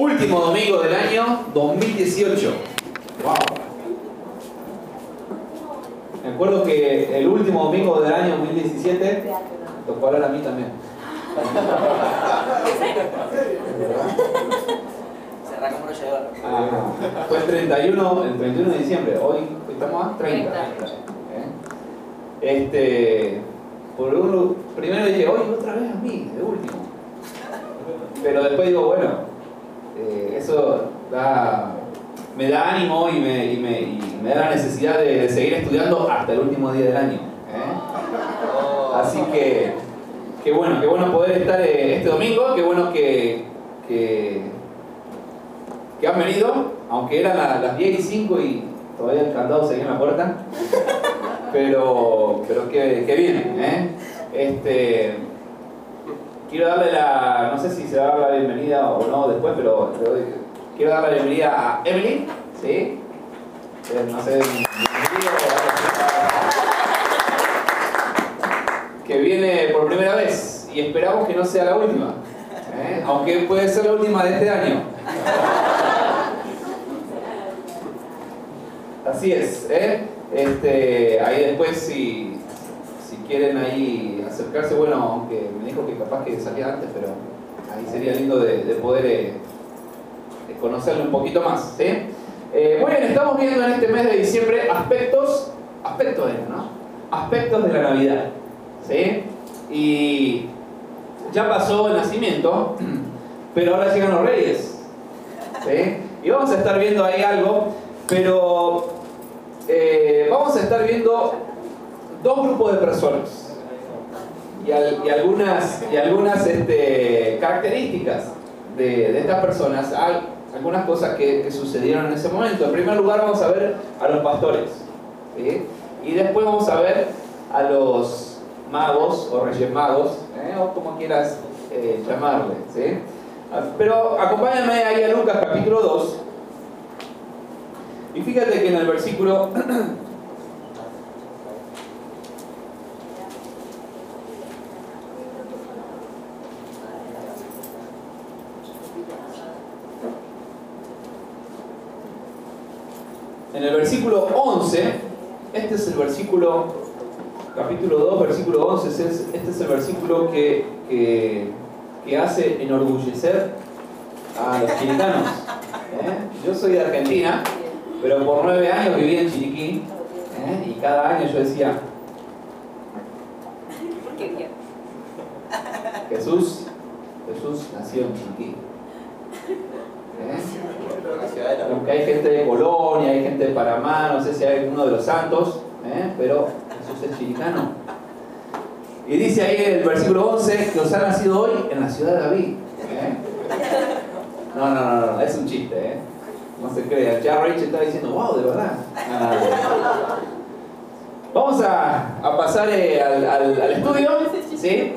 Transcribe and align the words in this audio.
Último 0.00 0.40
domingo 0.40 0.78
del 0.78 0.94
año 0.94 1.40
2018. 1.52 2.52
Wow. 3.22 3.34
Me 6.24 6.30
acuerdo 6.30 6.64
que 6.64 7.18
el 7.18 7.28
último 7.28 7.64
domingo 7.64 8.00
del 8.00 8.14
año 8.14 8.38
2017 8.38 9.04
me 9.04 9.92
tocó 9.92 10.06
hablar 10.06 10.24
a 10.24 10.28
mí 10.28 10.38
también. 10.38 10.68
Ah, 16.46 16.92
fue 17.28 17.36
el 17.36 17.44
31, 17.44 18.24
el 18.24 18.38
31 18.38 18.72
de 18.72 18.78
diciembre. 18.78 19.18
Hoy 19.18 19.36
estamos 19.70 20.06
a 20.06 20.16
30. 20.16 20.50
30. 20.50 20.84
¿eh? 20.86 20.96
Este, 22.40 23.42
por 23.98 24.14
un, 24.14 24.56
primero 24.74 25.04
dije, 25.04 25.28
hoy 25.28 25.40
otra 25.58 25.74
vez 25.74 25.90
a 25.90 25.94
mí, 25.96 26.32
de 26.34 26.42
último. 26.42 26.86
Pero 28.22 28.44
después 28.44 28.68
digo, 28.68 28.86
bueno, 28.86 29.29
eh, 30.00 30.34
eso 30.38 30.84
da, 31.10 31.74
me 32.36 32.48
da 32.48 32.74
ánimo 32.74 33.08
y 33.08 33.20
me, 33.20 33.52
y 33.52 33.56
me- 33.58 33.80
y 33.80 34.18
me 34.22 34.30
da 34.30 34.40
la 34.46 34.50
necesidad 34.50 34.98
de, 34.98 35.20
de 35.20 35.28
seguir 35.28 35.54
estudiando 35.54 36.08
hasta 36.10 36.32
el 36.32 36.40
último 36.40 36.72
día 36.72 36.86
del 36.86 36.96
año. 36.96 37.14
¿eh? 37.14 38.94
Así 38.94 39.20
que, 39.32 39.72
qué 40.44 40.52
bueno, 40.52 40.80
qué 40.80 40.86
bueno 40.86 41.10
poder 41.12 41.42
estar 41.42 41.60
eh, 41.60 41.96
este 41.96 42.08
domingo, 42.08 42.54
qué 42.54 42.62
bueno 42.62 42.92
que, 42.92 43.44
que, 43.88 44.40
que 46.00 46.06
han 46.08 46.18
venido, 46.18 46.72
aunque 46.90 47.20
eran 47.20 47.36
la- 47.36 47.58
las 47.60 47.76
10 47.78 47.98
y 47.98 48.02
5 48.02 48.40
y 48.40 48.64
todavía 48.98 49.22
el 49.22 49.32
candado 49.32 49.66
seguía 49.66 49.84
en 49.84 49.90
la 49.92 49.98
puerta. 49.98 50.36
Pero, 51.52 52.42
pero 52.46 52.68
qué, 52.70 53.02
qué 53.04 53.16
bien, 53.16 53.56
¿eh? 53.58 53.88
Este, 54.32 55.14
quiero 56.50 56.66
darle 56.66 56.92
la, 56.92 57.52
no 57.54 57.62
sé 57.62 57.70
si 57.70 57.86
se 57.86 57.96
va 57.96 58.04
a 58.04 58.08
dar 58.08 58.18
la 58.18 58.30
bienvenida 58.30 58.90
o 58.90 59.06
no 59.06 59.28
después, 59.28 59.54
pero, 59.56 59.92
quiero 60.76 60.90
dar 60.90 61.02
la 61.04 61.10
bienvenida 61.10 61.54
a 61.56 61.82
Emily, 61.84 62.26
¿sí? 62.60 62.68
Eh, 62.68 62.98
No 64.10 64.22
sé, 64.22 64.40
que 69.06 69.18
viene 69.18 69.68
por 69.72 69.86
primera 69.86 70.16
vez 70.16 70.68
y 70.72 70.80
esperamos 70.80 71.26
que 71.26 71.34
no 71.34 71.44
sea 71.44 71.64
la 71.64 71.76
última, 71.76 72.14
¿eh? 72.76 73.02
aunque 73.06 73.40
puede 73.40 73.68
ser 73.68 73.86
la 73.86 73.92
última 73.92 74.24
de 74.24 74.34
este 74.34 74.50
año. 74.50 74.82
Así 79.06 79.32
es, 79.32 79.66
¿eh? 79.70 80.02
Este, 80.32 81.20
ahí 81.20 81.44
después 81.46 81.76
si, 81.76 82.38
si 83.08 83.16
quieren 83.26 83.56
ahí 83.56 84.19
acercarse, 84.40 84.74
bueno, 84.74 84.96
aunque 84.96 85.50
me 85.58 85.66
dijo 85.66 85.86
que 85.86 85.96
capaz 85.96 86.24
que 86.24 86.40
salía 86.40 86.74
antes, 86.74 86.90
pero 86.94 87.08
ahí 87.74 87.86
sería 87.90 88.14
lindo 88.14 88.38
de, 88.40 88.64
de 88.64 88.74
poder 88.74 89.06
eh, 89.06 89.32
conocerlo 90.60 91.04
un 91.04 91.10
poquito 91.10 91.42
más, 91.42 91.74
¿sí? 91.76 91.84
Eh, 92.52 92.78
muy 92.80 92.90
bien, 92.90 93.04
estamos 93.04 93.38
viendo 93.38 93.64
en 93.64 93.72
este 93.72 93.88
mes 93.88 94.04
de 94.04 94.16
diciembre 94.16 94.68
aspectos, 94.70 95.52
aspectos 95.84 96.26
de, 96.26 96.32
¿no? 96.48 96.70
Aspectos 97.10 97.64
de 97.64 97.72
la 97.72 97.82
Navidad, 97.82 98.24
¿sí? 98.86 99.24
Y 99.70 100.46
ya 101.32 101.48
pasó 101.48 101.88
el 101.88 101.96
nacimiento, 101.96 102.76
pero 103.54 103.76
ahora 103.76 103.94
llegan 103.94 104.12
los 104.12 104.22
reyes, 104.22 104.82
¿sí? 105.64 105.96
Y 106.22 106.30
vamos 106.30 106.50
a 106.50 106.58
estar 106.58 106.78
viendo 106.78 107.04
ahí 107.04 107.22
algo, 107.22 107.68
pero 108.08 108.88
eh, 109.68 110.28
vamos 110.30 110.56
a 110.56 110.60
estar 110.60 110.86
viendo 110.86 111.34
dos 112.22 112.42
grupos 112.46 112.72
de 112.72 112.78
personas 112.78 113.49
y, 114.66 114.72
al- 114.72 115.02
y 115.04 115.08
algunas, 115.10 115.82
y 115.92 115.96
algunas 115.96 116.46
este, 116.46 117.38
características 117.40 118.24
de, 118.76 119.18
estas 119.18 119.40
personas, 119.40 119.92
al- 119.92 120.22
algunas 120.54 120.84
cosas 120.86 121.16
que, 121.16 121.50
sucedieron 121.50 122.06
en 122.06 122.12
ese 122.14 122.28
momento. 122.28 122.64
En 122.64 122.72
primer 122.72 122.96
lugar 122.96 123.20
vamos 123.20 123.40
a 123.42 123.48
ver 123.48 123.76
a 124.00 124.08
los 124.08 124.22
pastores 124.22 124.70
y 126.04 126.12
después 126.14 126.44
vamos 126.44 126.68
a 126.68 126.80
ver 126.80 127.08
a 127.52 127.62
los 127.62 128.38
magos 128.70 129.28
o 129.32 129.44
reyes 129.44 129.70
magos, 129.72 130.18
¿eh? 130.36 130.54
o 130.60 130.72
como 130.74 130.96
quieras 130.96 131.38
eh, 131.72 132.02
llamarle. 132.08 132.54
¿sí? 132.74 132.98
Ah, 133.52 133.62
Pero 133.78 134.18
acompáñame 134.20 134.72
ahí 134.84 135.02
a 135.02 135.08
Lucas 135.08 135.38
capítulo 135.40 135.80
2. 135.80 136.16
Y 138.14 138.22
fíjate 138.22 138.60
que 138.60 138.68
en 138.68 138.74
el 138.76 138.86
versículo 138.86 139.48
el 153.70 153.76
versículo 153.76 154.26
11, 154.34 154.94
este 155.52 155.74
es 155.76 155.88
el 155.88 155.94
versículo, 155.94 156.74
capítulo 157.54 157.98
2, 157.98 158.20
versículo 158.22 158.66
11, 158.66 158.88
este 158.88 159.04
es, 159.04 159.20
este 159.32 159.50
es 159.50 159.60
el 159.60 159.68
versículo 159.68 160.30
que, 160.30 160.66
que, 160.88 162.18
hace 162.18 162.60
enorgullecer 162.62 163.52
a 164.36 164.58
los 164.58 164.76
chilicanos. 164.78 165.28
¿eh? 165.92 166.44
Yo 166.44 166.52
soy 166.52 166.72
de 166.72 166.80
Argentina, 166.80 167.44
pero 168.02 168.24
por 168.26 168.44
nueve 168.44 168.72
años 168.72 168.96
viví 168.96 169.16
en 169.16 169.30
Chiriquí 169.30 169.82
¿eh? 170.36 170.66
y 170.66 170.80
cada 170.80 171.16
año 171.16 171.30
yo 171.32 171.38
decía. 171.38 171.78
Jesús, 176.08 176.66
Jesús 177.32 177.68
nació 177.78 178.02
en 178.02 178.14
Chiriquí. 178.14 178.56
¿eh? 180.20 180.79
Aunque 181.70 181.90
hay 181.90 182.04
gente 182.04 182.28
de 182.28 182.46
Colonia, 182.46 183.10
hay 183.10 183.22
gente 183.22 183.46
de 183.46 183.54
Panamá, 183.54 184.10
no 184.14 184.22
sé 184.22 184.34
si 184.34 184.44
hay 184.44 184.68
uno 184.68 184.84
de 184.86 184.92
los 184.92 185.04
santos, 185.04 185.60
¿eh? 185.86 186.12
pero 186.18 186.48
Jesús 186.86 187.10
es 187.10 187.18
chiricano. 187.18 187.70
Y 189.06 189.16
dice 189.16 189.42
ahí 189.42 189.56
el 189.64 189.82
versículo 189.84 190.30
11 190.30 190.70
que 190.72 190.80
os 190.80 190.92
ha 190.92 190.98
nacido 190.98 191.42
hoy 191.42 191.50
en 191.70 191.80
la 191.80 191.88
ciudad 191.88 192.14
de 192.14 192.20
David. 192.20 192.44
¿eh? 192.46 193.16
No, 194.56 194.68
no, 194.74 194.84
no, 194.84 195.06
no, 195.12 195.20
es 195.20 195.36
un 195.36 195.46
chiste, 195.46 195.74
¿eh? 195.76 195.94
no 196.62 196.72
se 196.74 196.82
crea. 196.82 197.18
Ya 197.20 197.36
Rachel 197.40 197.64
está 197.64 197.80
diciendo, 197.80 198.10
wow, 198.10 198.36
de 198.36 198.44
verdad. 198.44 198.72
Ah. 198.96 200.16
Vamos 201.32 201.62
a, 201.62 202.18
a 202.22 202.36
pasar 202.36 202.68
al, 202.68 203.24
al- 203.24 203.62
al 203.62 203.72
estudio, 203.72 204.10
¿sí? 204.56 204.92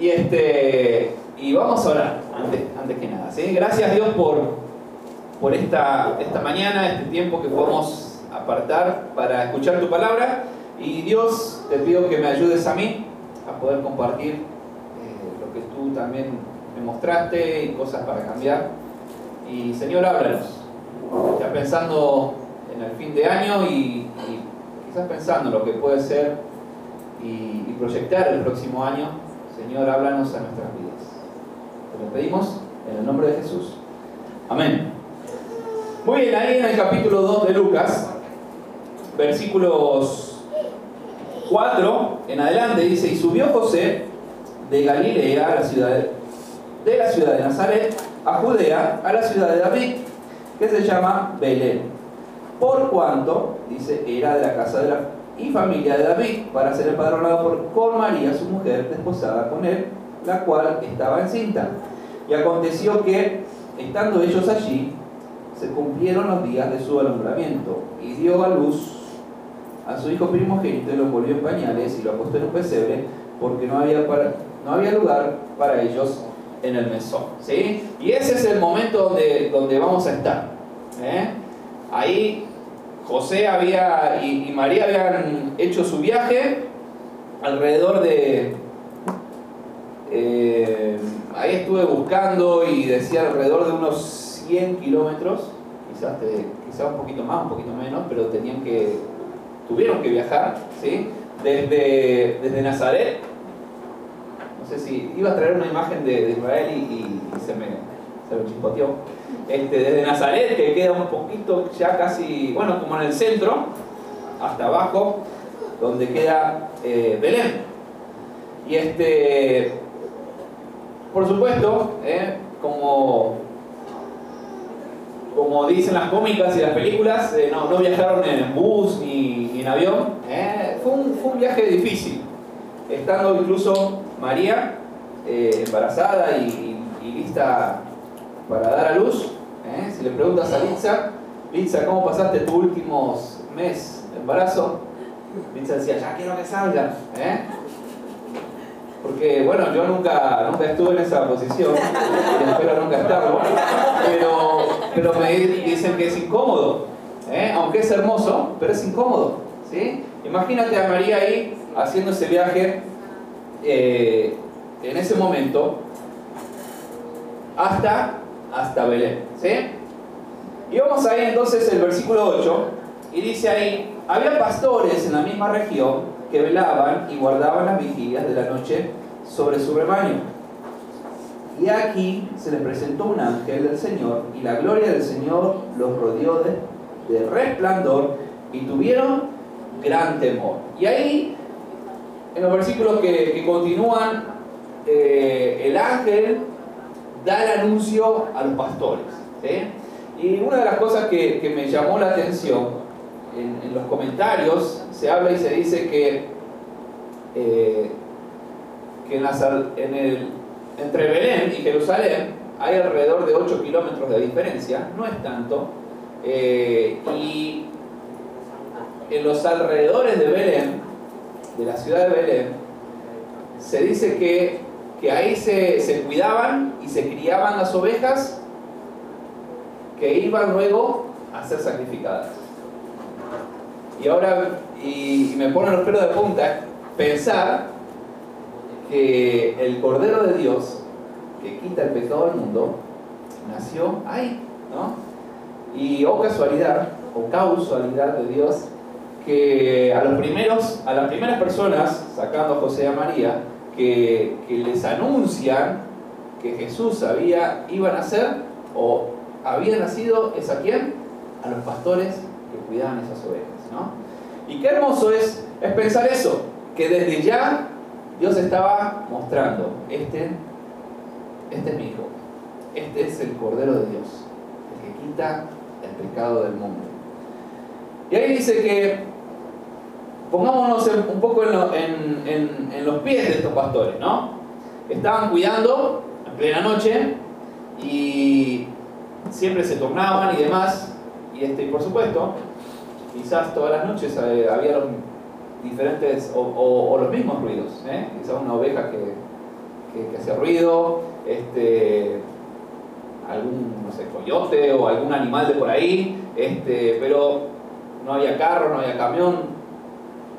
Y, 0.00 0.08
este, 0.08 1.14
y 1.36 1.52
vamos 1.54 1.84
a 1.86 1.90
orar, 1.90 2.20
antes, 2.36 2.60
antes 2.80 2.98
que 2.98 3.08
nada, 3.08 3.30
¿sí? 3.32 3.52
Gracias 3.52 3.94
Dios 3.94 4.08
por, 4.16 4.61
por 5.42 5.52
esta, 5.52 6.18
esta 6.20 6.40
mañana, 6.40 6.92
este 6.92 7.10
tiempo 7.10 7.42
que 7.42 7.48
podemos 7.48 8.20
apartar 8.32 9.08
para 9.16 9.46
escuchar 9.46 9.80
tu 9.80 9.90
palabra. 9.90 10.44
Y 10.78 11.02
Dios, 11.02 11.66
te 11.68 11.78
pido 11.78 12.08
que 12.08 12.18
me 12.18 12.28
ayudes 12.28 12.64
a 12.68 12.74
mí 12.76 13.04
a 13.48 13.60
poder 13.60 13.82
compartir 13.82 14.34
eh, 14.34 14.40
lo 15.40 15.52
que 15.52 15.60
tú 15.74 15.92
también 15.92 16.38
me 16.76 16.84
mostraste 16.84 17.64
y 17.64 17.68
cosas 17.72 18.06
para 18.06 18.24
cambiar. 18.24 18.68
Y 19.50 19.74
Señor, 19.74 20.04
háblanos. 20.04 20.60
Ya 21.40 21.52
pensando 21.52 22.34
en 22.72 22.84
el 22.84 22.92
fin 22.92 23.12
de 23.12 23.26
año 23.26 23.66
y, 23.66 24.06
y 24.06 24.40
quizás 24.86 25.08
pensando 25.08 25.48
en 25.50 25.58
lo 25.58 25.64
que 25.64 25.72
puede 25.72 26.00
ser 26.00 26.36
y, 27.20 27.26
y 27.26 27.76
proyectar 27.80 28.28
el 28.28 28.42
próximo 28.42 28.84
año, 28.84 29.08
Señor, 29.56 29.90
háblanos 29.90 30.32
a 30.34 30.40
nuestras 30.40 30.68
vidas. 30.78 31.02
Te 31.92 32.04
lo 32.04 32.12
pedimos 32.12 32.60
en 32.88 32.98
el 32.98 33.04
nombre 33.04 33.26
de 33.26 33.42
Jesús. 33.42 33.74
Amén. 34.48 34.91
Muy 36.04 36.22
bien, 36.22 36.34
ahí 36.34 36.58
en 36.58 36.64
el 36.64 36.76
capítulo 36.76 37.22
2 37.22 37.46
de 37.46 37.54
Lucas, 37.54 38.10
versículos 39.16 40.42
4 41.48 42.18
en 42.26 42.40
adelante, 42.40 42.80
dice, 42.80 43.06
y 43.06 43.16
subió 43.16 43.46
José 43.52 44.06
de 44.68 44.82
Galilea 44.82 45.46
a 45.46 45.54
la 45.54 45.62
ciudad 45.62 45.90
de, 46.84 46.98
la 46.98 47.08
ciudad 47.08 47.34
de 47.34 47.44
Nazaret 47.44 47.94
a 48.24 48.34
Judea, 48.34 49.00
a 49.04 49.12
la 49.12 49.22
ciudad 49.22 49.50
de 49.50 49.60
David, 49.60 49.94
que 50.58 50.68
se 50.68 50.82
llama 50.82 51.36
Belén, 51.40 51.82
por 52.58 52.90
cuanto, 52.90 53.58
dice, 53.70 54.02
era 54.04 54.34
de 54.34 54.42
la 54.42 54.56
casa 54.56 54.82
de 54.82 54.88
la 54.88 55.00
y 55.38 55.50
familia 55.50 55.96
de 55.98 56.02
David, 56.02 56.46
para 56.52 56.74
ser 56.74 56.88
empadronado 56.88 57.44
por, 57.44 57.66
con 57.72 57.98
María, 57.98 58.34
su 58.34 58.46
mujer, 58.46 58.90
desposada 58.90 59.48
con 59.48 59.64
él, 59.64 59.86
la 60.26 60.44
cual 60.44 60.80
estaba 60.82 61.20
encinta. 61.20 61.68
Y 62.28 62.34
aconteció 62.34 63.04
que, 63.04 63.44
estando 63.78 64.20
ellos 64.20 64.48
allí, 64.48 64.96
se 65.62 65.68
cumplieron 65.68 66.26
los 66.26 66.42
días 66.42 66.72
de 66.72 66.84
su 66.84 66.98
alumbramiento, 66.98 67.84
y 68.02 68.14
dio 68.14 68.42
a 68.42 68.48
luz 68.48 68.98
a 69.86 69.96
su 69.96 70.10
hijo 70.10 70.26
primogénito 70.28 70.92
y 70.92 70.96
lo 70.96 71.04
envolvió 71.04 71.36
en 71.36 71.40
pañales 71.40 71.98
y 72.00 72.02
lo 72.02 72.12
acostó 72.12 72.38
en 72.38 72.44
un 72.44 72.50
pesebre, 72.50 73.04
porque 73.40 73.68
no 73.68 73.78
había, 73.78 74.00
no 74.64 74.72
había 74.72 74.92
lugar 74.92 75.36
para 75.56 75.80
ellos 75.82 76.24
en 76.64 76.74
el 76.74 76.90
mesón. 76.90 77.22
¿sí? 77.40 77.84
Y 78.00 78.10
ese 78.10 78.34
es 78.34 78.44
el 78.44 78.58
momento 78.58 79.10
donde, 79.10 79.50
donde 79.50 79.78
vamos 79.78 80.04
a 80.08 80.14
estar. 80.14 80.50
¿eh? 81.00 81.28
Ahí 81.92 82.44
José 83.06 83.46
había 83.46 84.20
y, 84.20 84.48
y 84.48 84.52
María 84.52 84.84
habían 84.84 85.54
hecho 85.58 85.84
su 85.84 85.98
viaje 85.98 86.64
alrededor 87.40 88.00
de... 88.00 88.56
eh, 90.10 90.98
ahí 91.36 91.56
estuve 91.56 91.84
buscando 91.84 92.64
y 92.64 92.84
decía 92.84 93.28
alrededor 93.28 93.66
de 93.66 93.72
unos 93.72 94.21
100 94.46 94.76
kilómetros, 94.76 95.50
quizás, 95.92 96.16
quizás 96.66 96.86
un 96.90 96.98
poquito 96.98 97.22
más, 97.22 97.44
un 97.44 97.48
poquito 97.50 97.72
menos, 97.74 98.02
pero 98.08 98.26
tenían 98.26 98.62
que, 98.62 98.96
tuvieron 99.68 100.02
que 100.02 100.10
viajar, 100.10 100.56
¿sí? 100.80 101.08
Desde, 101.42 102.38
desde 102.42 102.62
Nazaret, 102.62 103.18
no 104.60 104.68
sé 104.68 104.78
si 104.78 105.12
iba 105.16 105.32
a 105.32 105.36
traer 105.36 105.56
una 105.56 105.66
imagen 105.66 106.04
de, 106.04 106.30
Israel 106.30 106.70
y, 106.70 107.20
se 107.44 107.54
me, 107.54 107.66
se 108.28 108.36
me 108.36 108.44
chispoteó. 108.46 108.90
Este, 109.48 109.78
desde 109.78 110.02
Nazaret, 110.02 110.56
que 110.56 110.74
queda 110.74 110.92
un 110.92 111.08
poquito 111.08 111.70
ya 111.78 111.98
casi, 111.98 112.52
bueno, 112.54 112.80
como 112.80 112.96
en 112.96 113.08
el 113.08 113.12
centro, 113.12 113.66
hasta 114.40 114.66
abajo, 114.66 115.20
donde 115.80 116.08
queda 116.08 116.70
eh, 116.84 117.18
Belén. 117.20 117.62
Y 118.68 118.76
este, 118.76 119.72
por 121.12 121.26
supuesto, 121.26 121.98
eh, 122.04 122.36
como, 122.60 123.41
como 125.36 125.66
dicen 125.66 125.94
las 125.94 126.10
cómicas 126.10 126.56
y 126.56 126.60
las 126.60 126.70
películas, 126.70 127.34
eh, 127.34 127.50
no, 127.52 127.76
viajaron 127.78 128.24
en 128.24 128.54
bus 128.54 128.98
ni, 129.00 129.60
en 129.60 129.68
avión. 129.68 130.22
Fue 130.82 130.92
un, 130.92 131.14
fue, 131.14 131.32
un, 131.32 131.38
viaje 131.38 131.62
difícil, 131.66 132.22
estando 132.90 133.36
incluso 133.36 134.00
María 134.20 134.78
embarazada 135.26 136.36
y, 136.38 136.78
lista 137.02 137.80
para 138.48 138.70
dar 138.70 138.86
a 138.92 138.94
luz. 138.96 139.32
Si 139.96 140.02
le 140.02 140.10
preguntas 140.10 140.52
a 140.52 140.58
Litza, 140.58 141.10
Litza, 141.52 141.86
¿cómo 141.86 142.04
pasaste 142.04 142.40
tus 142.40 142.54
últimos 142.54 143.40
mes 143.54 144.04
de 144.12 144.20
embarazo? 144.20 144.80
Litza 145.54 145.76
decía, 145.76 145.98
ya 145.98 146.14
quiero 146.16 146.36
que 146.36 146.44
salga. 146.44 146.94
¿eh? 147.16 147.40
Porque, 149.02 149.42
bueno, 149.44 149.74
yo 149.74 149.86
nunca, 149.86 150.48
nunca 150.50 150.64
estuve 150.64 150.92
en 150.92 150.98
esa 150.98 151.26
posición 151.26 151.74
y 151.74 152.50
espero 152.50 152.82
nunca 152.82 152.98
estarlo, 152.98 153.40
pero, 154.06 154.61
pero 154.94 155.14
me 155.14 155.32
dicen 155.36 155.96
que 155.96 156.08
es 156.08 156.16
incómodo, 156.16 156.86
¿eh? 157.30 157.52
aunque 157.54 157.80
es 157.80 157.90
hermoso, 157.90 158.56
pero 158.60 158.72
es 158.72 158.84
incómodo. 158.86 159.38
¿sí? 159.70 160.04
Imagínate 160.24 160.76
a 160.76 160.88
María 160.88 161.16
ahí 161.16 161.56
haciendo 161.76 162.10
ese 162.10 162.26
viaje 162.26 162.82
eh, 163.64 164.36
en 164.82 164.96
ese 164.96 165.14
momento 165.14 165.78
hasta, 167.56 168.18
hasta 168.52 168.84
Belén. 168.86 169.24
¿sí? 169.40 169.48
Y 170.70 170.78
vamos 170.78 171.06
ahí 171.06 171.26
entonces 171.26 171.70
el 171.72 171.80
versículo 171.80 172.38
8 172.38 172.64
y 173.12 173.20
dice 173.20 173.48
ahí, 173.48 173.94
había 174.08 174.38
pastores 174.38 175.06
en 175.06 175.12
la 175.12 175.22
misma 175.22 175.50
región 175.50 176.12
que 176.30 176.40
velaban 176.40 177.08
y 177.10 177.18
guardaban 177.18 177.66
las 177.66 177.78
vigilias 177.78 178.26
de 178.26 178.34
la 178.34 178.50
noche 178.50 178.90
sobre 179.28 179.60
su 179.60 179.74
rebaño. 179.74 180.20
Y 181.60 181.68
aquí 181.68 182.28
se 182.36 182.50
les 182.50 182.60
presentó 182.60 183.04
un 183.06 183.20
ángel 183.20 183.68
del 183.68 183.78
Señor 183.78 184.24
y 184.34 184.42
la 184.42 184.56
gloria 184.56 184.92
del 184.92 185.02
Señor 185.02 185.56
los 185.78 185.96
rodeó 185.98 186.42
de, 186.42 186.72
resplandor 187.30 188.16
y 188.52 188.60
tuvieron 188.60 189.24
gran 189.82 190.18
temor. 190.18 190.56
Y 190.80 190.86
ahí, 190.86 191.36
en 192.34 192.42
los 192.42 192.52
versículos 192.52 193.00
que, 193.00 193.44
continúan, 193.44 194.24
eh, 194.86 195.64
el 195.66 195.76
ángel 195.76 196.38
da 197.24 197.44
el 197.44 197.60
anuncio 197.60 198.26
a 198.34 198.44
los 198.44 198.54
pastores. 198.54 199.04
Y 200.20 200.40
una 200.40 200.58
de 200.58 200.64
las 200.64 200.76
cosas 200.76 201.06
que, 201.06 201.52
me 201.54 201.68
llamó 201.68 201.98
la 201.98 202.10
atención 202.10 202.68
en, 203.36 203.74
los 203.74 203.84
comentarios 203.86 204.84
se 204.90 205.10
habla 205.10 205.32
y 205.32 205.38
se 205.38 205.50
dice 205.50 205.88
que, 205.88 206.24
eh, 207.34 207.90
que 209.08 209.16
en, 209.16 209.94
el, 209.94 210.28
entre 210.78 211.08
Belén 211.08 211.52
y 211.52 211.62
Jerusalén 211.62 212.34
hay 212.58 212.76
alrededor 212.76 213.26
de 213.26 213.34
8 213.34 213.62
kilómetros 213.62 214.08
de 214.10 214.20
diferencia, 214.20 214.88
no 214.96 215.04
es 215.06 215.22
tanto, 215.22 215.68
eh, 216.24 216.98
y 217.16 217.66
en 219.10 219.24
los 219.24 219.44
alrededores 219.44 220.18
de 220.18 220.26
Belén, 220.26 220.80
de 221.58 221.64
la 221.64 221.76
ciudad 221.76 222.08
de 222.08 222.22
Belén, 222.22 222.52
se 223.58 223.82
dice 223.82 224.16
que, 224.16 224.60
que 225.00 225.10
ahí 225.10 225.36
se, 225.36 225.80
se 225.80 226.02
cuidaban 226.02 226.74
y 226.82 226.88
se 226.88 227.08
criaban 227.08 227.58
las 227.58 227.74
ovejas 227.74 228.40
que 229.98 230.18
iban 230.18 230.52
luego 230.52 231.06
a 231.34 231.46
ser 231.46 231.60
sacrificadas. 231.60 232.28
Y 234.02 234.08
ahora, 234.08 234.58
y, 234.82 235.34
me 235.36 235.50
pone 235.50 235.70
los 235.70 235.80
pelos 235.82 236.02
de 236.02 236.08
punta, 236.08 236.60
pensar 236.96 237.66
que 238.92 239.56
el 239.58 239.80
Cordero 239.80 240.22
de 240.24 240.34
Dios, 240.34 240.80
que 241.42 241.58
quita 241.60 241.84
el 241.84 241.90
pecado 241.90 242.26
del 242.26 242.36
mundo, 242.36 242.76
nació 243.50 244.02
ahí, 244.06 244.38
¿no? 244.70 244.96
Y 245.74 246.04
o 246.04 246.20
casualidad, 246.20 246.88
o 247.14 247.30
causalidad 247.30 248.18
de 248.18 248.34
Dios, 248.34 248.66
que 249.24 249.94
a 249.94 250.04
los 250.04 250.18
primeros, 250.18 250.82
a 250.84 250.92
las 250.92 251.08
primeras 251.08 251.40
personas, 251.40 252.04
sacando 252.14 252.54
a 252.54 252.56
José 252.58 252.84
y 252.84 252.86
a 252.86 252.92
María, 252.92 253.42
que, 253.74 254.36
les 254.50 254.84
anuncian 254.84 255.84
que 256.42 256.52
Jesús 256.52 257.02
iba 257.70 257.88
a 257.88 257.92
nacer 257.92 258.26
o 258.76 259.06
había 259.42 259.78
nacido, 259.78 260.34
¿es 260.36 260.50
a 260.50 260.60
quién? 260.60 260.94
A 261.42 261.48
los 261.48 261.60
pastores 261.60 262.16
que 262.16 262.58
cuidaban 262.68 262.98
esas 262.98 263.24
ovejas. 263.24 263.48
Y 264.46 264.60
qué 264.60 264.66
hermoso 264.66 265.10
es, 265.12 265.46
es 265.62 265.72
pensar 265.72 266.06
eso, 266.12 266.42
que 266.76 266.90
desde 266.90 267.22
ya 267.22 267.68
Dios 268.22 268.36
estaba 268.36 269.08
mostrando, 269.10 269.72
este, 269.90 270.30
este 271.50 271.70
es 271.70 271.76
mi 271.76 271.86
hijo, 271.88 272.04
este 272.72 273.08
es 273.08 273.18
el 273.18 273.32
Cordero 273.32 273.72
de 273.72 273.86
Dios, 273.86 274.06
el 274.76 274.92
que 274.94 275.00
quita 275.00 275.46
el 275.82 276.06
pecado 276.06 276.44
del 276.44 276.52
mundo. 276.52 276.84
Y 278.12 278.14
ahí 278.14 278.34
dice 278.34 278.62
que 278.62 279.00
pongámonos 280.30 280.88
un 281.12 281.20
poco 281.20 281.42
en, 281.42 282.84
los 282.84 283.00
pies 283.00 283.26
de 283.26 283.34
estos 283.38 283.52
pastores, 283.54 283.98
¿no? 283.98 284.34
Estaban 284.88 285.30
cuidando 285.30 286.04
en 286.24 286.32
plena 286.34 286.60
noche 286.60 287.14
y 287.82 288.68
siempre 289.30 289.64
se 289.64 289.78
tornaban 289.78 290.38
y 290.38 290.44
demás, 290.44 290.94
y 291.34 291.42
este, 291.42 291.66
por 291.66 291.82
supuesto, 291.82 292.34
quizás 293.12 293.52
todas 293.52 293.72
las 293.72 293.84
noches 293.84 294.16
eh, 294.16 294.46
había 294.48 294.78
diferentes 295.62 296.32
o, 296.34 296.98
los 297.00 297.10
mismos 297.10 297.40
ruidos, 297.40 297.82
¿eh? 297.86 298.08
quizás 298.20 298.36
una 298.42 298.54
oveja 298.54 298.90
que, 298.90 299.14
que, 299.92 300.16
hacía 300.16 300.34
ruido, 300.34 301.02
este, 301.26 302.20
algún 303.28 303.84
no 303.86 303.92
sé, 303.92 304.06
coyote 304.12 304.72
o 304.72 304.88
algún 304.88 305.12
animal 305.12 305.48
de 305.48 305.54
por 305.54 305.70
ahí, 305.70 306.20
este, 306.36 306.98
pero 307.00 307.42
no 308.04 308.14
había 308.14 308.36
carro, 308.36 308.70
no 308.70 308.80
había 308.80 308.98
camión. 308.98 309.62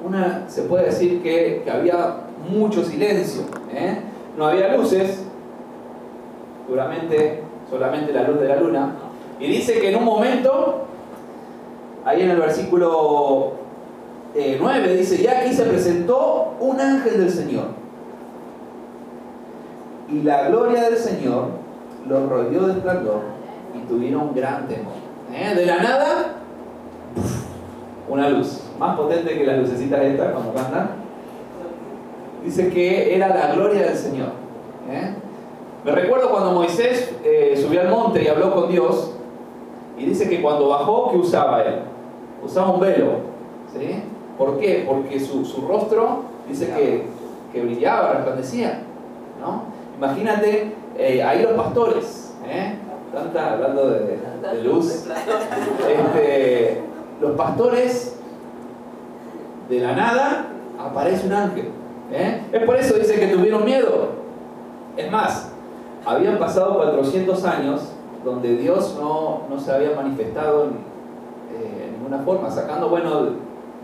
Una, 0.06 0.50
se 0.50 0.64
puede 0.64 0.88
decir 0.88 1.24
que, 1.24 1.62
que 1.64 1.72
había 1.72 2.18
mucho 2.50 2.84
silencio, 2.84 3.44
¿eh? 3.74 4.00
no 4.38 4.48
había 4.48 4.76
luces, 4.76 5.24
seguramente 6.66 7.42
solamente 7.70 8.12
la 8.12 8.24
luz 8.24 8.42
de 8.42 8.48
la 8.50 8.58
luna, 8.58 8.96
y 9.40 9.48
dice 9.48 9.80
que 9.80 9.90
en 9.90 9.96
un 9.96 10.04
momento 10.04 10.86
ahí 12.06 12.22
en 12.22 12.32
el 12.32 12.38
versículo 12.38 13.63
9 14.36 14.94
eh, 14.94 14.98
dice, 14.98 15.22
y 15.22 15.28
aquí 15.28 15.54
se 15.54 15.64
presentó 15.64 16.56
un 16.60 16.80
ángel 16.80 17.20
del 17.20 17.30
Señor. 17.30 17.66
Y 20.10 20.22
la 20.22 20.50
gloria 20.50 20.90
del 20.90 20.98
Señor 20.98 21.50
los 22.08 22.30
rodeó 22.30 22.68
de 22.68 22.74
esplendor 22.74 23.22
y 23.76 23.88
tuvieron 23.88 24.34
gran 24.34 24.68
temor. 24.68 24.94
¿Eh? 25.32 25.56
De 25.56 25.66
la 25.66 25.78
nada, 25.78 26.34
una 28.10 28.30
luz, 28.30 28.62
más 28.80 28.96
potente 28.98 29.38
que 29.38 29.46
las 29.46 29.60
lucecitas 29.60 30.02
estas 30.02 30.34
cuando 30.34 30.54
cantan. 30.54 30.90
Dice 32.44 32.70
que 32.70 33.16
era 33.16 33.30
la 33.30 33.54
gloria 33.54 33.84
del 33.84 33.96
Señor. 33.96 34.30
¿Eh? 34.90 35.14
Me 35.86 35.92
recuerdo 35.92 36.30
cuando 36.30 36.52
Moisés 36.52 37.14
subió 37.62 37.82
al 37.82 37.90
monte 37.90 38.24
y 38.24 38.28
habló 38.28 38.54
con 38.54 38.70
Dios, 38.70 39.12
y 39.98 40.06
dice 40.06 40.28
que 40.28 40.42
cuando 40.42 40.70
bajó, 40.70 41.12
¿qué 41.12 41.18
usaba 41.18 41.64
él? 41.64 41.76
usaba 42.44 42.72
un 42.72 42.80
velo. 42.80 43.34
¿sí? 43.74 44.04
¿Por 44.38 44.60
qué? 44.60 44.84
Porque 44.88 45.20
su, 45.20 45.44
rostro 45.68 46.24
dice 46.48 46.68
que, 46.68 47.06
que, 47.52 47.66
brillaba, 47.66 48.14
resplandecía. 48.14 48.84
¿no? 49.40 49.64
Imagínate 49.98 50.74
eh, 50.98 51.24
ahí 51.24 51.44
los 51.44 51.54
pastores, 51.54 52.36
¿eh? 52.46 52.76
Tanta, 53.14 53.54
hablando 53.54 53.90
de, 53.90 54.20
luz. 54.64 55.06
Este, 55.88 56.82
los 57.22 57.32
pastores, 57.32 58.18
de 59.70 59.80
la 59.80 59.96
nada, 59.96 60.48
aparece 60.80 61.28
un 61.28 61.34
ángel. 61.34 61.70
¿eh? 62.12 62.42
Es 62.52 62.64
por 62.64 62.76
eso 62.76 62.96
dice 62.96 63.20
que 63.20 63.28
tuvieron 63.28 63.64
miedo. 63.66 64.10
Es 64.98 65.12
más, 65.12 65.52
habían 66.06 66.38
pasado 66.38 66.76
400 66.78 67.46
años 67.46 67.82
donde 68.24 68.58
Dios 68.58 68.98
no, 69.00 69.44
no 69.50 69.60
se 69.60 69.72
había 69.72 69.96
manifestado 69.96 70.66
en, 70.66 70.94
una 72.06 72.20
forma, 72.20 72.52
sacando, 72.52 72.90
bueno, 72.90 73.28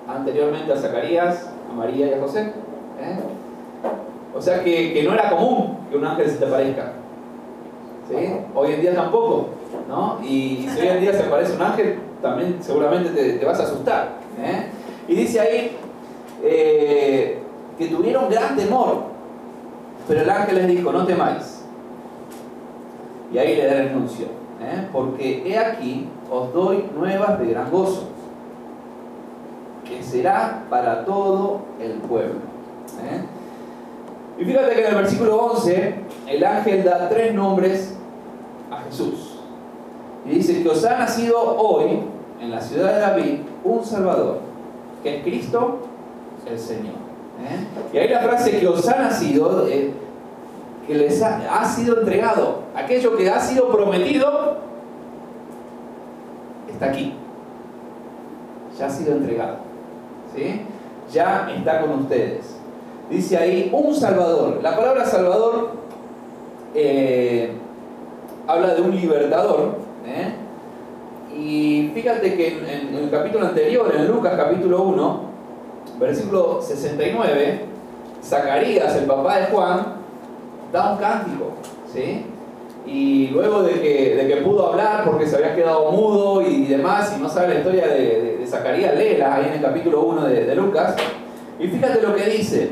anteriormente 0.09 0.73
a 0.73 0.77
Zacarías, 0.77 1.49
a 1.69 1.73
María 1.73 2.07
y 2.07 2.13
a 2.13 2.19
José. 2.19 2.41
¿eh? 2.41 3.19
O 4.35 4.41
sea 4.41 4.63
que, 4.63 5.01
no 5.03 5.13
era 5.13 5.29
común 5.29 5.77
que 5.89 5.97
un 5.97 6.05
ángel 6.05 6.29
se 6.29 6.37
te 6.37 6.45
parezca. 6.45 6.93
¿sí? 8.09 8.15
Hoy 8.55 8.73
en 8.73 8.81
día 8.81 8.95
tampoco, 8.95 9.49
¿no? 9.87 10.19
Y, 10.23 10.67
si 10.69 10.81
hoy 10.81 10.87
en 10.87 11.01
día 11.01 11.13
se 11.13 11.23
aparece 11.23 11.55
un 11.55 11.61
ángel, 11.61 11.99
también 12.21 12.57
seguramente 12.61 13.09
te, 13.37 13.45
vas 13.45 13.59
a 13.59 13.63
asustar. 13.63 14.09
¿eh? 14.39 14.67
Y 15.07 15.15
dice 15.15 15.39
ahí 15.39 15.77
eh, 16.43 17.39
que 17.77 17.87
tuvieron 17.87 18.29
gran 18.29 18.55
temor, 18.55 19.03
pero 20.07 20.21
el 20.21 20.29
ángel 20.29 20.55
les 20.55 20.67
dijo, 20.67 20.91
no 20.91 21.05
temáis. 21.05 21.63
Y 23.31 23.37
ahí 23.37 23.55
le 23.55 23.65
da 23.67 23.73
el 23.73 23.89
anuncio, 23.89 24.25
porque 24.91 25.43
he 25.45 25.57
aquí 25.57 26.09
os 26.31 26.51
doy 26.51 26.85
nuevas 26.95 27.39
de 27.39 27.45
gran 27.45 27.69
gozo, 27.69 28.07
que 28.15 28.18
será 30.09 30.65
para 30.69 31.05
todo 31.05 31.61
el 31.79 31.93
pueblo. 31.93 32.39
Y 34.37 34.45
fíjate 34.45 34.73
que 34.73 34.81
en 34.81 34.87
el 34.87 34.95
versículo 34.95 35.37
11 35.37 35.95
el 36.27 36.45
ángel 36.45 36.83
da 36.83 37.09
tres 37.09 37.33
nombres 37.33 37.95
a 38.71 38.77
Jesús. 38.83 39.35
Y 40.25 40.29
dice 40.31 40.63
que 40.63 40.69
os 40.69 40.83
ha 40.85 40.97
nacido 40.97 41.57
hoy 41.57 42.01
en 42.41 42.51
la 42.51 42.61
ciudad 42.61 42.93
de 42.93 42.99
David 42.99 43.39
un 43.63 43.83
Salvador, 43.83 44.39
que 45.03 45.17
es 45.17 45.23
Cristo 45.23 45.79
el 46.45 46.57
Señor. 46.57 46.95
¿eh? 47.41 47.93
Y 47.93 47.97
ahí 47.97 48.07
la 48.09 48.19
frase 48.19 48.59
que 48.59 48.67
os 48.67 48.87
ha 48.87 48.97
nacido, 48.97 49.67
eh, 49.67 49.91
que 50.87 50.95
les 50.95 51.21
ha, 51.21 51.65
sido 51.65 51.99
entregado, 51.99 52.63
aquello 52.75 53.15
que 53.15 53.29
ha 53.29 53.39
sido 53.39 53.69
prometido, 53.69 54.57
está 56.71 56.87
aquí. 56.87 57.13
Ya 58.77 58.87
ha 58.87 58.89
sido 58.89 59.13
entregado. 59.13 59.68
¿Sí? 60.35 60.61
Ya 61.11 61.51
está 61.55 61.81
con 61.81 62.01
ustedes 62.01 62.59
dice 63.09 63.37
ahí 63.37 63.69
un 63.71 63.93
Salvador. 63.93 64.59
La 64.61 64.75
palabra 64.75 65.05
Salvador 65.05 65.71
eh, 66.75 67.51
habla 68.47 68.75
de 68.75 68.81
un 68.81 68.95
libertador. 68.95 69.75
¿eh? 70.05 70.33
Y 71.35 71.91
fíjate 71.93 72.35
que 72.35 72.57
en, 72.57 72.95
el 72.95 73.09
capítulo 73.09 73.47
anterior, 73.47 73.93
en 73.95 74.07
Lucas 74.07 74.33
capítulo 74.35 74.83
1, 74.83 75.21
versículo 75.99 76.61
69, 76.61 77.61
Zacarías, 78.23 78.95
el 78.95 79.05
papá 79.05 79.39
de 79.39 79.45
Juan, 79.47 79.95
da 80.71 80.93
un 80.93 80.97
cántico. 80.99 81.53
¿sí? 81.91 82.25
Y 82.85 83.27
luego 83.27 83.63
de 83.63 83.73
que, 83.81 84.15
de 84.15 84.27
que, 84.27 84.37
pudo 84.37 84.69
hablar 84.69 85.03
porque 85.05 85.27
se 85.27 85.35
había 85.35 85.55
quedado 85.55 85.91
mudo 85.91 86.41
y 86.41 86.65
demás, 86.65 87.13
y 87.17 87.21
no 87.21 87.29
sabe 87.29 87.49
la 87.49 87.59
historia 87.59 87.87
de, 87.87 88.37
de, 88.37 88.38
Zacarías, 88.49 88.95
léela 88.95 89.35
ahí 89.35 89.45
en 89.47 89.53
el 89.53 89.61
capítulo 89.61 90.01
1 90.01 90.25
de, 90.25 90.55
Lucas. 90.55 90.95
Y 91.59 91.67
fíjate 91.67 92.01
lo 92.01 92.15
que 92.15 92.25
dice. 92.25 92.71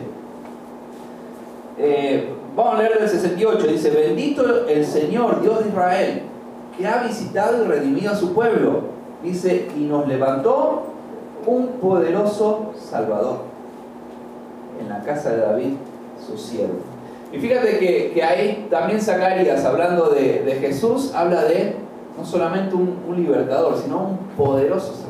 Eh, 1.78 2.30
vamos 2.56 2.76
a 2.76 2.78
leer 2.84 2.98
el 3.02 3.08
68, 3.08 3.68
dice, 3.68 3.92
bendito 3.92 4.68
el 4.68 4.86
Señor, 4.86 5.42
Dios 5.42 5.64
de 5.64 5.70
Israel, 5.70 6.22
que 6.78 6.88
ha 6.88 7.04
visitado 7.04 7.64
y 7.64 7.68
redimido 7.68 8.12
a 8.12 8.16
su 8.16 8.34
pueblo. 8.34 8.98
Dice, 9.24 9.68
y 9.76 9.82
nos 9.82 10.08
levantó 10.08 10.84
un 11.46 11.68
poderoso 11.80 12.74
Salvador 12.78 13.40
en 14.80 14.90
la 14.90 15.02
casa 15.02 15.32
de 15.32 15.38
David, 15.38 15.74
su 16.26 16.38
siervo. 16.38 16.80
Y 17.32 17.40
fíjate 17.40 17.78
que, 18.14 18.24
ahí 18.24 18.68
también 18.70 19.02
Zacarías, 19.02 19.66
hablando 19.66 20.10
de, 20.10 20.58
Jesús, 20.62 21.14
habla 21.14 21.44
de 21.44 21.76
no 22.18 22.26
solamente 22.26 22.76
un, 22.76 22.98
libertador, 23.16 23.78
sino 23.78 24.10
un 24.10 24.18
poderoso 24.38 24.94
Salvador. 24.94 25.07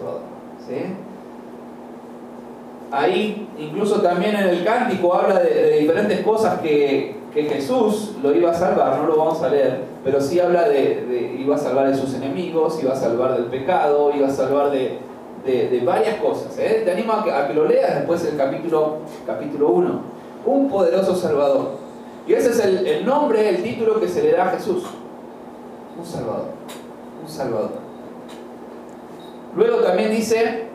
Ahí 2.91 3.47
incluso 3.57 4.01
también 4.01 4.35
en 4.35 4.47
el 4.47 4.63
cántico 4.63 5.13
habla 5.13 5.39
de, 5.39 5.79
diferentes 5.79 6.21
cosas 6.21 6.59
que, 6.61 7.15
Jesús 7.33 8.15
lo 8.23 8.35
iba 8.35 8.49
a 8.49 8.53
salvar, 8.55 8.97
no 8.97 9.05
lo 9.05 9.15
vamos 9.15 9.43
a 9.43 9.49
leer, 9.49 9.81
pero 10.03 10.19
sí 10.19 10.39
habla 10.39 10.67
de, 10.67 11.35
iba 11.39 11.55
a 11.55 11.59
salvar 11.59 11.87
de 11.87 11.95
sus 11.95 12.15
enemigos, 12.15 12.81
iba 12.81 12.93
a 12.93 12.95
salvar 12.95 13.35
del 13.35 13.45
pecado, 13.45 14.11
iba 14.15 14.27
a 14.27 14.31
salvar 14.31 14.71
de, 14.71 14.99
varias 15.85 16.19
cosas. 16.19 16.57
¿eh? 16.57 16.81
Te 16.83 16.91
animo 16.91 17.13
a 17.13 17.47
que, 17.47 17.53
lo 17.53 17.65
leas 17.65 17.93
después 17.93 18.23
del 18.23 18.37
capítulo, 18.37 19.01
capítulo 19.27 19.69
1. 19.69 20.01
Un 20.47 20.67
poderoso 20.67 21.15
Salvador. 21.15 21.73
Y 22.27 22.33
ese 22.33 22.49
es 22.49 22.59
el, 22.59 22.87
el 22.87 23.05
nombre, 23.05 23.47
el 23.47 23.61
título 23.61 23.99
que 23.99 24.07
se 24.07 24.23
le 24.23 24.31
da 24.31 24.47
a 24.47 24.51
Jesús. 24.57 24.85
Un 25.95 26.05
Salvador. 26.05 26.47
Un 27.21 27.29
Salvador. 27.29 27.86
Luego 29.57 29.77
también 29.77 30.11
dice 30.11 30.65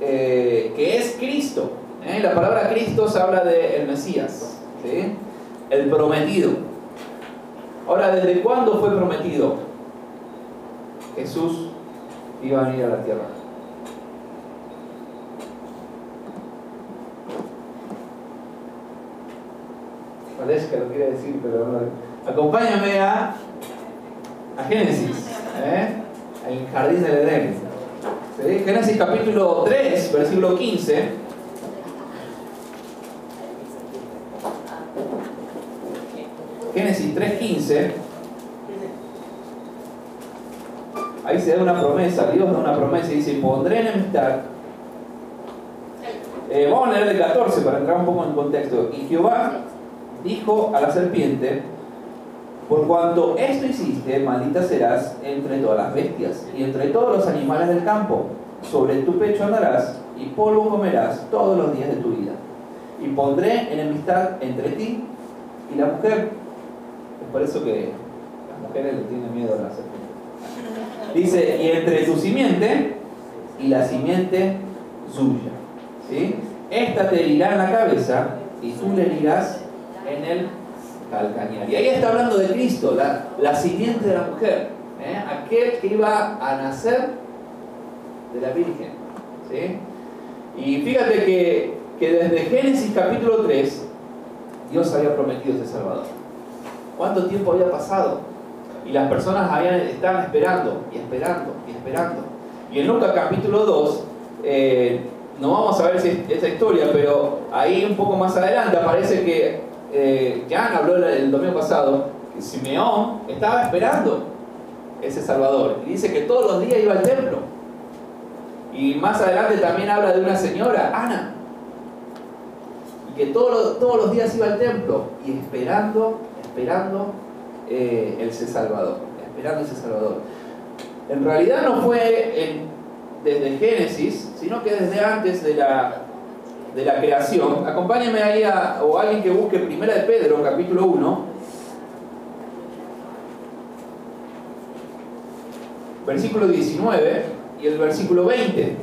eh, 0.00 0.72
que 0.76 0.96
es 0.96 1.16
Cristo. 1.18 1.72
¿eh? 2.06 2.20
La 2.22 2.36
palabra 2.36 2.70
Cristo 2.70 3.08
se 3.08 3.18
habla 3.18 3.42
del 3.42 3.88
Mesías, 3.88 4.60
el 5.70 5.90
prometido. 5.90 6.52
Ahora, 7.88 8.14
¿desde 8.14 8.42
cuándo 8.42 8.78
fue 8.78 8.90
prometido? 8.96 9.56
Jesús 11.16 11.70
iba 12.40 12.60
a 12.60 12.68
venir 12.70 12.84
a 12.84 12.88
la 12.90 13.02
tierra. 13.02 13.24
Parece 20.38 20.70
que 20.70 20.76
lo 20.76 20.86
quiere 20.86 21.10
decir, 21.10 21.40
pero 21.42 21.66
no. 21.66 22.30
Acompáñame 22.30 23.00
a, 23.00 23.34
a 24.56 24.64
Génesis, 24.68 25.28
¿eh? 25.64 25.88
el 26.48 26.68
jardín 26.68 27.02
del 27.02 27.12
Edén. 27.18 27.69
Génesis 28.42 28.96
capítulo 28.96 29.64
3, 29.64 30.12
versículo 30.14 30.56
15. 30.56 31.04
Génesis 36.74 37.14
3.15. 37.14 37.90
Ahí 41.24 41.38
se 41.38 41.54
da 41.54 41.62
una 41.62 41.78
promesa, 41.80 42.30
Dios 42.30 42.50
da 42.50 42.58
una 42.58 42.76
promesa 42.76 43.12
y 43.12 43.16
dice, 43.16 43.34
pondré 43.42 43.80
enemistad. 43.80 44.36
Eh, 46.50 46.68
vamos 46.70 46.88
a 46.88 46.92
leer 46.92 47.08
el 47.08 47.18
14 47.18 47.60
para 47.60 47.78
entrar 47.78 47.98
un 47.98 48.06
poco 48.06 48.24
en 48.24 48.32
contexto. 48.32 48.90
Y 48.92 49.06
Jehová 49.06 49.60
dijo 50.24 50.72
a 50.74 50.80
la 50.80 50.90
serpiente, 50.90 51.62
por 52.70 52.86
cuanto 52.86 53.36
esto 53.36 53.66
hiciste, 53.66 54.20
maldita 54.20 54.62
serás 54.62 55.16
entre 55.24 55.58
todas 55.58 55.76
las 55.76 55.92
bestias 55.92 56.46
y 56.56 56.62
entre 56.62 56.86
todos 56.90 57.16
los 57.16 57.26
animales 57.26 57.66
del 57.66 57.82
campo. 57.82 58.26
Sobre 58.62 59.02
tu 59.02 59.18
pecho 59.18 59.44
andarás 59.44 59.96
y 60.16 60.26
polvo 60.26 60.70
comerás 60.70 61.28
todos 61.32 61.58
los 61.58 61.76
días 61.76 61.88
de 61.88 61.96
tu 61.96 62.10
vida. 62.10 62.30
Y 63.02 63.08
pondré 63.08 63.72
enemistad 63.72 64.40
entre 64.40 64.68
ti 64.70 65.02
y 65.74 65.78
la 65.78 65.86
mujer. 65.86 66.30
Es 67.20 67.32
por 67.32 67.42
eso 67.42 67.64
que 67.64 67.90
las 68.48 68.68
mujeres 68.68 68.94
le 68.98 69.02
tienen 69.02 69.34
miedo 69.34 69.54
a 69.54 69.62
la 69.62 69.70
serpiente. 69.70 71.12
Dice, 71.12 71.60
y 71.60 71.70
entre 71.72 72.04
tu 72.04 72.14
simiente 72.16 72.94
y 73.58 73.66
la 73.66 73.84
simiente 73.84 74.58
suya. 75.12 75.50
¿Sí? 76.08 76.36
Esta 76.70 77.10
te 77.10 77.20
herirá 77.20 77.50
en 77.50 77.58
la 77.58 77.72
cabeza 77.72 78.28
y 78.62 78.70
tú 78.72 78.92
le 78.94 79.06
herirás 79.06 79.62
en 80.08 80.24
el 80.24 80.59
y 81.68 81.74
ahí 81.74 81.88
está 81.88 82.10
hablando 82.10 82.38
de 82.38 82.48
Cristo, 82.48 82.94
la, 82.96 83.30
la 83.38 83.54
simiente 83.54 84.06
de 84.08 84.14
la 84.14 84.22
mujer, 84.22 84.68
¿eh? 85.00 85.24
aquel 85.28 85.78
que 85.78 85.88
iba 85.88 86.38
a 86.40 86.56
nacer 86.56 87.10
de 88.32 88.40
la 88.40 88.50
Virgen. 88.52 89.00
Y 90.56 90.76
fíjate 90.82 91.24
que, 91.24 91.74
que 91.98 92.12
desde 92.12 92.38
Génesis 92.42 92.92
capítulo 92.94 93.38
3, 93.38 93.86
Dios 94.70 94.94
había 94.94 95.14
prometido 95.14 95.56
ese 95.56 95.72
Salvador. 95.72 96.04
¿Cuánto 96.96 97.26
tiempo 97.26 97.52
había 97.52 97.70
pasado? 97.70 98.20
Y 98.86 98.92
las 98.92 99.08
personas 99.08 99.50
habían, 99.50 99.74
estaban 99.80 100.24
esperando 100.24 100.84
y 100.92 100.98
esperando 100.98 101.54
y 101.66 101.70
esperando. 101.72 102.22
Y 102.72 102.78
en 102.80 102.86
Lucas 102.86 103.12
capítulo 103.14 103.64
2, 103.64 104.04
eh, 104.44 105.00
no 105.40 105.50
vamos 105.50 105.80
a 105.80 105.90
ver 105.90 106.00
si 106.00 106.24
esa 106.28 106.48
historia, 106.48 106.90
pero 106.92 107.40
ahí 107.52 107.84
un 107.84 107.96
poco 107.96 108.16
más 108.16 108.36
adelante 108.36 108.76
aparece 108.76 109.24
que 109.24 109.69
eh, 109.92 110.46
Jan 110.48 110.74
habló 110.74 110.96
el 111.06 111.30
domingo 111.30 111.54
pasado, 111.54 112.06
que 112.34 112.40
Simeón 112.40 113.22
estaba 113.28 113.62
esperando 113.62 114.24
ese 115.02 115.22
Salvador. 115.22 115.78
Y 115.86 115.90
dice 115.90 116.12
que 116.12 116.22
todos 116.22 116.52
los 116.52 116.66
días 116.66 116.80
iba 116.82 116.92
al 116.92 117.02
templo. 117.02 117.38
Y 118.72 118.94
más 118.94 119.20
adelante 119.20 119.58
también 119.58 119.90
habla 119.90 120.12
de 120.12 120.20
una 120.20 120.36
señora, 120.36 120.92
Ana, 120.94 121.34
y 123.10 123.18
que 123.18 123.26
todos 123.26 123.78
todos 123.80 123.96
los 123.96 124.12
días 124.12 124.34
iba 124.36 124.46
al 124.46 124.58
templo 124.58 125.04
y 125.26 125.32
esperando, 125.32 126.20
esperando 126.42 127.12
eh, 127.68 128.16
ese 128.20 128.46
Salvador, 128.46 128.98
esperando 129.26 129.62
ese 129.62 129.74
Salvador. 129.74 130.18
En 131.08 131.24
realidad 131.24 131.62
no 131.64 131.82
fue 131.82 132.68
desde 133.24 133.58
Génesis, 133.58 134.30
sino 134.38 134.62
que 134.62 134.70
desde 134.70 135.00
antes 135.00 135.42
de 135.42 135.54
la 135.54 136.02
de 136.74 136.84
la 136.84 136.98
creación, 136.98 137.66
acompáñame 137.66 138.22
ahí 138.22 138.42
a, 138.44 138.82
o 138.84 138.98
alguien 138.98 139.22
que 139.22 139.30
busque 139.30 139.58
Primera 139.58 139.94
de 139.94 140.02
Pedro, 140.02 140.42
capítulo 140.42 140.86
1, 140.86 141.24
versículo 146.06 146.48
19 146.48 147.24
y 147.62 147.66
el 147.66 147.78
versículo 147.78 148.24
20. 148.24 148.76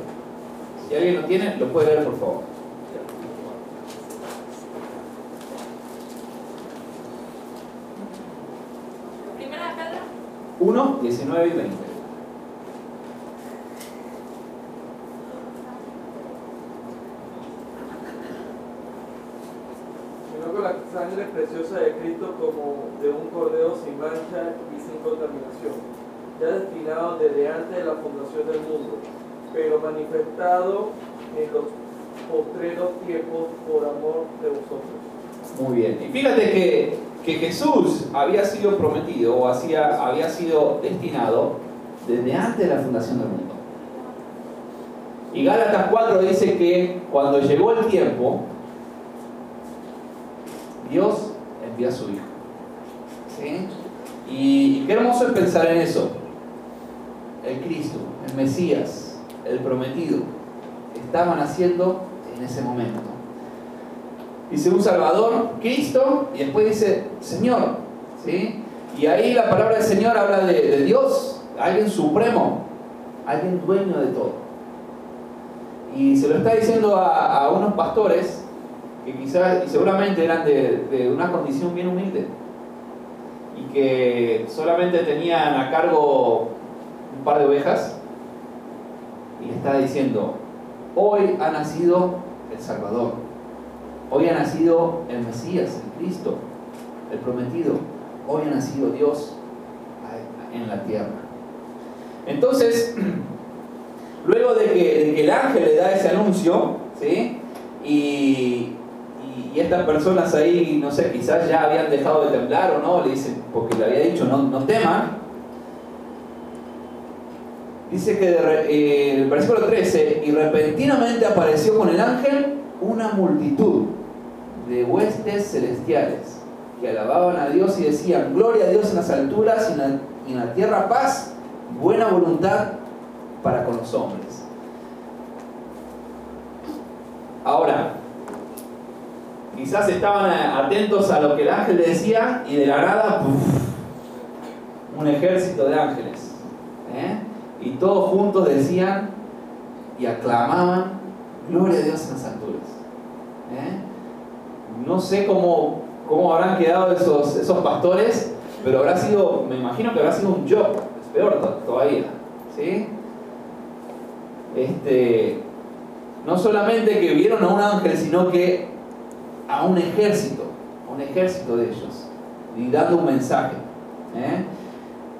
Si 0.88 0.94
alguien 0.94 1.16
lo 1.16 1.24
tiene, 1.24 1.56
lo 1.56 1.68
puede 1.68 1.94
ver 1.94 2.04
por 2.04 2.18
favor. 2.18 2.40
Primera 9.36 9.74
1, 10.60 10.98
19 11.02 11.46
y 11.46 11.50
20. 11.50 11.88
sino 20.38 20.52
con 20.52 20.62
la 20.62 20.70
sangre 21.08 21.24
preciosa 21.32 21.80
de 21.80 21.92
Cristo 21.92 22.34
como 22.38 22.90
de 23.00 23.10
un 23.10 23.28
cordero 23.28 23.76
sin 23.82 23.98
mancha 23.98 24.54
y 24.74 24.80
sin 24.80 25.00
contaminación, 25.00 25.80
ya 26.40 26.46
destinado 26.46 27.18
desde 27.18 27.48
antes 27.48 27.76
de 27.76 27.84
la 27.84 27.94
fundación 27.94 28.46
del 28.46 28.60
mundo, 28.60 28.98
pero 29.52 29.80
manifestado 29.80 30.90
en 31.36 31.52
los 31.52 31.64
postreros 32.28 32.90
tiempos 33.06 33.46
por 33.66 33.84
amor 33.84 34.26
de 34.42 34.48
vosotros. 34.48 34.98
Muy 35.60 35.76
bien. 35.76 35.98
Y 36.02 36.12
fíjate 36.12 36.50
que, 36.50 36.98
que 37.24 37.32
Jesús 37.34 38.06
había 38.12 38.44
sido 38.44 38.76
prometido 38.76 39.36
o 39.36 39.48
hacía, 39.48 40.04
había 40.04 40.28
sido 40.28 40.80
destinado 40.82 41.56
desde 42.06 42.34
antes 42.34 42.68
de 42.68 42.74
la 42.74 42.82
fundación 42.82 43.18
del 43.20 43.28
mundo. 43.28 43.54
Y 45.32 45.44
Gálatas 45.44 45.86
4 45.90 46.22
dice 46.22 46.58
que 46.58 47.00
cuando 47.10 47.40
llegó 47.40 47.72
el 47.72 47.86
tiempo, 47.86 48.42
Dios 50.90 51.32
envía 51.64 51.88
a 51.88 51.92
su 51.92 52.04
Hijo. 52.04 52.24
¿Sí? 53.38 53.68
Y, 54.30 54.86
qué 54.86 54.92
hermoso 54.92 55.28
es 55.28 55.32
pensar 55.32 55.66
en 55.66 55.78
eso. 55.78 56.10
El 57.44 57.60
Cristo, 57.60 57.98
el 58.28 58.34
Mesías, 58.34 59.18
el 59.44 59.60
prometido, 59.60 60.18
estaba 60.94 61.34
naciendo 61.34 62.02
en 62.36 62.44
ese 62.44 62.62
momento. 62.62 63.00
Dice 64.50 64.70
un 64.70 64.82
Salvador, 64.82 65.50
Cristo, 65.60 66.28
y 66.34 66.38
después 66.38 66.68
dice 66.68 67.04
Señor. 67.20 67.76
¿sí? 68.24 68.62
Y 68.98 69.06
ahí 69.06 69.34
la 69.34 69.48
palabra 69.48 69.76
del 69.76 69.84
Señor 69.84 70.16
habla 70.16 70.40
de, 70.40 70.84
Dios, 70.84 71.42
alguien 71.58 71.88
supremo, 71.88 72.62
alguien 73.26 73.64
dueño 73.64 73.98
de 73.98 74.06
todo. 74.08 74.32
Y 75.96 76.16
se 76.16 76.28
lo 76.28 76.36
está 76.36 76.54
diciendo 76.54 76.96
a 76.96 77.50
unos 77.50 77.74
pastores 77.74 78.37
que 79.12 79.18
quizás 79.18 79.64
y 79.66 79.68
seguramente 79.68 80.24
eran 80.24 80.44
de, 80.44 80.86
de, 80.90 81.10
una 81.10 81.32
condición 81.32 81.74
bien 81.74 81.88
humilde 81.88 82.26
y 83.56 83.72
que 83.72 84.46
solamente 84.48 84.98
tenían 84.98 85.58
a 85.58 85.70
cargo 85.70 86.48
un 87.16 87.24
par 87.24 87.38
de 87.38 87.46
ovejas 87.46 87.98
y 89.42 89.46
le 89.46 89.54
está 89.54 89.78
diciendo, 89.78 90.34
hoy 90.94 91.36
ha 91.40 91.50
nacido 91.50 92.16
el 92.52 92.60
Salvador, 92.60 93.14
hoy 94.10 94.28
ha 94.28 94.34
nacido 94.34 95.02
el 95.08 95.24
Mesías, 95.24 95.80
el 95.84 96.04
Cristo, 96.04 96.36
el 97.10 97.18
prometido, 97.18 97.74
hoy 98.26 98.42
ha 98.46 98.54
nacido 98.54 98.90
Dios 98.90 99.34
en 100.52 100.68
la 100.68 100.82
tierra. 100.84 101.08
Entonces, 102.26 102.94
luego 104.26 104.54
de 104.54 104.66
que, 104.66 105.04
de 105.06 105.14
que 105.14 105.24
el 105.24 105.30
ángel 105.30 105.64
le 105.64 105.76
da 105.76 105.92
ese 105.92 106.08
anuncio, 106.08 106.76
¿sí? 107.00 107.38
Y, 107.84 108.77
y 109.54 109.60
estas 109.60 109.84
personas 109.84 110.34
ahí, 110.34 110.78
no 110.82 110.90
sé, 110.90 111.12
quizás 111.12 111.48
ya 111.48 111.64
habían 111.64 111.90
dejado 111.90 112.24
de 112.24 112.38
temblar 112.38 112.72
o 112.72 112.78
no, 112.80 113.04
le 113.04 113.10
dicen, 113.10 113.42
porque 113.52 113.76
le 113.76 113.84
había 113.84 114.00
dicho, 114.00 114.24
no, 114.24 114.38
no 114.38 114.64
teman. 114.64 115.18
Dice 117.90 118.18
que 118.18 118.28
eh, 118.30 119.16
el 119.16 119.30
versículo 119.30 119.66
13, 119.66 120.22
y 120.24 120.30
repentinamente 120.30 121.24
apareció 121.24 121.78
con 121.78 121.88
el 121.88 121.98
ángel 121.98 122.58
una 122.80 123.12
multitud 123.12 123.86
de 124.68 124.84
huestes 124.84 125.50
celestiales 125.50 126.38
que 126.80 126.90
alababan 126.90 127.36
a 127.36 127.48
Dios 127.48 127.78
y 127.80 127.84
decían, 127.84 128.34
gloria 128.34 128.66
a 128.66 128.68
Dios 128.68 128.90
en 128.90 128.96
las 128.96 129.10
alturas 129.10 129.74
y 130.26 130.32
en 130.32 130.38
la 130.38 130.52
tierra 130.54 130.88
paz, 130.88 131.32
buena 131.80 132.08
voluntad 132.08 132.72
para 133.42 133.64
con 133.64 133.78
los 133.78 133.92
hombres. 133.94 134.44
Ahora, 137.44 137.94
quizás 139.58 139.88
estaban 139.88 140.30
atentos 140.30 141.10
a 141.10 141.20
lo 141.20 141.36
que 141.36 141.42
el 141.42 141.48
ángel 141.48 141.76
le 141.76 141.88
decía 141.88 142.44
y 142.48 142.56
de 142.56 142.66
la 142.66 142.80
nada, 142.80 143.22
un 144.96 145.06
ejército 145.06 145.68
de 145.68 145.78
ángeles. 145.78 146.36
¿eh? 146.94 147.18
Y 147.60 147.70
todos 147.72 148.10
juntos 148.10 148.48
decían 148.48 149.10
y 149.98 150.06
aclamaban, 150.06 151.00
gloria 151.50 151.80
a 151.80 151.82
Dios 151.82 152.06
en 152.06 152.12
las 152.14 152.24
alturas. 152.24 152.68
¿eh? 153.52 153.82
No 154.86 155.00
sé 155.00 155.26
cómo, 155.26 155.82
cómo 156.08 156.34
habrán 156.34 156.56
quedado 156.58 156.92
esos, 156.92 157.36
esos 157.36 157.58
pastores, 157.58 158.34
pero 158.64 158.78
habrá 158.78 158.96
sido, 158.96 159.44
me 159.48 159.56
imagino 159.56 159.92
que 159.92 159.98
habrá 159.98 160.12
sido 160.12 160.30
un 160.30 160.46
shock, 160.46 160.76
es 161.02 161.08
peor 161.12 161.40
todavía. 161.66 162.04
Este, 164.56 165.40
no 166.26 166.36
solamente 166.36 166.98
que 166.98 167.14
vieron 167.14 167.42
a 167.44 167.48
un 167.48 167.60
ángel, 167.60 167.96
sino 167.96 168.30
que 168.30 168.77
a 169.48 169.64
un 169.64 169.78
ejército, 169.78 170.44
a 170.86 170.94
un 170.94 171.00
ejército 171.00 171.56
de 171.56 171.64
ellos, 171.64 172.08
y 172.56 172.70
dando 172.70 172.98
un 172.98 173.06
mensaje. 173.06 173.56
¿eh? 174.14 174.44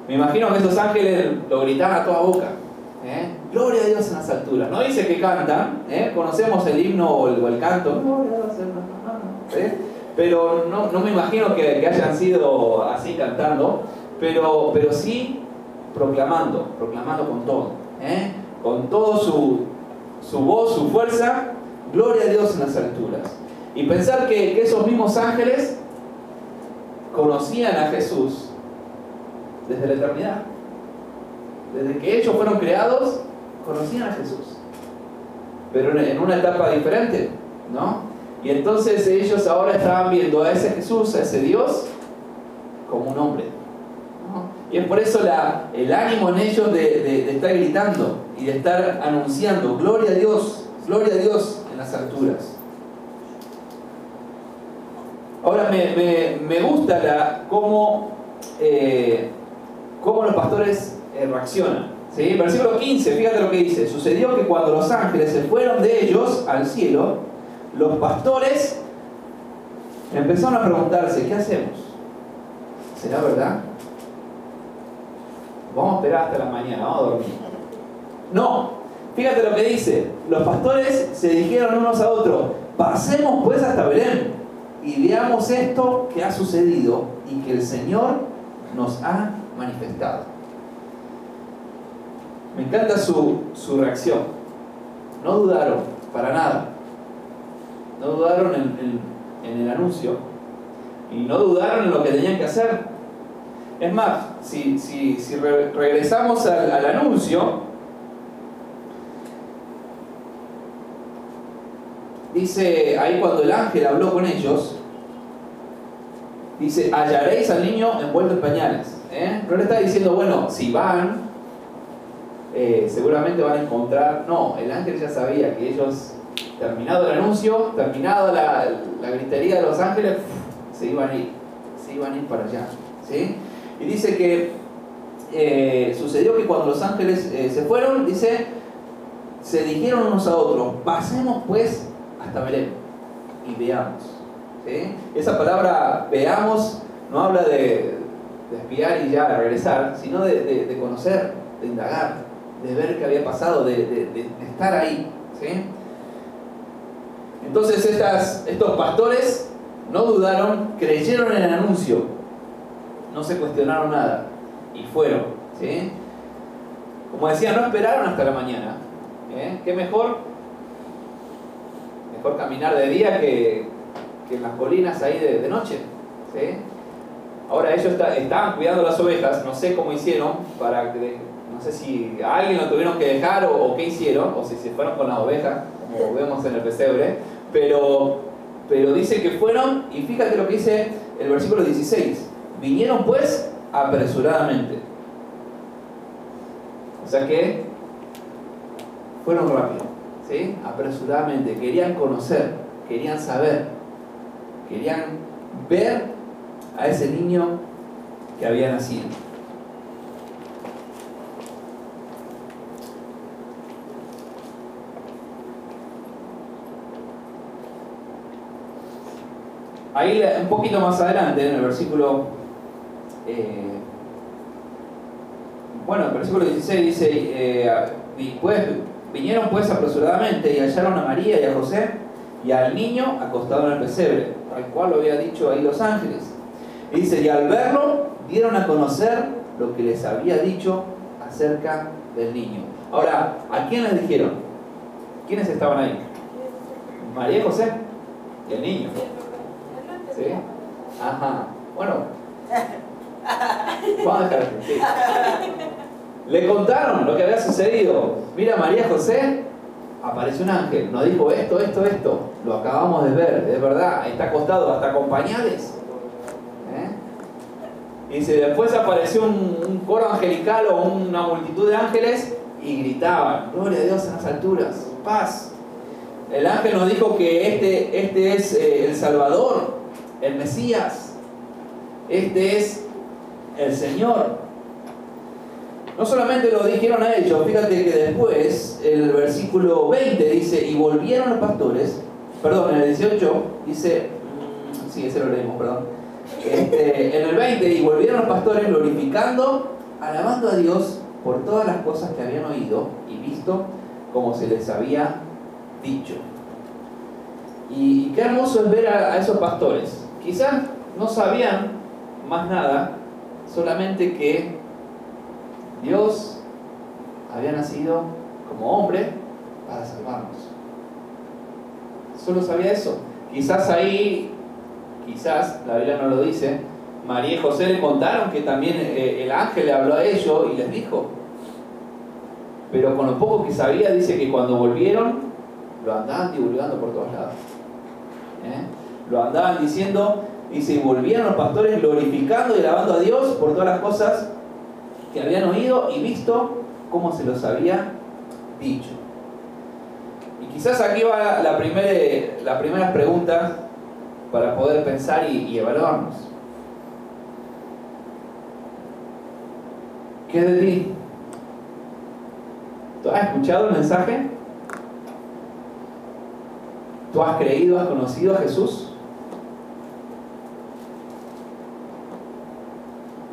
Me 0.07 0.15
imagino 0.15 0.53
que 0.53 0.59
esos 0.59 0.77
ángeles 0.77 1.31
lo 1.49 1.63
gritaban 1.63 2.03
a 2.03 2.05
toda 2.05 2.21
boca. 2.21 2.49
¿eh? 3.05 3.31
Gloria 3.53 3.83
a 3.83 3.87
Dios 3.87 4.09
en 4.09 4.15
las 4.15 4.29
alturas. 4.29 4.71
No 4.71 4.83
dice 4.83 5.07
que 5.07 5.21
cantan, 5.21 5.85
¿eh? 5.89 6.13
conocemos 6.15 6.67
el 6.67 6.85
himno 6.85 7.09
o 7.09 7.49
el, 7.49 7.59
canto, 7.59 8.03
pero 10.15 10.67
no, 10.69 11.01
me 11.01 11.13
imagino 11.13 11.55
que, 11.55 11.81
que, 11.81 11.87
hayan 11.87 12.15
sido 12.15 12.83
así 12.83 13.15
cantando, 13.15 13.83
pero, 14.21 14.73
pero 14.75 14.93
sí 14.93 15.43
proclamando, 15.95 16.67
proclamando 16.77 17.29
con 17.29 17.47
todo, 17.47 17.71
con 18.63 18.89
todo 18.89 19.17
su, 19.17 19.61
su 20.21 20.41
voz, 20.41 20.75
su 20.75 20.89
fuerza, 20.89 21.53
gloria 21.93 22.23
a 22.25 22.27
Dios 22.27 22.55
en 22.55 22.61
las 22.61 22.77
alturas. 22.77 23.39
Y 23.75 23.85
pensar 23.85 24.29
que, 24.29 24.61
esos 24.61 24.87
mismos 24.87 25.17
ángeles 25.17 25.77
conocían 27.15 27.77
a 27.77 27.89
Jesús 27.89 28.51
desde 29.69 29.87
la 29.87 29.95
eternidad. 29.95 30.43
Desde 31.75 31.99
que 31.99 32.19
ellos 32.19 32.35
fueron 32.35 32.59
creados, 32.59 33.21
conocían 33.65 34.09
a 34.09 34.13
Jesús. 34.13 34.57
Pero 35.73 35.99
en 35.99 36.19
una 36.19 36.37
etapa 36.37 36.71
diferente, 36.71 37.31
¿no? 37.73 38.09
Y 38.43 38.51
entonces 38.51 39.07
ellos 39.07 39.47
ahora 39.47 39.73
estaban 39.73 40.11
viendo 40.11 40.43
a 40.43 40.53
ese 40.53 40.71
Jesús, 40.71 41.15
a 41.15 41.23
ese 41.23 41.41
Dios, 41.41 41.87
como 42.89 43.11
un 43.11 43.19
hombre. 43.19 43.45
Y 44.71 44.79
es 44.79 44.87
por 44.87 44.99
eso 44.99 45.23
la, 45.23 45.71
el 45.73 45.93
ánimo 45.93 46.31
en 46.31 46.39
ellos 46.39 46.73
de 46.73 47.31
estar 47.31 47.55
gritando 47.55 48.19
y 48.39 48.47
de 48.47 48.59
estar 48.59 49.01
anunciando, 49.03 49.77
gloria 49.77 50.11
a 50.11 50.15
Dios, 50.15 50.67
gloria 50.87 51.15
a 51.15 51.17
Dios 51.17 51.63
en 51.73 51.79
las 51.79 51.95
alturas. 51.95 52.58
Ahora 55.49 55.71
me, 55.71 56.61
gusta 56.61 57.47
eh, 58.61 59.31
cómo 60.03 60.23
los 60.23 60.35
pastores 60.35 60.99
eh, 61.17 61.27
reaccionan. 61.27 61.87
¿sí? 62.15 62.35
Versículo 62.35 62.79
15, 62.79 63.17
fíjate 63.17 63.41
lo 63.41 63.51
que 63.51 63.57
dice. 63.57 63.89
Sucedió 63.89 64.37
que 64.37 64.43
cuando 64.43 64.73
los 64.73 64.91
ángeles 64.91 65.33
se 65.33 65.45
fueron 65.45 65.83
de 65.83 66.05
ellos 66.05 66.45
al 66.47 66.67
cielo, 66.67 67.21
los 67.79 67.97
pastores 67.97 68.83
empezaron 70.15 70.57
a 70.57 70.65
preguntarse, 70.67 71.27
¿qué 71.27 71.35
hacemos? 71.35 71.79
¿Será 73.01 73.23
verdad? 73.23 73.61
Vamos 75.75 75.95
a 75.95 75.97
esperar 75.97 76.25
hasta 76.27 76.39
la 76.45 76.51
mañana, 76.51 76.85
vamos 76.85 76.99
a 76.99 77.03
dormir. 77.05 77.27
No, 78.35 78.71
fíjate 79.17 79.43
lo 79.45 79.55
que 79.55 79.63
dice. 79.63 80.11
Los 80.29 80.43
pastores 80.43 81.09
se 81.15 81.29
dijeron 81.31 81.79
unos 81.79 82.03
a 82.03 82.11
otros, 82.11 82.51
pasemos 82.77 83.45
pues 83.47 83.63
hasta 83.63 83.89
Belén 83.89 84.38
y 84.83 85.09
veamos 85.09 85.51
esto 85.51 86.09
que 86.15 86.25
ha 86.25 86.33
sucedido 86.33 87.07
y 87.29 87.41
que 87.41 87.53
el 87.53 87.63
Señor 87.63 88.21
nos 88.77 89.03
ha 89.03 89.31
manifestado. 89.57 90.25
Me 92.57 92.65
encanta 92.65 92.97
su, 92.99 93.43
su 93.55 93.79
reacción. 93.81 94.19
No 95.25 95.39
dudaron 95.39 95.79
para 96.13 96.33
nada. 96.33 96.69
No 98.01 98.07
dudaron 98.09 98.55
en, 98.55 99.01
el 99.45 99.71
anuncio. 99.71 100.17
Y 101.13 101.21
no 101.21 101.39
dudaron 101.39 101.85
en 101.85 101.91
lo 101.91 102.03
que 102.03 102.11
tenían 102.11 102.39
que 102.39 102.45
hacer. 102.45 102.87
Es 103.81 103.93
más, 103.93 104.27
si, 104.43 104.79
si, 104.79 105.17
si 105.17 105.37
re, 105.37 105.73
regresamos 105.73 106.47
al 106.47 106.85
anuncio, 106.85 107.68
dice 112.41 112.99
ahí 112.99 113.21
cuando 113.21 113.43
el 113.43 113.53
ángel 113.53 113.87
habló 113.87 114.13
con 114.13 114.27
ellos, 114.27 114.77
dice, 116.59 116.91
hallaréis 116.93 117.51
al 117.51 117.65
niño 117.65 118.01
envuelto 118.01 118.35
en 118.35 118.41
pañales. 118.41 118.97
¿eh? 119.13 119.43
No 119.49 119.57
le 119.57 119.63
está 119.65 119.81
diciendo, 119.81 120.15
bueno, 120.15 120.49
si 120.51 120.73
van, 120.73 121.29
eh, 122.55 122.91
seguramente 122.93 123.43
van 123.43 123.59
a 123.59 123.63
encontrar, 123.63 124.25
no, 124.27 124.57
el 124.59 124.71
ángel 124.71 124.99
ya 125.01 125.09
sabía 125.09 125.57
que 125.57 125.71
ellos, 125.71 126.15
terminado 126.59 127.11
el 127.11 127.19
anuncio, 127.19 127.73
terminado 127.77 128.33
la, 128.33 128.69
la 129.01 129.11
gritería 129.11 129.57
de 129.57 129.63
los 129.63 129.79
ángeles, 129.79 130.19
se 130.73 130.87
iban 130.87 131.11
a 131.11 131.15
ir, 131.15 131.31
se 131.85 131.95
iban 131.95 132.13
a 132.13 132.17
ir 132.17 132.27
para 132.27 132.45
allá. 132.45 132.67
¿sí? 133.09 133.37
Y 133.81 133.85
dice 133.85 134.17
que 134.17 134.53
eh, 135.33 135.97
sucedió 135.99 136.37
que 136.37 136.47
cuando 136.47 136.67
los 136.67 136.83
ángeles 136.83 137.31
eh, 137.33 137.51
se 137.53 137.63
fueron, 137.63 138.07
dice, 138.07 138.47
se 139.43 139.63
dijeron 139.65 140.07
unos 140.07 140.27
a 140.27 140.37
otros, 140.37 140.75
pasemos 140.85 141.45
pues 141.47 141.88
hasta 142.29 142.41
Belén 142.45 142.71
y 143.47 143.55
veamos. 143.55 144.03
Esa 145.15 145.39
palabra 145.39 146.09
veamos 146.11 146.83
no 147.11 147.21
habla 147.21 147.43
de, 147.43 147.99
de 148.51 148.57
espiar 148.59 149.07
y 149.07 149.11
ya 149.11 149.27
regresar, 149.39 149.97
sino 149.97 150.25
de, 150.25 150.67
de- 150.67 150.79
conocer, 150.79 151.33
de 151.61 151.67
indagar, 151.67 152.17
de 152.63 152.75
ver 152.75 152.99
qué 152.99 153.05
había 153.05 153.25
pasado, 153.25 153.65
de, 153.65 154.19
estar 154.51 154.75
ahí. 154.75 155.11
Entonces 157.47 157.85
estas, 157.87 158.45
estos 158.47 158.77
pastores 158.77 159.51
no 159.91 160.03
dudaron, 160.05 160.75
creyeron 160.79 161.33
en 161.35 161.43
el 161.45 161.55
anuncio, 161.55 162.05
no 163.15 163.25
se 163.25 163.39
cuestionaron 163.39 163.91
nada 163.91 164.27
y 164.75 164.85
fueron. 164.85 165.23
Como 167.11 167.27
decía, 167.29 167.53
no 167.53 167.65
esperaron 167.67 168.07
hasta 168.07 168.23
la 168.25 168.33
mañana. 168.33 168.77
¿eh? 169.35 169.61
¿Qué 169.65 169.73
mejor? 169.73 170.28
Mejor 172.19 172.37
caminar 172.37 172.77
de 172.77 172.89
día 172.91 173.21
que, 173.21 173.67
que 174.29 174.35
en 174.37 174.43
las 174.43 174.53
colinas 174.53 175.03
ahí 175.03 175.19
de, 175.19 175.39
de 175.41 175.49
noche. 175.49 175.79
¿sí? 176.35 176.57
Ahora 177.51 177.73
ellos 177.75 177.87
está- 177.87 178.17
estaban 178.17 178.57
cuidando 178.57 178.83
las 178.83 178.99
ovejas, 179.01 179.45
no 179.45 179.55
sé 179.55 179.75
cómo 179.75 179.93
hicieron 179.93 180.33
para 180.59 180.93
que, 180.93 181.17
no 181.55 181.61
sé 181.61 181.73
si 181.73 182.19
a 182.23 182.37
alguien 182.37 182.59
lo 182.59 182.69
tuvieron 182.69 182.99
que 182.99 183.15
dejar 183.15 183.45
o, 183.47 183.57
o 183.65 183.77
qué 183.77 183.85
hicieron, 183.87 184.35
o 184.37 184.45
si 184.45 184.55
se 184.57 184.71
fueron 184.71 184.97
con 184.99 185.09
las 185.09 185.19
ovejas, 185.19 185.61
como 185.91 186.13
vemos 186.15 186.45
en 186.45 186.55
el 186.57 186.61
pesebre, 186.61 187.17
pero, 187.53 188.19
pero 188.69 188.93
dice 188.93 189.23
que 189.23 189.31
fueron, 189.39 189.87
y 189.93 190.03
fíjate 190.03 190.37
lo 190.37 190.47
que 190.47 190.55
dice 190.55 190.89
el 191.19 191.31
versículo 191.31 191.63
16, 191.65 192.29
vinieron 192.61 193.05
pues 193.05 193.51
apresuradamente. 193.73 194.79
O 197.07 197.09
sea 197.11 197.27
que 197.27 197.63
fueron 199.25 199.49
rápido, 199.49 199.85
¿sí? 200.29 200.55
apresuradamente, 200.65 201.55
querían 201.55 201.95
conocer, 201.95 202.53
querían 202.89 203.19
saber, 203.19 203.67
querían 204.69 205.19
ver 205.69 206.05
a 206.77 206.87
ese 206.87 207.11
niño 207.11 207.61
que 208.39 208.47
había 208.47 208.71
nacido. 208.71 209.05
Ahí 219.95 220.23
un 220.41 220.49
poquito 220.49 220.79
más 220.79 221.01
adelante, 221.01 221.49
en 221.49 221.57
el 221.57 221.61
versículo, 221.63 222.27
eh, 223.27 223.73
bueno, 225.85 226.05
el 226.07 226.15
versículo 226.15 226.45
16 226.45 226.87
dice, 226.87 227.09
eh, 227.13 227.71
pues, 228.41 228.63
vinieron 229.13 229.49
pues 229.51 229.71
apresuradamente 229.71 230.55
y 230.55 230.61
hallaron 230.61 230.99
a 230.99 231.03
María 231.03 231.41
y 231.41 231.45
a 231.45 231.55
José 231.55 231.91
y 232.45 232.53
al 232.53 232.75
niño 232.75 233.19
acostado 233.21 233.67
en 233.67 233.73
el 233.75 233.81
pesebre, 233.81 234.35
al 234.55 234.67
cual 234.67 234.91
lo 234.91 234.97
había 234.97 235.17
dicho 235.17 235.51
ahí 235.51 235.63
los 235.63 235.81
ángeles. 235.81 236.35
Y 236.93 237.01
dice, 237.01 237.21
y 237.23 237.29
al 237.29 237.49
verlo, 237.49 238.07
dieron 238.29 238.57
a 238.57 238.67
conocer 238.67 239.27
lo 239.59 239.75
que 239.75 239.83
les 239.83 240.05
había 240.05 240.39
dicho 240.39 240.85
acerca 241.27 241.89
del 242.17 242.33
niño. 242.33 242.61
Ahora, 242.93 243.39
¿a 243.51 243.69
quién 243.69 243.85
les 243.85 244.01
dijeron? 244.01 244.33
¿Quiénes 245.27 245.49
estaban 245.49 245.79
ahí? 245.79 245.99
María 247.15 247.39
y 247.39 247.43
José 247.43 247.73
y 248.49 248.55
el 248.55 248.63
niño. 248.63 248.89
¿Sí? 250.17 250.25
Ajá. 251.03 251.47
Bueno. 251.77 251.95
Vamos 254.05 254.21
a 254.21 254.25
dejar 254.25 254.49
sí. 254.67 254.81
Le 256.29 256.47
contaron 256.47 257.07
lo 257.07 257.17
que 257.17 257.25
había 257.25 257.41
sucedido. 257.41 258.28
Mira, 258.39 258.55
María 258.55 258.87
José, 258.89 259.43
apareció 260.01 260.45
un 260.45 260.51
ángel, 260.51 260.93
nos 260.93 261.05
dijo 261.07 261.33
esto, 261.33 261.59
esto, 261.59 261.85
esto. 261.85 262.21
Lo 262.47 262.59
acabamos 262.59 263.07
de 263.07 263.11
ver, 263.11 263.51
es 263.53 263.61
verdad, 263.61 264.09
está 264.09 264.27
acostado 264.27 264.73
hasta 264.75 264.95
con 264.95 265.09
pañales. 265.09 265.75
¿Eh? 266.73 266.89
Y 268.11 268.19
dice, 268.21 268.37
después 268.37 268.73
apareció 268.75 269.25
un, 269.25 269.59
un 269.69 269.79
coro 269.79 270.09
angelical 270.09 270.67
o 270.71 270.83
una 270.83 271.23
multitud 271.23 271.69
de 271.69 271.75
ángeles 271.75 272.37
y 272.63 272.81
gritaban, 272.81 273.51
gloria 273.53 273.81
a 273.81 273.83
Dios 273.83 274.07
en 274.07 274.13
las 274.13 274.25
alturas, 274.25 274.87
paz. 275.03 275.51
El 276.33 276.47
ángel 276.47 276.75
nos 276.75 276.89
dijo 276.89 277.17
que 277.17 277.55
este, 277.55 278.05
este 278.05 278.37
es 278.37 278.55
eh, 278.55 278.85
el 278.87 278.95
Salvador, 278.95 279.79
el 280.21 280.37
Mesías. 280.37 281.17
Este 282.09 282.57
es 282.57 282.87
el 283.59 283.75
Señor. 283.75 284.48
No 285.99 286.07
solamente 286.07 286.53
lo 286.53 286.63
dijeron 286.65 287.03
a 287.03 287.13
ellos, 287.17 287.45
fíjate 287.45 287.85
que 287.85 287.91
después 287.91 288.81
el 288.85 289.13
versículo 289.13 289.89
20 289.89 290.31
dice, 290.31 290.65
y 290.65 290.77
volvieron 290.77 291.31
los 291.31 291.39
pastores, 291.41 292.01
perdón, 292.41 292.77
en 292.77 292.83
el 292.83 292.97
18 292.97 293.43
dice, 293.67 294.07
mm, 294.07 294.91
sí, 294.91 295.07
ese 295.09 295.19
lo 295.19 295.33
leímos, 295.33 295.57
perdón. 295.57 295.87
Este, 296.45 297.19
en 297.21 297.29
el 297.31 297.35
20, 297.35 297.69
y 297.69 297.85
volvieron 297.85 298.19
los 298.19 298.29
pastores 298.29 298.69
glorificando, 298.69 299.73
alabando 300.01 300.49
a 300.51 300.57
Dios 300.57 301.01
por 301.25 301.45
todas 301.45 301.67
las 301.67 301.79
cosas 301.79 302.13
que 302.13 302.23
habían 302.23 302.45
oído 302.45 302.87
y 303.11 303.17
visto 303.17 303.65
como 304.13 304.33
se 304.33 304.47
les 304.47 304.71
había 304.71 305.17
dicho. 305.83 306.15
Y 307.71 308.11
qué 308.11 308.21
hermoso 308.21 308.65
es 308.65 308.71
ver 308.71 308.87
a, 308.87 309.15
a 309.15 309.19
esos 309.19 309.39
pastores. 309.39 310.05
Quizás 310.23 310.63
no 310.97 311.09
sabían 311.09 311.73
más 312.29 312.49
nada, 312.49 312.99
solamente 313.53 314.17
que 314.17 314.58
Dios 315.83 316.41
había 317.35 317.53
nacido 317.53 318.03
como 318.49 318.79
hombre 318.79 319.11
para 319.69 319.85
salvarnos. 319.85 320.37
Solo 322.17 322.43
sabía 322.43 322.73
eso. 322.73 322.99
Quizás 323.33 323.71
ahí, 323.71 324.31
quizás, 325.07 325.61
la 325.67 325.77
Biblia 325.77 325.99
no 326.03 326.09
lo 326.09 326.23
dice, 326.23 326.61
María 327.07 327.35
y 327.35 327.39
José 327.39 327.69
le 327.69 327.81
contaron 327.81 328.31
que 328.31 328.41
también 328.41 328.77
eh, 328.77 329.25
el 329.25 329.31
ángel 329.31 329.67
le 329.67 329.73
habló 329.73 329.95
a 329.95 330.05
ellos 330.05 330.47
y 330.53 330.57
les 330.57 330.71
dijo. 330.71 331.07
Pero 332.73 332.97
con 332.97 333.07
lo 333.07 333.19
poco 333.19 333.47
que 333.47 333.53
sabía, 333.53 333.93
dice 333.93 334.19
que 334.19 334.31
cuando 334.31 334.57
volvieron, 334.57 335.21
lo 335.85 335.95
andaban 335.95 336.33
divulgando 336.33 336.77
por 336.77 336.93
todos 336.93 337.13
lados. 337.13 337.35
¿Eh? 338.45 338.63
Lo 339.11 339.23
andaban 339.23 339.61
diciendo, 339.61 340.25
dice, 340.51 340.75
y 340.75 340.79
volvieron 340.79 341.27
los 341.27 341.35
pastores 341.35 341.81
glorificando 341.81 342.57
y 342.57 342.61
alabando 342.61 342.95
a 342.95 343.01
Dios 343.01 343.37
por 343.37 343.53
todas 343.53 343.67
las 343.67 343.81
cosas 343.81 344.33
habían 345.21 345.49
oído 345.49 345.91
y 345.95 346.03
visto 346.03 346.63
como 346.91 347.13
se 347.13 347.25
los 347.25 347.45
había 347.45 347.93
dicho. 348.61 348.91
Y 350.41 350.47
quizás 350.47 350.81
aquí 350.81 351.03
va 351.03 351.43
la 351.43 351.59
primera, 351.59 352.43
la 352.45 352.59
primera 352.59 352.93
pregunta 352.93 353.57
para 354.33 354.57
poder 354.57 354.85
pensar 354.85 355.29
y, 355.31 355.39
y 355.45 355.59
evaluarnos. 355.59 356.15
¿Qué 360.31 360.43
de 360.43 360.61
ti? 360.61 360.93
¿Tú 363.03 363.11
has 363.11 363.25
escuchado 363.25 363.69
el 363.69 363.75
mensaje? 363.75 364.29
¿Tú 367.13 367.23
has 367.23 367.37
creído, 367.39 367.81
has 367.81 367.89
conocido 367.89 368.35
a 368.35 368.39
Jesús? 368.39 368.93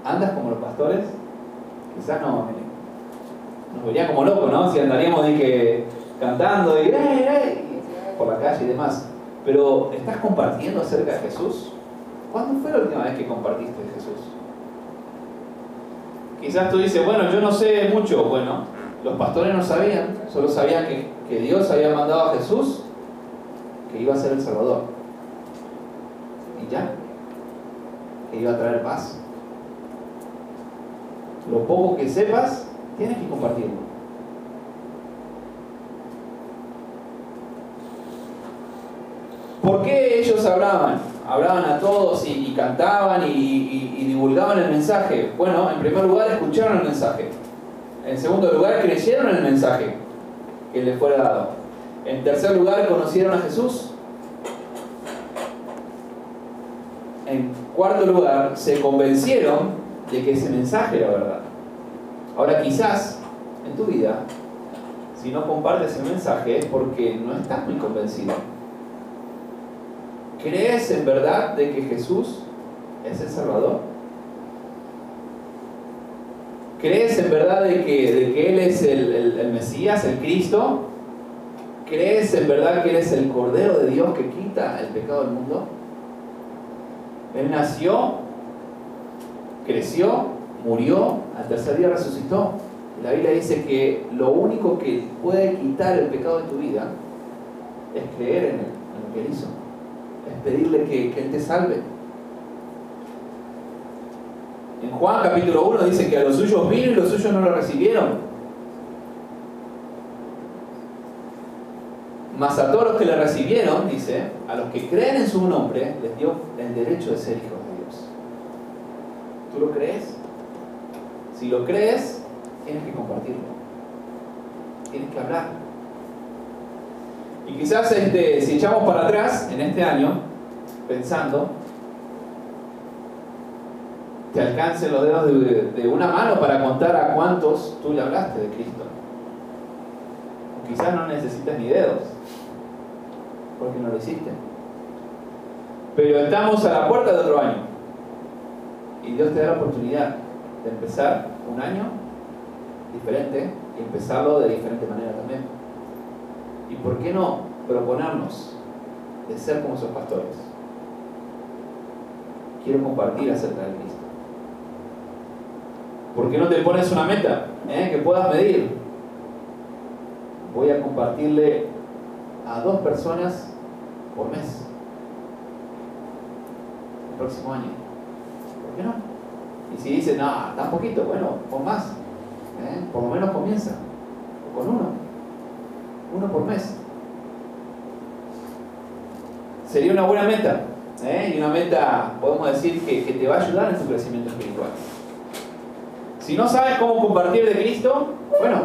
¿Andas 0.06 0.32
como 0.32 0.52
los 0.52 0.60
pastores? 0.60 1.06
Quizás 1.96 2.22
no, 2.22 2.48
nos 3.76 3.86
vería 3.86 4.08
como 4.08 4.26
locos, 4.26 4.52
¿no? 4.52 4.72
Si 4.72 4.80
andaríamos 4.80 5.26
de 5.26 5.38
que, 5.38 5.86
cantando 6.20 6.82
y, 6.82 6.92
por 8.18 8.28
la 8.28 8.40
calle 8.40 8.66
y 8.66 8.68
demás. 8.70 9.10
Pero, 9.44 9.92
¿estás 9.94 10.18
compartiendo 10.18 10.82
acerca 10.82 11.14
de 11.14 11.20
Jesús? 11.20 11.74
¿Cuándo 12.32 12.60
fue 12.62 12.72
la 12.72 12.80
última 12.80 13.04
vez 13.04 13.18
que 13.18 13.28
compartiste 13.28 13.84
de 13.84 13.90
Jesús? 13.94 14.26
Quizás 16.42 16.70
tú 16.70 16.78
dices, 16.78 17.06
bueno, 17.06 17.30
yo 17.32 17.40
no 17.42 17.52
sé 17.52 17.90
mucho. 17.94 18.26
Bueno, 18.26 18.64
los 19.04 19.16
pastores 19.16 19.54
no 19.54 19.64
sabían, 19.64 20.18
solo 20.32 20.48
sabían 20.48 20.88
que, 20.88 21.08
que 21.30 21.40
Dios 21.40 21.70
había 21.72 21.94
mandado 21.94 22.32
a 22.32 22.34
Jesús 22.36 22.82
que 23.92 24.02
iba 24.02 24.14
a 24.14 24.18
ser 24.18 24.34
el 24.34 24.42
Salvador. 24.42 24.84
Y 26.62 26.72
ya, 26.72 26.92
que 28.32 28.40
iba 28.40 28.52
a 28.52 28.58
traer 28.58 28.84
paz. 28.84 29.20
Lo 31.50 31.60
poco 31.66 31.98
que 31.98 32.10
sepas, 32.10 32.66
tienes 32.98 33.18
que 33.18 33.28
compartirlo. 33.28 33.86
¿Por 39.62 39.82
qué 39.82 40.20
ellos 40.20 40.46
hablaban? 40.46 41.02
Hablaban 41.28 41.66
a 41.66 41.80
todos 41.80 42.24
y, 42.28 42.54
cantaban 42.56 43.24
y, 43.28 44.06
divulgaban 44.08 44.60
el 44.60 44.72
mensaje. 44.72 45.32
Bueno, 45.38 45.72
en 45.72 45.80
primer 45.80 46.06
lugar 46.06 46.32
escucharon 46.32 46.78
el 46.78 46.84
mensaje. 46.84 47.30
En 48.06 48.18
segundo 48.18 48.52
lugar 48.52 48.82
creyeron 48.82 49.36
el 49.36 49.42
mensaje 49.42 49.96
que 50.72 50.84
les 50.84 51.00
fue 51.00 51.18
dado. 51.18 51.50
En 52.06 52.24
tercer 52.24 52.56
lugar 52.56 52.88
conocieron 52.88 53.34
a 53.34 53.42
Jesús. 53.42 53.92
En 57.26 57.52
cuarto 57.76 58.06
lugar 58.06 58.52
se 58.56 58.80
convencieron 58.80 59.85
de 60.12 60.24
que 60.24 60.32
ese 60.32 60.50
mensaje 60.50 60.98
era 60.98 61.10
verdad. 61.12 61.40
Ahora 62.38 62.62
quizás 62.62 63.20
en 63.66 63.76
tu 63.76 63.86
vida, 63.86 64.20
si 65.22 65.32
no 65.32 65.48
compartes 65.48 65.98
el 65.98 66.04
mensaje 66.06 66.60
es 66.60 66.66
porque 66.66 67.16
no 67.16 67.34
estás 67.38 67.66
muy 67.66 67.76
convencido. 67.76 68.34
¿Crees 70.42 70.92
en 70.92 71.06
verdad 71.06 71.56
de 71.56 71.72
que 71.74 71.82
Jesús 71.84 72.40
es 73.10 73.20
el 73.22 73.30
Salvador? 73.30 73.80
¿Crees 76.80 77.18
en 77.18 77.32
verdad 77.32 77.64
de 77.64 77.84
que, 77.86 78.14
de 78.14 78.34
que 78.34 78.50
Él 78.50 78.60
es 78.60 78.84
el, 78.84 79.14
el- 79.14 79.40
el 79.40 79.54
Mesías, 79.54 80.04
el 80.06 80.18
Cristo? 80.20 80.82
¿Crees 81.88 82.34
en 82.34 82.48
verdad 82.48 82.84
que 82.84 82.90
Él 82.92 82.96
es 82.98 83.12
el 83.12 83.30
Cordero 83.30 83.80
de 83.80 83.88
Dios 83.92 84.14
que 84.16 84.30
quita 84.30 84.80
el 84.82 84.88
pecado 84.88 85.24
del 85.24 85.32
mundo? 85.34 85.68
Él 87.36 87.50
nació, 87.50 88.25
creció, 89.66 90.26
murió, 90.64 91.20
al 91.38 91.48
tercer 91.48 91.78
día 91.78 91.90
resucitó. 91.90 92.54
La 93.04 93.12
Biblia 93.12 93.32
dice 93.32 93.64
que 93.66 94.06
lo 94.14 94.32
único 94.32 94.80
que 94.80 95.04
puede 95.22 95.58
quitar 95.58 96.00
el 96.00 96.08
pecado 96.08 96.40
de 96.40 96.44
tu 96.50 96.58
vida 96.58 96.88
es 97.94 98.04
creer 98.18 98.46
en 98.46 98.56
Él, 98.56 98.66
en 98.66 99.08
lo 99.08 99.14
que 99.14 99.22
Él 99.22 99.28
hizo. 99.32 99.48
Es 100.28 100.44
pedirle 100.44 100.84
que, 100.84 101.12
que 101.12 101.22
Él 101.22 101.32
te 101.32 101.40
salve. 101.40 101.82
En 104.82 104.92
Juan 104.92 105.24
capítulo 105.24 105.70
1 105.70 105.84
dice 105.86 106.10
que 106.10 106.18
a 106.18 106.24
los 106.24 106.36
suyos 106.36 106.70
vino 106.70 106.92
y 106.92 106.96
los 106.96 107.10
suyos 107.10 107.34
no 107.34 107.42
lo 107.42 107.54
recibieron. 107.54 108.26
Mas 112.38 112.60
a 112.60 112.72
todos 112.72 112.92
los 112.92 112.96
que 112.98 113.06
le 113.06 113.16
recibieron, 113.16 113.90
dice, 113.90 114.24
a 114.48 114.56
los 114.56 114.70
que 114.72 114.88
creen 114.90 115.18
en 115.18 115.28
su 115.28 115.48
nombre, 115.48 115.96
les 116.02 116.18
dio 116.18 116.34
el 116.58 116.76
derecho 116.76 117.12
de 117.12 117.18
ser 117.18 117.38
hijos. 117.38 117.65
¿Tú 119.56 119.62
lo 119.62 119.72
crees? 119.72 120.18
Si 121.34 121.48
lo 121.48 121.64
crees, 121.64 122.22
tienes 122.66 122.84
que 122.84 122.92
compartirlo. 122.92 123.56
Tienes 124.92 125.10
que 125.12 125.20
hablar. 125.20 125.46
Y 127.48 127.54
quizás 127.54 127.90
este, 127.92 128.42
si 128.42 128.58
echamos 128.58 128.84
para 128.84 129.08
atrás 129.08 129.50
en 129.52 129.62
este 129.62 129.82
año, 129.82 130.20
pensando, 130.90 131.52
te 134.34 134.42
alcancen 134.42 134.92
los 134.92 135.04
dedos 135.04 135.28
de, 135.28 135.72
de 135.72 135.88
una 135.88 136.08
mano 136.08 136.40
para 136.40 136.62
contar 136.62 136.96
a 136.96 137.14
cuántos 137.14 137.78
tú 137.82 137.94
le 137.94 138.02
hablaste 138.02 138.42
de 138.42 138.48
Cristo. 138.50 138.84
O 140.60 140.68
quizás 140.68 140.94
no 140.94 141.08
necesitas 141.08 141.58
ni 141.58 141.70
dedos, 141.70 142.02
porque 143.58 143.80
no 143.80 143.88
lo 143.90 143.98
hiciste. 143.98 144.32
Pero 145.96 146.20
estamos 146.20 146.66
a 146.66 146.72
la 146.82 146.88
puerta 146.90 147.14
de 147.14 147.20
otro 147.20 147.40
año. 147.40 147.65
Y 149.06 149.12
Dios 149.12 149.34
te 149.34 149.42
da 149.42 149.52
la 149.52 149.58
oportunidad 149.58 150.16
de 150.64 150.70
empezar 150.72 151.28
un 151.54 151.62
año 151.62 151.84
diferente 152.92 153.52
y 153.78 153.84
empezarlo 153.84 154.40
de 154.40 154.50
diferente 154.50 154.88
manera 154.88 155.12
también. 155.12 155.42
¿Y 156.70 156.76
por 156.76 156.98
qué 156.98 157.14
no 157.14 157.42
proponernos 157.68 158.56
de 159.30 159.38
ser 159.38 159.62
como 159.62 159.76
esos 159.76 159.90
pastores? 159.90 160.36
Quiero 162.64 162.84
compartir 162.84 163.32
acerca 163.32 163.62
de 163.62 163.76
Cristo. 163.76 164.00
¿Por 166.16 166.32
qué 166.32 166.38
no 166.40 166.48
te 166.48 166.62
pones 166.64 166.92
una 166.92 167.04
meta 167.04 167.48
eh, 167.70 167.90
que 167.92 167.98
puedas 168.00 168.34
medir? 168.34 168.72
Voy 170.56 170.72
a 170.72 170.82
compartirle 170.82 171.68
a 172.48 172.62
dos 172.62 172.80
personas 172.80 173.54
por 174.16 174.30
mes. 174.30 174.66
El 177.12 177.18
próximo 177.20 177.54
año. 177.54 177.85
¿Por 178.76 178.84
qué 178.84 178.84
no? 178.84 178.94
Y 179.74 179.82
si 179.82 179.90
dices, 179.96 180.18
no, 180.18 180.32
tan 180.56 180.70
poquito, 180.70 181.04
bueno, 181.04 181.38
pon 181.50 181.64
más. 181.64 181.86
¿eh? 182.62 182.84
Por 182.92 183.04
lo 183.04 183.10
menos 183.10 183.30
comienza. 183.32 183.72
O 184.52 184.58
con 184.58 184.70
uno. 184.70 184.90
Uno 186.16 186.28
por 186.28 186.46
mes. 186.46 186.76
Sería 189.68 189.94
una 189.94 190.06
buena 190.06 190.24
meta. 190.24 190.62
¿eh? 191.04 191.34
Y 191.34 191.40
una 191.40 191.50
meta, 191.50 192.12
podemos 192.20 192.48
decir, 192.48 192.82
que, 192.86 193.06
que 193.06 193.14
te 193.14 193.28
va 193.28 193.38
a 193.38 193.46
ayudar 193.46 193.72
en 193.72 193.80
tu 193.80 193.86
crecimiento 193.86 194.30
espiritual. 194.30 194.70
Si 196.20 196.36
no 196.36 196.48
sabes 196.48 196.78
cómo 196.78 197.00
compartir 197.00 197.46
de 197.46 197.52
Cristo, 197.52 198.14
bueno, 198.40 198.64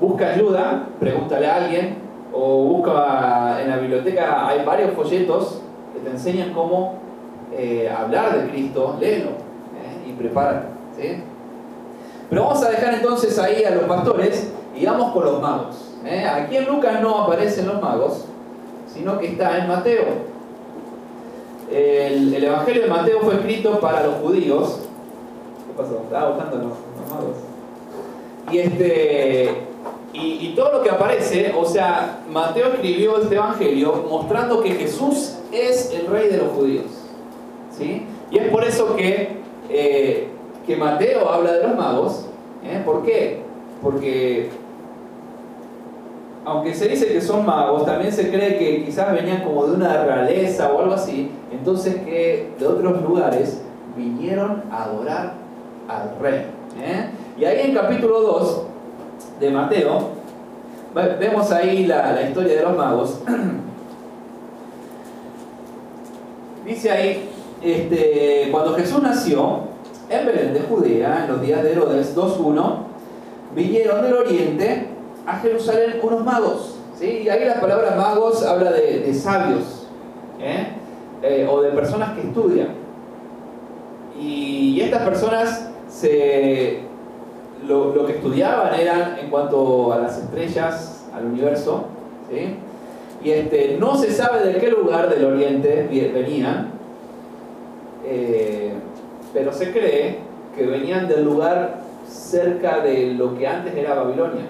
busca 0.00 0.30
ayuda, 0.30 0.86
pregúntale 1.00 1.46
a 1.46 1.56
alguien, 1.56 1.96
o 2.32 2.64
busca 2.64 3.62
en 3.62 3.70
la 3.70 3.76
biblioteca, 3.76 4.48
hay 4.48 4.64
varios 4.64 4.92
folletos 4.92 5.62
que 5.92 6.00
te 6.00 6.10
enseñan 6.10 6.52
cómo 6.52 7.03
eh, 7.56 7.88
hablar 7.88 8.40
de 8.40 8.50
Cristo, 8.50 8.96
léelo 9.00 9.28
¿eh? 9.30 10.08
y 10.08 10.12
prepárate. 10.12 10.66
¿sí? 10.98 11.22
Pero 12.28 12.42
vamos 12.42 12.64
a 12.64 12.70
dejar 12.70 12.94
entonces 12.94 13.38
ahí 13.38 13.64
a 13.64 13.70
los 13.70 13.84
pastores 13.84 14.50
y 14.74 14.84
vamos 14.84 15.12
con 15.12 15.24
los 15.24 15.40
magos. 15.40 15.76
¿eh? 16.04 16.24
Aquí 16.26 16.56
en 16.56 16.66
Lucas 16.66 17.00
no 17.00 17.22
aparecen 17.22 17.68
los 17.68 17.80
magos, 17.80 18.24
sino 18.92 19.18
que 19.18 19.28
está 19.28 19.58
en 19.58 19.68
Mateo. 19.68 20.04
El, 21.70 22.34
el 22.34 22.44
Evangelio 22.44 22.82
de 22.82 22.88
Mateo 22.88 23.20
fue 23.20 23.34
escrito 23.34 23.78
para 23.80 24.04
los 24.04 24.16
judíos. 24.16 24.80
¿Qué 25.66 25.82
pasó? 25.82 26.00
Estaba 26.04 26.30
buscando 26.30 26.56
los, 26.56 27.10
magos. 27.10 27.36
Y 28.50 28.58
este. 28.58 29.74
Y 30.16 30.54
todo 30.54 30.70
lo 30.74 30.82
que 30.82 30.90
aparece, 30.90 31.52
o 31.58 31.64
sea, 31.64 32.20
Mateo 32.30 32.68
escribió 32.68 33.20
este 33.20 33.34
evangelio 33.34 34.06
mostrando 34.08 34.62
que 34.62 34.70
Jesús 34.70 35.38
es 35.50 35.90
el 35.90 36.06
rey 36.06 36.28
de 36.28 36.36
los 36.36 36.52
judíos. 36.52 36.84
¿Sí? 37.76 38.06
Y 38.30 38.38
es 38.38 38.48
por 38.48 38.64
eso 38.64 38.96
que, 38.96 39.36
eh, 39.68 40.28
que 40.66 40.76
Mateo 40.76 41.28
habla 41.30 41.52
de 41.52 41.62
los 41.68 41.76
magos. 41.76 42.26
¿eh? 42.64 42.80
¿Por 42.84 43.02
qué? 43.04 43.40
Porque 43.82 44.50
aunque 46.46 46.74
se 46.74 46.88
dice 46.88 47.06
que 47.08 47.20
son 47.22 47.46
magos, 47.46 47.86
también 47.86 48.12
se 48.12 48.30
cree 48.30 48.58
que 48.58 48.84
quizás 48.84 49.12
venían 49.14 49.42
como 49.42 49.66
de 49.66 49.76
una 49.76 50.04
realeza 50.04 50.70
o 50.72 50.80
algo 50.80 50.92
así, 50.94 51.30
entonces 51.50 51.96
que 52.04 52.50
de 52.58 52.66
otros 52.66 53.00
lugares 53.02 53.62
vinieron 53.96 54.62
a 54.70 54.84
adorar 54.84 55.32
al 55.88 56.14
rey. 56.20 56.46
¿eh? 56.82 57.08
Y 57.38 57.44
ahí 57.46 57.60
en 57.70 57.74
capítulo 57.74 58.20
2 58.20 58.62
de 59.40 59.50
Mateo, 59.50 60.08
ve- 60.94 61.16
vemos 61.18 61.50
ahí 61.50 61.86
la, 61.86 62.12
la 62.12 62.22
historia 62.22 62.56
de 62.56 62.62
los 62.62 62.76
magos. 62.76 63.20
Dice 66.66 66.90
ahí, 66.90 67.28
este, 67.64 68.48
cuando 68.50 68.74
Jesús 68.74 69.02
nació 69.02 69.60
en 70.10 70.26
Belén 70.26 70.54
de 70.54 70.60
Judea, 70.60 71.24
en 71.24 71.32
los 71.32 71.42
días 71.42 71.62
de 71.62 71.72
Herodes 71.72 72.14
2.1, 72.14 72.76
vinieron 73.54 74.02
del 74.02 74.14
oriente 74.14 74.88
a 75.26 75.38
Jerusalén 75.38 75.98
unos 76.02 76.24
magos. 76.24 76.76
¿sí? 76.98 77.22
Y 77.24 77.28
ahí 77.28 77.44
la 77.44 77.60
palabra 77.60 77.94
magos 77.96 78.44
habla 78.44 78.72
de, 78.72 79.14
sabios 79.14 79.86
¿eh? 80.40 80.68
Eh, 81.22 81.48
o 81.50 81.62
de 81.62 81.70
personas 81.70 82.12
que 82.12 82.28
estudian. 82.28 82.68
Y, 84.20 84.80
estas 84.80 85.02
personas 85.02 85.70
se, 85.88 86.80
lo, 87.66 88.06
que 88.06 88.12
estudiaban 88.12 88.74
eran 88.74 89.18
en 89.18 89.30
cuanto 89.30 89.92
a 89.92 89.98
las 89.98 90.18
estrellas, 90.18 91.06
al 91.14 91.26
universo. 91.26 91.84
Y 93.22 93.30
este, 93.30 93.76
no 93.80 93.96
se 93.96 94.12
sabe 94.12 94.46
de 94.46 94.58
qué 94.58 94.68
lugar 94.68 95.08
del 95.08 95.24
oriente 95.24 95.88
venían, 96.12 96.72
eh, 98.04 98.72
pero 99.32 99.52
se 99.52 99.72
cree 99.72 100.18
que 100.56 100.66
venían 100.66 101.08
del 101.08 101.24
lugar 101.24 101.80
cerca 102.08 102.80
de 102.80 103.14
lo 103.14 103.36
que 103.36 103.46
antes 103.46 103.74
era 103.74 103.94
Babilonia. 103.94 104.42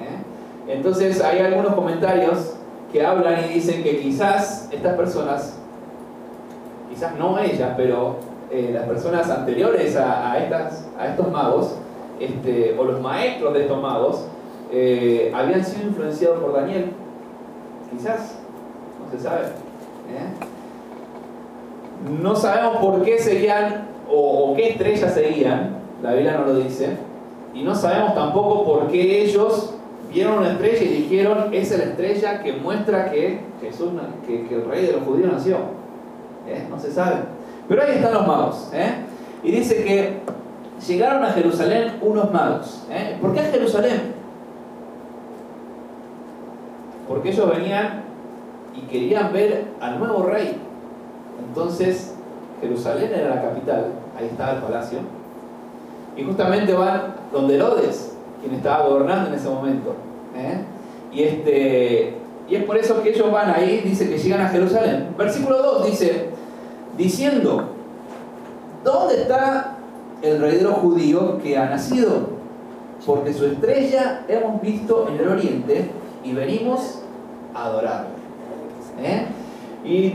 ¿eh? 0.00 0.72
Entonces 0.72 1.20
hay 1.20 1.40
algunos 1.40 1.74
comentarios 1.74 2.54
que 2.92 3.04
hablan 3.04 3.44
y 3.44 3.54
dicen 3.54 3.82
que 3.82 3.98
quizás 3.98 4.68
estas 4.72 4.96
personas, 4.96 5.58
quizás 6.88 7.14
no 7.18 7.38
ellas, 7.38 7.74
pero 7.76 8.16
eh, 8.50 8.70
las 8.72 8.84
personas 8.84 9.28
anteriores 9.28 9.96
a, 9.96 10.38
estas, 10.38 10.88
a 10.98 11.08
estos 11.08 11.30
magos, 11.30 11.74
este, 12.18 12.74
o 12.78 12.84
los 12.84 13.00
maestros 13.00 13.52
de 13.52 13.62
estos 13.62 13.82
magos, 13.82 14.26
habían 15.34 15.64
sido 15.64 15.88
influenciados 15.88 16.40
por 16.40 16.54
Daniel. 16.54 16.92
Quizás, 17.90 18.38
no 19.02 19.10
se 19.10 19.22
sabe. 19.22 19.44
No 22.20 22.36
sabemos 22.36 22.76
por 22.76 23.02
qué 23.02 23.18
seguían 23.18 23.88
o, 24.10 24.54
qué 24.56 24.70
estrellas 24.70 25.12
seguían, 25.14 25.78
la 26.02 26.12
Biblia 26.14 26.38
no 26.38 26.46
lo 26.46 26.54
dice, 26.54 26.96
y 27.52 27.62
no 27.62 27.74
sabemos 27.74 28.14
tampoco 28.14 28.64
por 28.64 28.88
qué 28.88 29.22
ellos 29.24 29.74
vieron 30.12 30.38
una 30.38 30.52
estrella 30.52 30.82
y 30.82 31.02
dijeron, 31.02 31.48
esa 31.52 31.74
es 31.74 31.80
la 31.80 31.86
estrella 31.86 32.42
que 32.42 32.52
muestra 32.54 33.10
que 33.10 33.40
Jesús, 33.60 33.90
que, 34.26 34.46
que 34.46 34.54
el 34.54 34.64
rey 34.64 34.86
de 34.86 34.92
los 34.92 35.02
judíos 35.02 35.32
nació. 35.32 35.56
¿Eh? 36.46 36.66
No 36.70 36.78
se 36.78 36.90
sabe. 36.90 37.16
Pero 37.68 37.82
ahí 37.82 37.96
están 37.96 38.14
los 38.14 38.26
magos. 38.26 38.70
¿eh? 38.72 38.94
Y 39.42 39.50
dice 39.50 39.84
que 39.84 40.20
llegaron 40.86 41.22
a 41.24 41.32
Jerusalén 41.32 41.98
unos 42.00 42.32
magos. 42.32 42.86
¿eh? 42.90 43.18
¿Por 43.20 43.34
qué 43.34 43.40
a 43.40 43.44
Jerusalén? 43.44 44.14
Porque 47.06 47.30
ellos 47.30 47.50
venían 47.50 48.04
y 48.74 48.80
querían 48.82 49.32
ver 49.32 49.66
al 49.80 49.98
nuevo 49.98 50.24
rey. 50.24 50.56
Entonces, 51.46 52.14
Jerusalén 52.60 53.10
era 53.14 53.36
la 53.36 53.42
capital, 53.42 53.86
ahí 54.18 54.26
estaba 54.26 54.52
el 54.52 54.62
palacio. 54.62 54.98
y 56.16 56.24
justamente 56.24 56.72
van 56.72 57.14
donde 57.32 57.54
Herodes, 57.54 58.16
quien 58.40 58.54
estaba 58.54 58.88
gobernando 58.88 59.28
en 59.28 59.34
ese 59.34 59.48
momento. 59.48 59.94
¿eh? 60.36 60.64
Y, 61.12 61.22
este, 61.22 62.14
y 62.48 62.54
es 62.56 62.64
por 62.64 62.76
eso 62.76 63.02
que 63.02 63.10
ellos 63.10 63.30
van 63.30 63.50
ahí, 63.50 63.82
dice 63.84 64.08
que 64.08 64.18
llegan 64.18 64.40
a 64.40 64.48
Jerusalén. 64.48 65.14
Versículo 65.16 65.62
2 65.62 65.86
dice, 65.86 66.30
diciendo, 66.96 67.68
¿dónde 68.82 69.22
está 69.22 69.76
el 70.22 70.40
rey 70.40 70.56
de 70.56 70.62
los 70.62 70.74
judíos 70.74 71.40
que 71.40 71.56
ha 71.56 71.66
nacido? 71.66 72.30
Porque 73.06 73.32
su 73.32 73.46
estrella 73.46 74.24
hemos 74.26 74.60
visto 74.60 75.08
en 75.08 75.20
el 75.20 75.28
oriente 75.28 75.88
y 76.24 76.32
venimos 76.32 77.00
a 77.54 77.66
adorarle. 77.66 78.08
¿Eh? 79.00 79.26
Y 79.84 80.14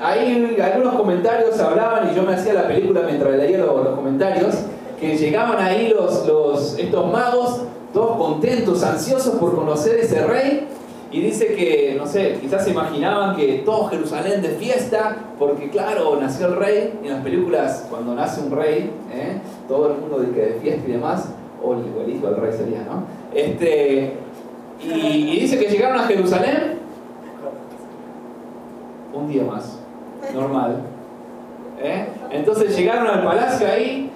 ahí 0.00 0.56
algunos 0.60 0.94
comentarios 0.94 1.58
hablaban 1.60 2.10
y 2.10 2.16
yo 2.16 2.22
me 2.22 2.34
hacía 2.34 2.54
la 2.54 2.66
película 2.66 3.02
mientras 3.06 3.34
leía 3.34 3.58
los, 3.58 3.94
comentarios, 3.94 4.54
que 5.00 5.16
llegaban 5.16 5.62
ahí 5.62 5.88
los, 5.88 6.26
los, 6.26 6.78
estos 6.78 7.12
magos, 7.12 7.62
todos 7.92 8.16
contentos, 8.16 8.82
ansiosos 8.82 9.34
por 9.36 9.54
conocer 9.54 9.98
ese 10.00 10.26
rey, 10.26 10.68
y 11.10 11.20
dice 11.20 11.54
que, 11.54 11.94
no 11.96 12.06
sé, 12.06 12.38
quizás 12.40 12.64
se 12.64 12.70
imaginaban 12.70 13.36
que 13.36 13.62
todo 13.64 13.86
Jerusalén 13.86 14.42
de 14.42 14.48
fiesta, 14.48 15.16
porque 15.38 15.70
claro, 15.70 16.18
nació 16.20 16.48
el 16.48 16.56
rey, 16.56 16.98
y 17.04 17.06
en 17.06 17.12
las 17.12 17.22
películas 17.22 17.86
cuando 17.88 18.14
nace 18.14 18.40
un 18.40 18.50
rey, 18.50 18.90
¿eh? 19.12 19.38
todo 19.68 19.92
el 19.92 19.98
mundo 19.98 20.18
de, 20.18 20.32
de 20.32 20.58
fiesta 20.60 20.88
y 20.88 20.92
demás, 20.92 21.28
o 21.62 21.74
el, 21.74 21.84
el 22.02 22.16
hijo 22.16 22.28
rey 22.30 22.52
sería, 22.52 22.82
¿no? 22.82 23.04
Este, 23.32 24.12
y 24.82 25.40
dice 25.40 25.58
que 25.58 25.66
llegaron 25.66 25.98
a 26.00 26.04
Jerusalén 26.04 26.78
un 29.14 29.28
día 29.28 29.44
más, 29.44 29.78
normal. 30.32 30.80
¿eh? 31.82 32.06
Entonces 32.30 32.76
llegaron 32.76 33.06
al 33.06 33.24
palacio 33.24 33.66
ahí 33.66 34.10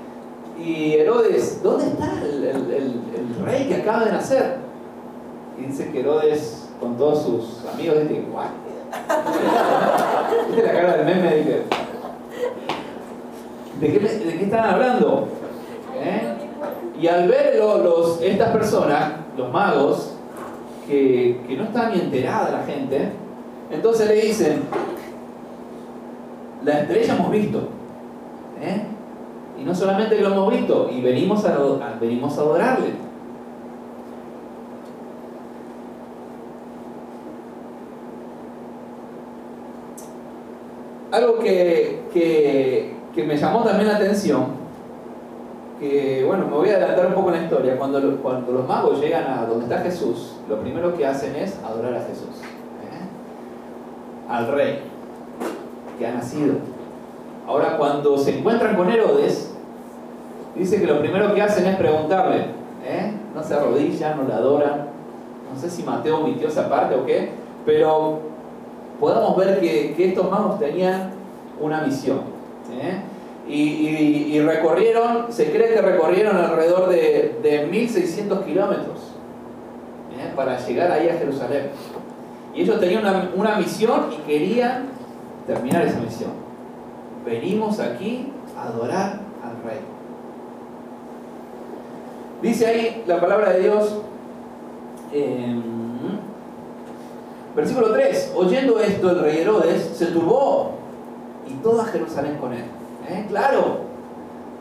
y 0.58 0.94
Herodes, 0.94 1.62
¿dónde 1.62 1.86
está 1.86 2.12
el, 2.22 2.44
el- 2.44 3.44
rey 3.44 3.66
que 3.68 3.76
acaba 3.76 4.04
de 4.04 4.12
nacer? 4.12 4.56
Y 5.58 5.64
dice 5.66 5.90
que 5.90 6.00
Herodes, 6.00 6.68
con 6.80 6.96
todos 6.96 7.22
sus 7.22 7.64
amigos, 7.72 7.98
dice, 8.08 8.24
¿what? 8.32 8.46
¿Viste 10.48 10.62
la 10.62 10.72
cara 10.72 10.96
del 10.96 11.06
meme? 11.06 11.36
Dice, 11.36 11.62
¿de 13.80 13.92
qué, 13.92 13.98
de 13.98 14.38
qué 14.38 14.44
están 14.44 14.64
hablando? 14.74 15.28
¿Eh? 16.00 16.34
Y 17.00 17.06
al 17.06 17.28
ver 17.28 17.60
estas 18.22 18.50
personas, 18.50 19.12
los 19.36 19.52
magos, 19.52 20.14
que, 20.88 21.40
que 21.46 21.56
no 21.56 21.64
está 21.64 21.90
ni 21.90 22.00
enterada 22.00 22.50
la 22.50 22.64
gente, 22.64 23.10
entonces 23.70 24.08
le 24.08 24.14
dicen, 24.14 24.62
la 26.68 26.80
estrella 26.80 27.14
hemos 27.14 27.30
visto. 27.30 27.58
¿eh? 28.60 28.82
Y 29.60 29.64
no 29.64 29.74
solamente 29.74 30.20
lo 30.20 30.28
hemos 30.28 30.52
visto, 30.52 30.88
y 30.92 31.00
venimos 31.00 31.44
a, 31.44 31.56
venimos 32.00 32.38
a 32.38 32.40
adorarle. 32.42 32.92
Algo 41.10 41.38
que, 41.38 42.02
que, 42.12 42.94
que 43.14 43.24
me 43.24 43.36
llamó 43.36 43.64
también 43.64 43.88
la 43.88 43.96
atención, 43.96 44.58
que 45.80 46.22
bueno, 46.26 46.44
me 46.46 46.52
voy 46.54 46.68
a 46.68 46.76
adelantar 46.76 47.06
un 47.06 47.14
poco 47.14 47.30
en 47.32 47.36
la 47.38 47.42
historia, 47.44 47.78
cuando, 47.78 47.98
lo- 47.98 48.16
cuando 48.18 48.52
los 48.52 48.68
magos 48.68 49.00
llegan 49.00 49.24
a 49.26 49.46
donde 49.46 49.64
está 49.64 49.78
Jesús, 49.78 50.34
lo 50.48 50.60
primero 50.60 50.94
que 50.94 51.06
hacen 51.06 51.34
es 51.34 51.58
adorar 51.64 51.94
a 51.94 52.00
Jesús, 52.02 52.42
¿eh? 52.42 54.28
al 54.28 54.48
rey 54.48 54.80
que 55.98 56.06
ha 56.06 56.12
nacido. 56.12 56.54
Ahora 57.46 57.76
cuando 57.76 58.16
se 58.18 58.38
encuentran 58.38 58.76
con 58.76 58.90
Herodes, 58.90 59.54
dice 60.54 60.80
que 60.80 60.86
lo 60.86 61.00
primero 61.00 61.34
que 61.34 61.42
hacen 61.42 61.66
es 61.66 61.76
preguntarle, 61.76 62.46
¿eh? 62.84 63.12
no 63.34 63.42
se 63.42 63.54
arrodillan, 63.54 64.18
no 64.18 64.28
le 64.28 64.34
adoran, 64.34 64.86
no 65.52 65.60
sé 65.60 65.70
si 65.70 65.82
Mateo 65.82 66.18
omitió 66.18 66.48
esa 66.48 66.68
parte 66.68 66.94
o 66.94 67.06
qué, 67.06 67.30
pero 67.64 68.20
podemos 69.00 69.36
ver 69.36 69.60
que, 69.60 69.94
estos 69.98 70.30
magos 70.30 70.58
tenían 70.58 71.10
una 71.60 71.82
misión. 71.82 72.20
¿eh? 72.80 73.00
Y, 73.48 74.38
recorrieron, 74.40 75.26
se 75.30 75.50
cree 75.50 75.72
que 75.72 75.80
recorrieron 75.80 76.36
alrededor 76.36 76.90
de, 76.90 77.38
de 77.42 77.66
1600 77.66 78.44
kilómetros 78.44 78.98
¿eh? 80.18 80.32
para 80.36 80.58
llegar 80.58 80.92
ahí 80.92 81.08
a 81.08 81.14
Jerusalén. 81.14 81.70
Y 82.54 82.62
ellos 82.62 82.78
tenían 82.78 83.30
una 83.34 83.56
misión 83.56 84.08
y 84.12 84.16
querían 84.26 84.97
terminar 85.48 85.84
esa 85.84 85.98
misión. 85.98 86.30
Venimos 87.26 87.80
aquí 87.80 88.32
a 88.56 88.68
adorar 88.68 89.18
al 89.42 89.62
Rey. 89.68 89.80
Dice 92.42 92.66
ahí 92.66 93.02
la 93.06 93.20
palabra 93.20 93.50
de 93.54 93.60
Dios, 93.60 93.98
em, 95.12 95.62
versículo 97.56 97.92
3, 97.92 98.32
oyendo 98.36 98.78
esto 98.78 99.10
el 99.10 99.20
rey 99.20 99.38
Herodes 99.38 99.90
se 99.96 100.06
turbó 100.06 100.72
y 101.48 101.54
toda 101.54 101.84
Jerusalén 101.86 102.36
con 102.36 102.52
él. 102.52 102.64
¿Eh? 103.10 103.24
Claro, 103.28 103.80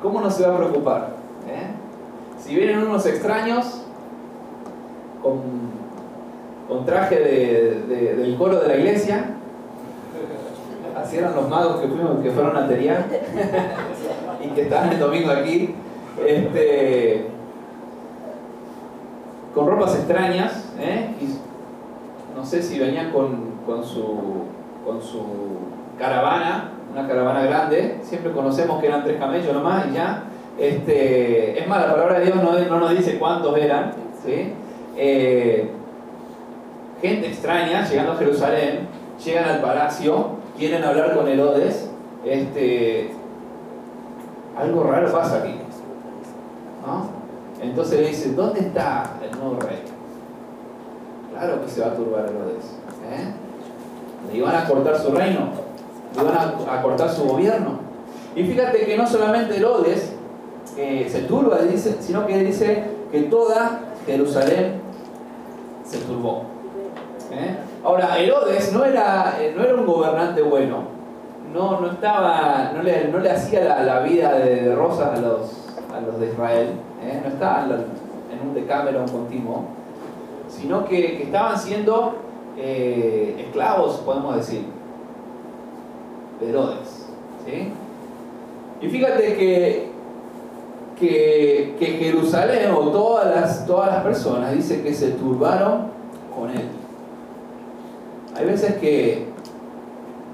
¿cómo 0.01 0.21
no 0.21 0.31
se 0.31 0.47
va 0.47 0.55
a 0.55 0.57
preocupar? 0.57 1.09
¿Eh? 1.47 1.67
Si 2.43 2.55
vienen 2.55 2.79
unos 2.79 3.05
extraños 3.05 3.83
con, 5.21 5.41
con 6.67 6.85
traje 6.85 7.15
de- 7.19 7.81
de- 7.87 8.15
del 8.15 8.37
coro 8.37 8.59
de 8.59 8.67
la 8.69 8.77
iglesia, 8.77 9.36
así 11.01 11.19
los 11.19 11.49
magos 11.49 11.81
que, 11.81 11.87
fuimos, 11.87 12.21
que 12.21 12.31
fueron 12.31 12.57
a 12.57 12.67
Terián 12.67 13.05
y 14.43 14.47
que 14.49 14.61
están 14.63 14.91
el 14.91 14.99
domingo 14.99 15.31
aquí, 15.31 15.75
este, 16.25 17.27
con 19.53 19.67
ropas 19.67 19.95
extrañas, 19.95 20.71
¿eh? 20.79 21.09
no 22.35 22.45
sé 22.45 22.61
si 22.61 22.79
venían 22.79 23.11
con, 23.11 23.83
su, 23.83 24.43
caravana, 25.97 26.71
una 26.91 27.07
caravana 27.07 27.43
grande, 27.43 27.99
siempre 28.03 28.31
conocemos 28.31 28.79
que 28.79 28.87
eran 28.87 29.03
tres 29.03 29.17
camellos 29.17 29.53
nomás 29.53 29.87
y 29.89 29.93
ya. 29.95 30.23
Este, 30.59 31.59
es 31.59 31.67
más, 31.67 31.81
la 31.81 31.93
palabra 31.93 32.19
de 32.19 32.25
Dios 32.25 32.37
no, 32.37 32.57
no 32.59 32.79
nos 32.79 32.91
dice 32.91 33.19
cuántos 33.19 33.55
eran. 33.57 33.91
Eh, 34.97 35.69
gente 37.01 37.27
extraña 37.27 37.87
llegando 37.87 38.13
a 38.13 38.15
Jerusalén, 38.17 38.87
llegan 39.23 39.45
al 39.45 39.61
palacio, 39.61 40.36
quieren 40.57 40.83
hablar 40.83 41.15
con 41.15 41.27
Herodes. 41.27 41.87
Este, 42.25 43.11
algo 44.57 44.83
raro 44.83 45.11
pasa 45.11 45.37
aquí. 45.37 45.55
Entonces 47.61 47.99
le 47.99 48.07
dice, 48.09 48.33
¿dónde 48.33 48.61
está 48.61 49.17
el 49.23 49.37
nuevo 49.37 49.59
rey? 49.59 49.79
Claro 51.33 51.61
que 51.61 51.69
se 51.69 51.81
va 51.81 51.87
a 51.87 51.95
turbar 51.95 52.25
Herodes. 52.25 52.65
¿eh? 53.11 53.33
Le 54.31 54.37
iban 54.37 54.55
a 54.55 54.67
cortar 54.67 54.99
su 54.99 55.11
reino, 55.11 55.49
le 56.15 56.21
iban 56.21 56.37
a, 56.69 56.81
cortar 56.81 57.09
su 57.09 57.23
gobierno. 57.23 57.79
Y 58.35 58.43
fíjate 58.43 58.85
que 58.85 58.97
no 58.97 59.07
solamente 59.07 59.57
Herodes 59.57 60.13
se 60.75 61.19
turba, 61.27 61.59
dice, 61.59 61.97
sino 61.99 62.25
que 62.25 62.37
dice 62.39 62.83
que 63.11 63.21
toda 63.23 63.79
Jerusalén 64.05 64.81
se 65.83 65.97
turbó. 65.99 66.43
¿eh? 67.31 67.57
Ahora, 67.83 68.17
Herodes 68.17 68.73
no 68.73 68.83
era, 68.83 69.37
eh, 69.39 69.53
no 69.55 69.63
era 69.63 69.75
un 69.75 69.85
gobernante 69.85 70.41
bueno, 70.41 70.97
no, 71.53 71.79
no, 71.79 71.91
estaba, 71.91 72.71
no, 72.75 72.83
le, 72.83 73.07
no 73.07 73.19
le 73.19 73.31
hacía 73.31 73.63
la, 73.63 73.83
la 73.83 73.99
vida 73.99 74.33
de, 74.33 74.75
rosas 74.75 75.17
a 75.17 75.21
los, 75.21 75.69
a 75.95 76.01
los 76.01 76.19
de 76.19 76.27
Israel, 76.27 76.69
¿eh? 77.03 77.21
no 77.23 77.29
estaba 77.29 77.63
en, 77.63 78.47
un 78.47 78.53
decameron 78.53 79.07
continuo, 79.07 79.65
sino 80.49 80.85
que, 80.85 81.17
que 81.17 81.23
estaban 81.23 81.57
siendo 81.57 82.15
eh, 82.57 83.45
esclavos, 83.47 83.97
podemos 83.97 84.35
decir, 84.35 84.63
de 86.39 86.49
Herodes. 86.49 87.07
¿sí? 87.45 87.73
Y 88.81 88.89
fíjate 88.89 89.35
que, 89.35 89.91
que, 90.99 91.75
que 91.79 91.85
Jerusalén 91.85 92.71
o 92.71 92.89
todas 92.89 93.33
las, 93.33 93.65
todas 93.65 93.91
las 93.91 94.03
personas 94.03 94.51
dice 94.53 94.81
que 94.83 94.93
se 94.93 95.11
turbaron 95.11 95.87
con 96.35 96.49
él. 96.49 96.69
Hay 98.37 98.45
veces 98.45 98.75
que, 98.75 99.25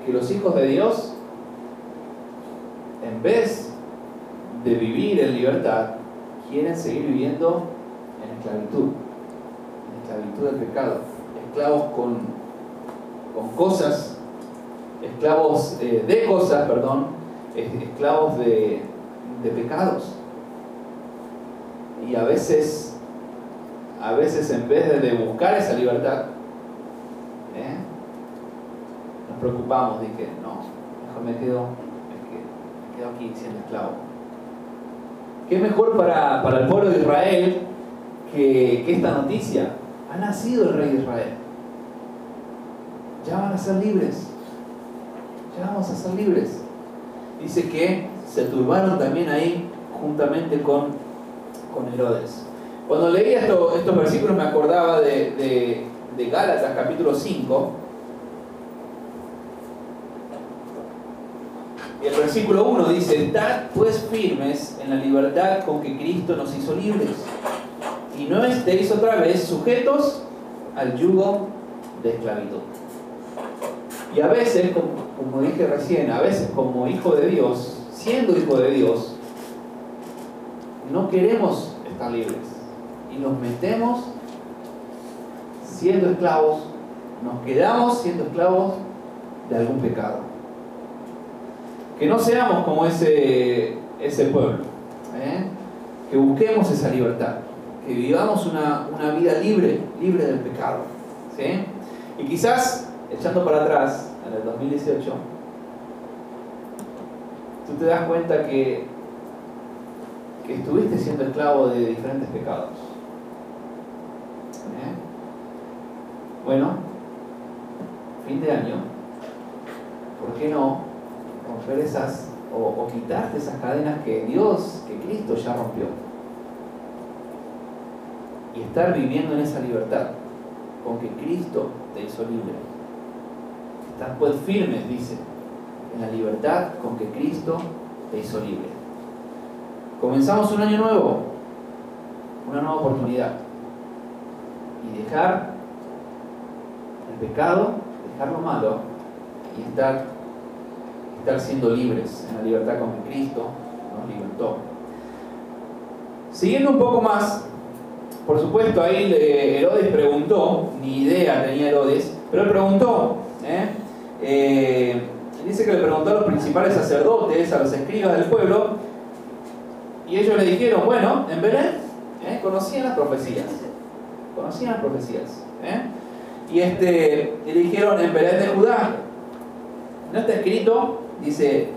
que 0.05 0.11
los 0.11 0.29
hijos 0.31 0.55
de 0.55 0.67
Dios, 0.67 1.13
en 3.03 3.21
vez 3.23 3.69
de 4.63 4.73
vivir 4.75 5.19
en 5.21 5.35
libertad, 5.35 5.91
quieren 6.49 6.75
seguir 6.75 7.03
viviendo 7.07 7.63
en 8.23 8.37
esclavitud, 8.37 8.89
en 9.89 10.01
esclavitud 10.01 10.45
del 10.45 10.67
pecado, 10.67 10.97
esclavos 11.49 11.83
con, 11.95 12.17
con 13.33 13.49
cosas, 13.55 14.17
esclavos 15.01 15.77
eh, 15.81 16.03
de 16.07 16.25
cosas, 16.25 16.67
perdón, 16.69 17.07
es- 17.55 17.73
esclavos 17.83 18.37
de, 18.39 18.81
de 19.43 19.49
pecados. 19.49 20.15
Y 22.05 22.15
a 22.15 22.23
veces, 22.23 22.97
a 24.01 24.11
veces 24.13 24.49
en 24.51 24.67
vez 24.67 25.01
de 25.01 25.13
buscar 25.13 25.55
esa 25.55 25.73
libertad, 25.73 26.25
¿eh? 27.55 27.77
nos 29.29 29.32
preocupamos 29.43 30.01
de 30.01 30.07
que 30.07 30.27
no, 30.41 30.61
mejor 31.07 31.23
me 31.25 31.35
quedo, 31.37 31.65
quedo 32.97 33.09
aquí 33.15 33.31
siendo 33.35 33.59
esclavo. 33.59 33.91
¿Qué 35.49 35.59
mejor 35.59 35.97
para, 35.97 36.41
para 36.41 36.59
el 36.61 36.67
pueblo 36.67 36.89
de 36.89 36.99
Israel 36.99 37.57
que, 38.33 38.83
que 38.85 38.93
esta 38.95 39.11
noticia? 39.11 39.73
Ha 40.11 40.17
nacido 40.17 40.69
el 40.69 40.73
rey 40.75 40.89
de 40.91 41.01
Israel. 41.01 41.33
Ya 43.27 43.39
van 43.39 43.53
a 43.53 43.57
ser 43.57 43.83
libres. 43.83 44.27
Ya 45.59 45.67
vamos 45.67 45.89
a 45.89 45.95
ser 45.95 46.13
libres. 46.13 46.61
Dice 47.41 47.69
que 47.69 48.07
se 48.27 48.45
turbaron 48.45 48.97
también 48.97 49.29
ahí 49.29 49.69
juntamente 50.01 50.61
con, 50.61 50.87
con 51.73 51.93
Herodes. 51.93 52.45
Cuando 52.87 53.09
leía 53.09 53.41
esto- 53.41 53.75
estos 53.75 53.95
versículos 53.95 54.35
me 54.37 54.43
acordaba 54.43 54.99
de, 55.01 55.31
de, 55.31 55.87
de 56.17 56.29
Gálatas 56.29 56.71
capítulo 56.75 57.13
5. 57.13 57.71
Y 62.03 62.07
el 62.07 62.15
versículo 62.15 62.67
1 62.67 62.89
dice, 62.89 63.27
Estad 63.27 63.67
pues 63.73 64.05
firmes 64.11 64.77
en 64.83 64.89
la 64.89 64.97
libertad 64.97 65.63
con 65.65 65.81
que 65.81 65.97
Cristo 65.97 66.35
nos 66.35 66.53
hizo 66.53 66.75
libres. 66.75 67.11
Y 68.19 68.25
no 68.25 68.43
estéis 68.43 68.91
otra 68.91 69.15
vez 69.15 69.43
sujetos 69.43 70.21
al 70.75 70.97
yugo 70.97 71.47
de 72.03 72.09
esclavitud. 72.09 72.59
Y 74.13 74.19
a 74.19 74.27
veces, 74.27 74.71
como, 74.73 74.89
como 75.17 75.41
dije 75.43 75.65
recién, 75.65 76.11
a 76.11 76.19
veces 76.19 76.49
como 76.53 76.87
hijo 76.87 77.15
de 77.15 77.29
Dios, 77.29 77.77
siendo 77.93 78.37
hijo 78.37 78.57
de 78.57 78.71
Dios, 78.71 79.15
no 80.91 81.09
queremos 81.09 81.73
estar 81.89 82.11
libres. 82.11 82.35
Y 83.15 83.17
nos 83.17 83.39
metemos 83.39 84.01
siendo 85.65 86.09
esclavos, 86.09 86.63
nos 87.23 87.45
quedamos 87.45 88.01
siendo 88.01 88.25
esclavos 88.25 88.73
de 89.49 89.55
algún 89.55 89.79
pecado. 89.79 90.32
Que 92.03 92.09
no 92.09 92.19
seamos 92.19 92.65
como 92.65 92.85
ese, 92.85 93.75
ese 94.01 94.25
pueblo, 94.25 94.57
¿eh? 95.15 95.45
que 96.11 96.17
busquemos 96.17 96.69
esa 96.69 96.89
libertad, 96.89 97.35
que 97.87 97.93
vivamos 97.93 98.45
una, 98.45 98.89
una 98.93 99.11
vida 99.11 99.35
libre, 99.39 99.79
libre 100.01 100.25
del 100.25 100.39
pecado. 100.39 100.79
¿sí? 101.37 101.63
Y 102.19 102.25
quizás, 102.25 102.89
echando 103.09 103.45
para 103.45 103.63
atrás, 103.63 104.11
en 104.27 104.33
el 104.33 104.43
2018, 104.43 105.13
tú 107.67 107.73
te 107.79 107.85
das 107.85 108.05
cuenta 108.05 108.47
que, 108.49 108.83
que 110.45 110.55
estuviste 110.55 110.97
siendo 110.97 111.23
esclavo 111.23 111.69
de 111.69 111.85
diferentes 111.85 112.27
pecados. 112.31 112.71
¿eh? 114.75 114.91
Bueno, 116.43 116.79
fin 118.27 118.41
de 118.41 118.51
año, 118.51 118.75
¿por 120.19 120.37
qué 120.37 120.49
no 120.49 120.82
romper 121.67 121.85
o, 122.55 122.83
o 122.83 122.87
quitarte 122.87 123.37
esas 123.37 123.59
cadenas 123.59 124.03
que 124.03 124.25
Dios, 124.25 124.83
que 124.87 124.97
Cristo 124.97 125.35
ya 125.35 125.55
rompió? 125.55 125.85
Y 128.55 128.61
estar 128.61 128.93
viviendo 128.93 129.33
en 129.33 129.41
esa 129.41 129.59
libertad, 129.59 130.09
con 130.85 130.99
que 130.99 131.07
Cristo 131.09 131.69
te 131.93 132.03
hizo 132.03 132.23
libre. 132.23 132.53
Estar 133.91 134.17
pues 134.17 134.35
firmes, 134.45 134.87
dice, 134.87 135.17
en 135.95 136.01
la 136.01 136.07
libertad 136.09 136.73
con 136.81 136.97
que 136.97 137.05
Cristo 137.09 137.57
te 138.11 138.19
hizo 138.19 138.39
libre. 138.39 138.67
Comenzamos 140.01 140.51
un 140.51 140.61
año 140.61 140.77
nuevo, 140.77 141.19
una 142.49 142.61
nueva 142.61 142.75
oportunidad. 142.79 143.31
Y 144.83 145.03
dejar 145.03 145.53
el 147.11 147.27
pecado, 147.27 147.75
dejar 148.11 148.33
lo 148.33 148.39
malo 148.39 148.79
y 149.57 149.61
estar, 149.61 150.05
estar 151.23 151.39
siendo 151.39 151.69
libres 151.69 152.27
en 152.29 152.37
la 152.37 152.43
libertad 152.43 152.79
con 152.79 152.91
que 152.91 153.09
Cristo 153.09 153.47
nos 153.97 154.13
libertó. 154.13 154.57
Siguiendo 156.33 156.71
un 156.71 156.79
poco 156.79 157.01
más, 157.01 157.45
por 158.27 158.41
supuesto 158.41 158.81
ahí 158.81 159.13
eh, 159.13 159.59
Herodes 159.59 159.87
preguntó, 159.87 160.71
ni 160.81 161.03
idea 161.03 161.45
tenía 161.45 161.69
Herodes, 161.69 162.13
pero 162.29 162.43
él 162.43 162.49
preguntó, 162.49 163.17
¿eh? 163.45 163.69
Eh, 164.21 165.01
dice 165.47 165.63
que 165.63 165.73
le 165.73 165.79
preguntó 165.79 166.09
a 166.09 166.13
los 166.13 166.23
principales 166.25 166.73
sacerdotes, 166.73 167.53
a 167.53 167.59
los 167.59 167.71
escribas 167.71 168.17
del 168.17 168.25
pueblo, 168.25 168.71
y 170.09 170.17
ellos 170.17 170.37
le 170.37 170.43
dijeron, 170.43 170.81
bueno, 170.85 171.27
en 171.31 171.41
Belén 171.41 171.71
conocían 172.41 172.83
las 172.83 172.95
profecías, 172.95 173.45
conocían 174.35 174.71
las 174.71 174.81
profecías. 174.81 175.43
Y, 176.51 176.59
este, 176.59 177.33
le 177.45 177.53
dijeron, 177.53 178.01
en 178.01 178.13
Belén 178.13 178.39
de 178.39 178.47
Judá, 178.47 178.91
no 180.11 180.19
está 180.19 180.33
escrito, 180.33 181.02
dice, 181.21 181.69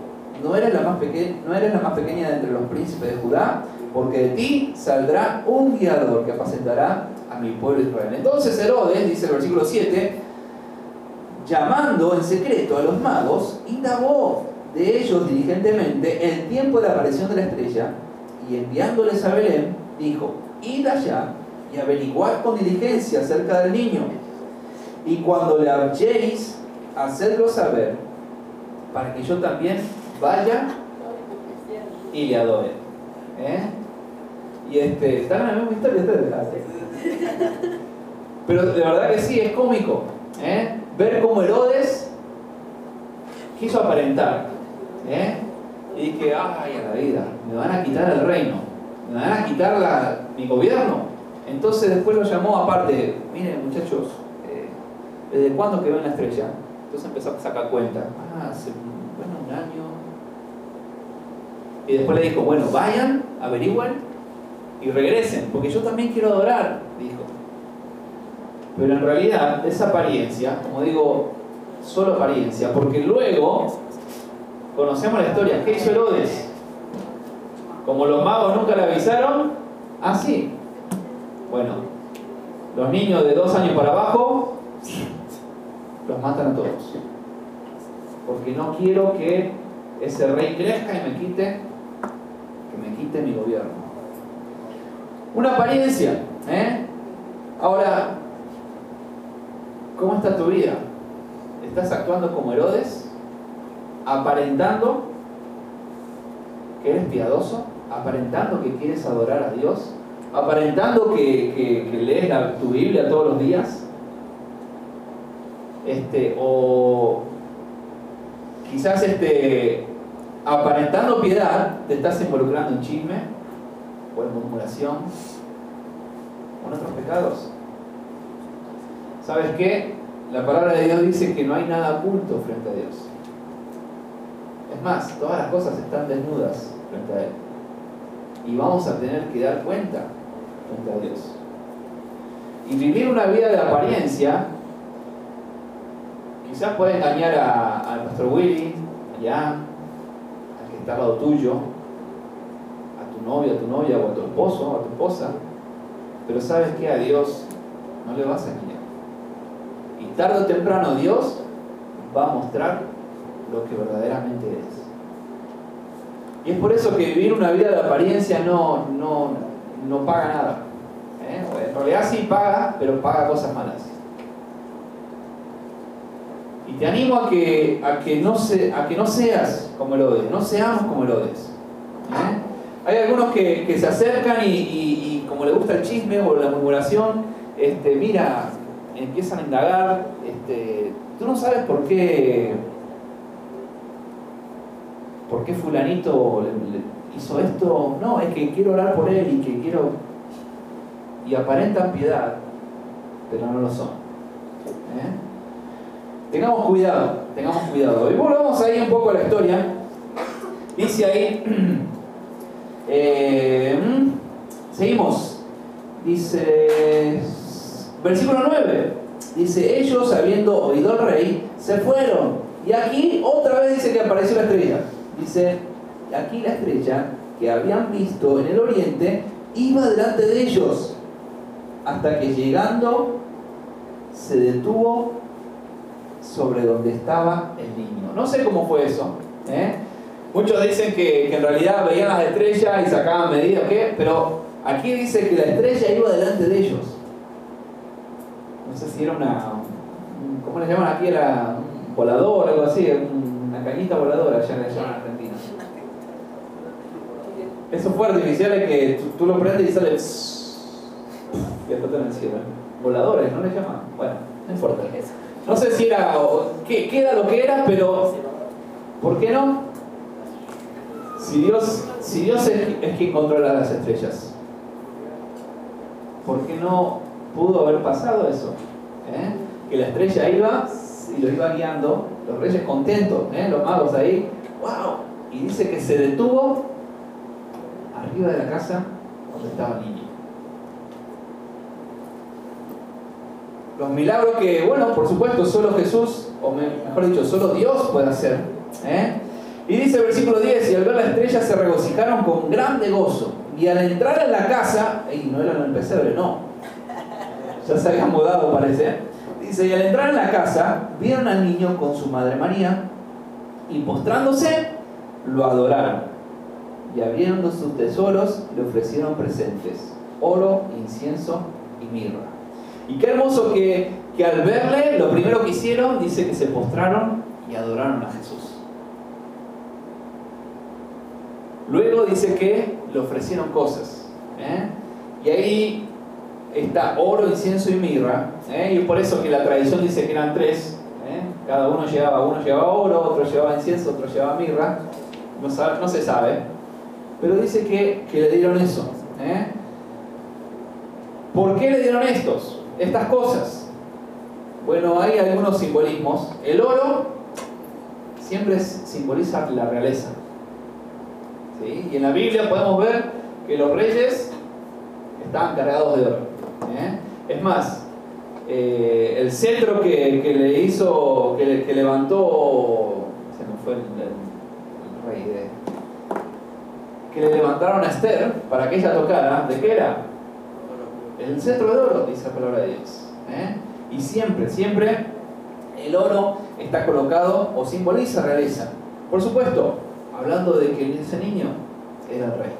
no 0.43 0.55
eres, 0.55 0.73
la 0.73 0.81
más 0.81 0.97
peque- 0.99 1.35
no 1.45 1.53
eres 1.53 1.73
la 1.73 1.81
más 1.81 1.93
pequeña 1.93 2.29
de 2.29 2.35
entre 2.35 2.51
los 2.51 2.63
príncipes 2.63 3.09
de 3.09 3.17
Judá, 3.17 3.63
porque 3.93 4.19
de 4.19 4.29
ti 4.29 4.73
saldrá 4.75 5.43
un 5.47 5.77
guiador 5.77 6.25
que 6.25 6.31
apacentará 6.33 7.07
a 7.31 7.39
mi 7.39 7.51
pueblo 7.51 7.81
Israel. 7.81 8.13
Entonces 8.15 8.59
Herodes, 8.59 9.09
dice 9.09 9.25
el 9.25 9.31
versículo 9.33 9.65
7, 9.65 10.15
llamando 11.47 12.13
en 12.15 12.23
secreto 12.23 12.77
a 12.77 12.81
los 12.83 12.99
magos, 13.01 13.61
indagó 13.67 14.43
de 14.73 14.99
ellos 15.01 15.27
diligentemente 15.29 16.23
el 16.23 16.47
tiempo 16.49 16.79
de 16.79 16.87
la 16.87 16.93
aparición 16.93 17.29
de 17.29 17.35
la 17.37 17.41
estrella, 17.43 17.93
y 18.49 18.57
enviándoles 18.57 19.23
a 19.25 19.33
Belén, 19.33 19.75
dijo, 19.97 20.35
id 20.61 20.85
allá 20.85 21.33
y 21.73 21.79
averiguad 21.79 22.41
con 22.43 22.57
diligencia 22.57 23.21
acerca 23.21 23.61
del 23.61 23.73
niño, 23.73 24.01
y 25.05 25.17
cuando 25.17 25.57
le 25.57 25.69
halléis, 25.69 26.55
hacedlo 26.95 27.47
saber, 27.47 27.95
para 28.97 29.13
que 29.13 29.21
yo 29.21 29.37
también 29.37 29.77
vaya 30.19 30.69
y 32.11 32.25
le 32.25 32.35
adore. 32.35 32.71
¿Eh? 33.39 33.59
Y 34.71 34.79
este, 34.79 35.21
están 35.21 35.41
en 35.41 35.47
la 35.47 35.53
misma 35.53 35.71
historia 35.73 36.01
ustedes. 36.01 36.33
Pero 38.47 38.65
de 38.65 38.79
verdad 38.81 39.11
que 39.11 39.19
sí, 39.19 39.39
es 39.39 39.51
cómico. 39.51 40.05
¿eh? 40.41 40.79
Ver 40.97 41.21
cómo 41.21 41.43
Herodes 41.43 42.09
quiso 43.59 43.81
aparentar. 43.81 44.47
¿eh? 45.07 45.35
Y 45.95 46.01
dije, 46.13 46.33
ay, 46.33 46.81
a 46.83 46.87
la 46.89 46.93
vida, 46.99 47.21
me 47.47 47.55
van 47.55 47.71
a 47.71 47.83
quitar 47.83 48.09
el 48.11 48.21
reino, 48.21 48.55
me 49.13 49.19
van 49.21 49.33
a 49.33 49.45
quitar 49.45 49.77
la- 49.79 50.21
mi 50.35 50.47
gobierno. 50.47 51.01
Entonces 51.47 51.91
después 51.93 52.17
lo 52.17 52.23
llamó 52.23 52.57
aparte, 52.57 53.15
miren 53.31 53.63
muchachos, 53.67 54.07
eh, 54.49 54.67
¿desde 55.31 55.55
cuándo 55.55 55.83
quedó 55.83 55.97
en 55.97 56.03
la 56.03 56.09
estrella? 56.09 56.45
Entonces 56.97 57.15
empezó 57.15 57.37
a 57.37 57.39
sacar 57.39 57.69
cuenta. 57.69 58.05
Ah, 58.35 58.49
hace 58.49 58.71
bueno, 58.71 59.33
un 59.45 59.53
año. 59.53 59.83
Y 61.87 61.93
después 61.93 62.17
le 62.17 62.29
dijo, 62.29 62.41
bueno, 62.41 62.65
vayan, 62.71 63.23
averigüen 63.39 63.97
y 64.81 64.89
regresen, 64.89 65.49
porque 65.53 65.69
yo 65.69 65.81
también 65.81 66.11
quiero 66.11 66.29
adorar, 66.29 66.79
dijo. 66.97 67.21
Pero 68.77 68.93
en 68.93 69.01
realidad 69.01 69.63
esa 69.67 69.89
apariencia, 69.89 70.59
como 70.63 70.81
digo, 70.81 71.33
solo 71.83 72.15
apariencia, 72.15 72.73
porque 72.73 73.01
luego 73.01 73.67
conocemos 74.75 75.21
la 75.21 75.27
historia. 75.27 75.63
¿Qué 75.63 75.73
hizo 75.73 75.91
Herodes? 75.91 76.49
Como 77.85 78.07
los 78.07 78.25
magos 78.25 78.55
nunca 78.55 78.75
le 78.75 78.83
avisaron, 78.83 79.51
así. 80.01 80.51
Bueno, 81.51 81.73
los 82.75 82.89
niños 82.89 83.23
de 83.23 83.35
dos 83.35 83.53
años 83.53 83.75
para 83.75 83.91
abajo 83.91 84.57
los 86.07 86.21
matan 86.21 86.51
a 86.51 86.55
todos. 86.55 86.95
Porque 88.25 88.51
no 88.51 88.75
quiero 88.77 89.13
que 89.17 89.51
ese 90.01 90.27
rey 90.27 90.55
crezca 90.55 90.93
y 90.93 91.09
me 91.11 91.17
quite, 91.19 91.59
que 92.71 92.77
me 92.89 92.95
quite 92.95 93.21
mi 93.21 93.33
gobierno. 93.33 93.71
Una 95.35 95.53
apariencia, 95.55 96.21
¿eh? 96.49 96.85
Ahora, 97.61 98.15
¿cómo 99.97 100.15
está 100.15 100.35
tu 100.35 100.45
vida? 100.45 100.73
¿Estás 101.65 101.91
actuando 101.91 102.33
como 102.33 102.53
Herodes? 102.53 103.09
¿Aparentando 104.05 105.03
que 106.83 106.89
eres 106.91 107.05
piadoso? 107.05 107.65
¿Aparentando 107.91 108.61
que 108.61 108.75
quieres 108.75 109.05
adorar 109.05 109.43
a 109.43 109.49
Dios? 109.51 109.91
¿Aparentando 110.33 111.13
que, 111.13 111.53
que- 111.55 111.87
que 111.91 111.97
lees 111.97 112.59
tu 112.59 112.69
Biblia 112.69 113.09
todos 113.09 113.33
los 113.33 113.39
días? 113.39 113.76
Este, 115.87 116.35
o 116.37 117.23
quizás 118.69 119.01
este, 119.03 119.85
aparentando 120.45 121.21
piedad, 121.21 121.77
te 121.87 121.93
estás 121.93 122.21
involucrando 122.21 122.73
en 122.75 122.81
chisme 122.81 123.21
o 124.17 124.23
en 124.23 124.33
murmuración 124.33 124.97
o 126.63 126.67
en 126.67 126.73
otros 126.73 126.91
pecados. 126.91 127.51
¿Sabes 129.25 129.51
qué? 129.57 129.95
La 130.33 130.45
palabra 130.45 130.73
de 130.73 130.83
Dios 130.83 131.01
dice 131.03 131.33
que 131.33 131.45
no 131.45 131.55
hay 131.55 131.63
nada 131.63 131.99
oculto 131.99 132.41
frente 132.45 132.69
a 132.69 132.73
Dios. 132.73 133.07
Es 134.75 134.81
más, 134.83 135.17
todas 135.19 135.39
las 135.39 135.47
cosas 135.51 135.79
están 135.79 136.09
desnudas 136.09 136.73
frente 136.89 137.13
a 137.13 137.23
Él. 137.27 137.31
Y 138.45 138.57
vamos 138.57 138.87
a 138.87 138.99
tener 138.99 139.23
que 139.29 139.39
dar 139.39 139.63
cuenta 139.63 140.07
frente 140.67 140.91
a 140.91 141.01
Dios. 141.01 141.31
Y 142.69 142.75
vivir 142.75 143.07
una 143.07 143.27
vida 143.27 143.47
de 143.47 143.57
apariencia 143.57 144.47
quizás 146.57 146.73
puede 146.73 146.97
engañar 146.97 147.35
al 147.35 148.05
pastor 148.05 148.33
Willy, 148.33 148.73
allá, 149.19 149.49
al 149.49 150.71
que 150.71 150.77
está 150.79 150.95
al 150.95 151.01
lado 151.01 151.13
tuyo, 151.17 151.53
a 151.53 153.15
tu 153.15 153.23
novio, 153.23 153.53
a 153.53 153.57
tu 153.57 153.67
novia 153.67 153.99
o 153.99 154.09
a 154.09 154.13
tu 154.15 154.21
esposo 154.21 154.67
o 154.67 154.75
a 154.77 154.81
tu 154.81 154.89
esposa, 154.89 155.29
pero 156.25 156.41
sabes 156.41 156.69
que 156.77 156.91
a 156.91 156.95
Dios 156.95 157.43
no 158.07 158.17
le 158.17 158.25
vas 158.25 158.47
a 158.47 158.53
engañar. 158.53 158.79
Y 159.99 160.05
tarde 160.17 160.39
o 160.39 160.45
temprano 160.47 160.95
Dios 160.95 161.43
va 162.17 162.31
a 162.31 162.33
mostrar 162.33 162.81
lo 163.53 163.63
que 163.65 163.75
verdaderamente 163.75 164.47
eres. 164.47 164.65
Y 166.43 166.51
es 166.53 166.59
por 166.59 166.73
eso 166.73 166.97
que 166.97 167.05
vivir 167.05 167.33
una 167.33 167.51
vida 167.51 167.69
de 167.69 167.81
apariencia 167.81 168.39
no, 168.39 168.87
no, 168.97 169.29
no 169.87 170.05
paga 170.07 170.27
nada. 170.29 170.57
¿eh? 171.21 171.45
En 171.69 171.75
realidad 171.75 172.01
sí 172.09 172.25
paga, 172.27 172.77
pero 172.79 172.99
paga 172.99 173.27
cosas 173.27 173.53
malas. 173.53 173.86
Te 176.79 176.85
animo 176.85 177.15
a 177.15 177.29
que, 177.29 177.81
a 177.83 177.99
que, 177.99 178.21
no, 178.21 178.37
se, 178.37 178.71
a 178.71 178.87
que 178.87 178.95
no 178.95 179.07
seas 179.07 179.71
como 179.77 179.95
el 179.95 180.01
Odes, 180.03 180.29
no 180.29 180.41
seamos 180.41 180.83
como 180.83 181.03
el 181.03 181.11
Odes. 181.11 181.49
¿eh? 182.11 182.37
Hay 182.85 182.97
algunos 182.97 183.33
que, 183.33 183.65
que 183.65 183.79
se 183.79 183.87
acercan 183.87 184.37
y, 184.45 185.25
como 185.27 185.45
le 185.45 185.53
gusta 185.53 185.73
el 185.73 185.81
chisme 185.81 186.21
o 186.21 186.35
la 186.35 186.51
murmuración, 186.51 187.25
este, 187.57 187.95
mira, 187.95 188.49
empiezan 188.95 189.39
a 189.39 189.41
indagar, 189.41 190.07
este, 190.25 190.93
tú 191.17 191.25
no 191.25 191.35
sabes 191.35 191.65
por 191.65 191.83
qué, 191.85 192.53
por 195.29 195.43
qué 195.43 195.53
fulanito 195.53 196.45
hizo 197.15 197.39
esto, 197.39 197.97
no, 197.99 198.21
es 198.21 198.33
que 198.33 198.51
quiero 198.51 198.73
orar 198.73 198.93
por 198.95 199.09
él 199.09 199.39
y 199.39 199.45
que 199.45 199.59
quiero, 199.61 199.91
y 201.25 201.33
aparentan 201.33 201.91
piedad, 201.91 202.35
pero 203.31 203.47
no 203.47 203.61
lo 203.61 203.69
son. 203.69 203.87
¿eh? 204.95 205.26
Tengamos 206.31 206.65
cuidado, 206.65 207.21
tengamos 207.35 207.63
cuidado. 207.71 208.11
Y 208.11 208.15
volvamos 208.15 208.61
ahí 208.61 208.81
un 208.81 208.89
poco 208.89 209.11
a 209.11 209.13
la 209.13 209.23
historia. 209.23 209.65
Dice 210.75 211.05
ahí, 211.05 211.43
eh, 212.89 213.79
seguimos. 214.73 215.39
Dice, 216.05 217.19
versículo 218.03 218.39
9. 218.47 218.93
Dice, 219.35 219.79
ellos 219.79 220.13
habiendo 220.13 220.65
oído 220.65 220.91
al 220.91 220.99
rey, 220.99 221.49
se 221.57 221.77
fueron. 221.79 222.39
Y 222.65 222.73
aquí 222.73 223.21
otra 223.23 223.61
vez 223.61 223.75
dice 223.75 223.93
que 223.93 224.01
apareció 224.01 224.35
la 224.35 224.43
estrella. 224.43 224.81
Dice, 225.19 225.59
aquí 226.13 226.41
la 226.41 226.53
estrella 226.53 227.05
que 227.39 227.49
habían 227.49 227.91
visto 227.91 228.39
en 228.39 228.47
el 228.47 228.59
oriente 228.59 229.23
iba 229.55 229.89
delante 229.89 230.25
de 230.25 230.41
ellos. 230.41 230.95
Hasta 231.85 232.19
que 232.19 232.33
llegando 232.33 233.19
se 234.13 234.37
detuvo 234.37 235.13
sobre 236.27 236.61
donde 236.65 236.93
estaba 236.93 237.53
el 237.57 237.75
niño. 237.77 238.11
No 238.15 238.27
sé 238.27 238.43
cómo 238.43 238.67
fue 238.67 238.85
eso. 238.85 239.15
¿eh? 239.49 239.75
Muchos 240.33 240.61
dicen 240.61 240.93
que, 240.93 241.27
que, 241.29 241.35
en 241.37 241.41
realidad 241.41 241.85
veían 241.87 242.09
las 242.09 242.23
estrellas 242.23 242.87
y 242.87 242.89
sacaban 242.89 243.31
medidas, 243.31 243.63
¿qué? 243.69 243.93
pero 243.97 244.41
aquí 244.65 244.93
dice 244.93 245.29
que 245.29 245.35
la 245.35 245.43
estrella 245.43 245.97
iba 245.97 246.11
delante 246.11 246.47
de 246.47 246.57
ellos. 246.57 246.97
No 248.69 248.77
sé 248.77 248.87
si 248.89 249.03
era 249.03 249.13
una, 249.13 249.53
¿cómo 250.45 250.59
le 250.59 250.67
llaman 250.67 250.95
aquí? 250.95 251.07
Era 251.07 251.55
un 251.87 251.95
volador, 251.95 252.49
algo 252.49 252.63
así, 252.63 252.91
una 253.47 253.63
cañita 253.63 253.97
voladora, 253.97 254.41
ya 254.41 254.57
le 254.57 254.69
llaman 254.69 254.89
en 254.89 254.95
Argentina. 254.95 255.33
Esos 257.71 257.93
fuegos 257.95 258.15
artificiales 258.17 258.69
que 258.69 259.01
tú, 259.17 259.25
lo 259.25 259.39
prendes 259.39 259.69
y 259.69 259.73
sale 259.73 259.89
y 261.69 261.73
en 261.73 262.05
el 262.05 262.13
cielo. 262.13 262.37
Voladores, 262.81 263.31
¿no 263.31 263.41
le 263.41 263.49
llaman? 263.49 263.81
Bueno, 263.97 264.13
no 264.47 264.53
importa. 264.53 264.83
No 265.47 265.55
sé 265.55 265.71
si 265.71 265.85
era, 265.85 266.13
qué, 266.67 266.89
qué 266.89 267.09
lo 267.15 267.25
que 267.25 267.41
era, 267.41 267.63
pero 267.65 268.15
¿por 269.01 269.17
qué 269.17 269.31
no? 269.31 269.61
Si 271.19 271.41
Dios, 271.41 271.85
si 272.01 272.21
Dios 272.23 272.47
es, 272.47 272.75
es 272.81 272.97
quien 272.97 273.13
controla 273.13 273.53
las 273.53 273.71
estrellas, 273.71 274.33
¿por 276.25 276.41
qué 276.41 276.57
no 276.57 276.99
pudo 277.33 277.65
haber 277.65 277.81
pasado 277.81 278.27
eso? 278.27 278.55
¿Eh? 279.09 279.35
Que 279.69 279.77
la 279.77 279.87
estrella 279.87 280.29
iba 280.29 280.67
y 281.17 281.21
lo 281.21 281.29
iba 281.29 281.53
guiando, 281.53 282.07
los 282.27 282.39
reyes 282.39 282.63
contentos, 282.63 283.23
¿eh? 283.33 283.47
los 283.49 283.63
magos 283.63 283.93
ahí, 283.93 284.29
¡wow! 284.61 284.97
Y 285.31 285.45
dice 285.45 285.69
que 285.69 285.79
se 285.79 285.97
detuvo 285.97 286.65
arriba 287.95 288.33
de 288.33 288.37
la 288.39 288.49
casa 288.49 288.83
donde 289.31 289.47
estaba 289.47 289.79
el 289.79 289.85
niño. 289.85 290.06
Los 293.77 293.89
milagros 293.89 294.37
que, 294.39 294.65
bueno, 294.65 294.93
por 294.93 295.07
supuesto, 295.07 295.45
solo 295.45 295.77
Jesús, 295.77 296.29
o 296.41 296.51
mejor 296.51 297.05
dicho, 297.07 297.23
solo 297.23 297.49
Dios 297.49 297.89
puede 297.91 298.07
hacer. 298.07 298.39
¿eh? 298.83 299.21
Y 299.67 299.77
dice 299.77 299.97
el 299.97 300.03
versículo 300.05 300.39
10, 300.39 300.71
y 300.71 300.75
al 300.75 300.83
ver 300.83 300.95
la 300.95 301.03
estrella 301.03 301.41
se 301.41 301.55
regocijaron 301.55 302.23
con 302.23 302.49
grande 302.49 302.89
gozo. 302.89 303.33
Y 303.57 303.67
al 303.67 303.77
entrar 303.79 304.23
en 304.23 304.31
la 304.31 304.47
casa, 304.47 305.03
y 305.13 305.27
no 305.27 305.41
eran 305.41 305.61
el 305.61 305.71
pesebre, 305.73 306.15
no. 306.15 306.39
Ya 307.67 307.77
se 307.77 307.89
habían 307.89 308.11
mudado, 308.11 308.51
parece. 308.51 308.99
Dice, 309.41 309.67
y 309.67 309.73
al 309.73 309.81
entrar 309.81 310.09
en 310.09 310.15
la 310.15 310.31
casa, 310.31 310.89
vieron 310.99 311.27
al 311.27 311.43
niño 311.43 311.77
con 311.77 311.95
su 311.95 312.07
madre 312.07 312.35
María, 312.35 312.83
y 313.69 313.79
postrándose, 313.79 314.69
lo 315.27 315.45
adoraron. 315.45 316.03
Y 316.95 317.01
abriendo 317.01 317.51
sus 317.51 317.77
tesoros, 317.77 318.43
le 318.55 318.63
ofrecieron 318.63 319.15
presentes, 319.15 319.93
oro, 320.19 320.63
incienso 320.79 321.41
y 321.81 321.85
mirra. 321.85 322.36
Y 322.87 322.97
qué 322.97 323.11
hermoso 323.11 323.53
que, 323.53 323.91
que 324.15 324.25
al 324.25 324.41
verle, 324.43 324.97
lo 324.97 325.09
primero 325.11 325.43
que 325.43 325.51
hicieron, 325.51 325.99
dice 325.99 326.25
que 326.25 326.33
se 326.33 326.47
postraron 326.47 327.23
y 327.51 327.55
adoraron 327.55 328.03
a 328.03 328.11
Jesús. 328.11 328.57
Luego 331.69 332.05
dice 332.05 332.35
que 332.35 332.77
le 332.93 332.99
ofrecieron 332.99 333.49
cosas. 333.49 334.09
¿eh? 334.39 334.69
Y 335.25 335.29
ahí 335.29 335.89
está 336.55 336.97
oro, 336.97 337.27
incienso 337.27 337.69
y 337.69 337.75
mirra. 337.75 338.31
¿eh? 338.49 338.79
Y 338.79 338.85
por 338.85 338.97
eso 338.97 339.21
que 339.21 339.29
la 339.29 339.43
tradición 339.43 339.81
dice 339.81 340.05
que 340.05 340.11
eran 340.11 340.33
tres. 340.33 340.79
¿eh? 341.09 341.21
Cada 341.45 341.67
uno 341.67 341.85
llevaba, 341.85 342.25
uno 342.25 342.41
llevaba 342.41 342.71
oro, 342.71 343.01
otro 343.01 343.25
llevaba 343.25 343.55
incienso, 343.55 343.91
otro 343.91 344.07
llevaba 344.07 344.39
mirra. 344.39 344.79
No, 345.41 345.87
se 345.87 346.01
sabe. 346.01 346.39
Pero 347.19 347.35
dice 347.35 347.65
que 347.65 348.05
le 348.13 348.29
dieron 348.29 348.57
eso. 348.59 348.91
¿Por 351.33 351.59
qué 351.59 351.69
le 351.69 351.81
dieron 351.81 352.03
estos? 352.03 352.61
Estas 352.79 353.07
cosas. 353.07 353.69
Bueno, 354.65 354.99
hay 354.99 355.17
algunos 355.17 355.57
simbolismos. 355.57 356.33
El 356.43 356.61
oro 356.61 357.07
siempre 358.19 358.59
simboliza 358.59 359.49
la 359.51 359.69
realeza. 359.69 360.09
¿Sí? 361.61 361.89
Y 361.91 361.95
en 361.95 362.03
la 362.03 362.11
Biblia 362.11 362.49
podemos 362.49 362.83
ver 362.83 363.05
que 363.47 363.57
los 363.57 363.71
reyes 363.71 364.31
estaban 365.25 365.55
cargados 365.55 365.97
de 365.97 366.05
oro. 366.05 366.17
¿eh? 366.77 366.99
Es 367.29 367.41
más, 367.41 367.85
eh, 368.49 369.17
el 369.19 369.31
centro 369.31 369.81
que, 369.81 370.21
que, 370.21 370.33
le 370.33 370.59
hizo, 370.59 371.35
que, 371.37 371.63
que, 371.63 371.73
levantó, 371.73 373.07
se 373.37 373.43
me 373.45 373.57
fue 373.63 373.73
el, 373.73 373.81
rey 375.09 375.23
de... 375.23 375.49
que 377.13 377.21
le 377.21 377.35
levantaron 377.37 377.83
a 377.83 377.87
Esther 377.87 378.33
para 378.49 378.69
que 378.69 378.77
ella 378.77 378.93
tocara, 378.93 379.47
¿de 379.49 379.59
qué 379.59 379.71
era? 379.71 380.06
El 381.19 381.41
centro 381.41 381.73
de 381.73 381.79
oro, 381.79 382.05
dice 382.07 382.27
la 382.27 382.33
palabra 382.33 382.59
de 382.59 382.67
Dios. 382.67 383.01
¿eh? 383.29 383.55
Y 383.91 384.01
siempre, 384.01 384.49
siempre 384.49 385.07
el 385.77 385.95
oro 385.95 386.37
está 386.59 386.85
colocado 386.85 387.53
o 387.55 387.65
simboliza 387.65 388.23
realeza. 388.23 388.71
Por 389.09 389.21
supuesto, 389.21 389.79
hablando 390.17 390.53
de 390.53 390.71
que 390.71 391.01
ese 391.01 391.17
niño 391.17 391.47
era 392.11 392.25
el 392.25 392.31
rey. 392.33 392.51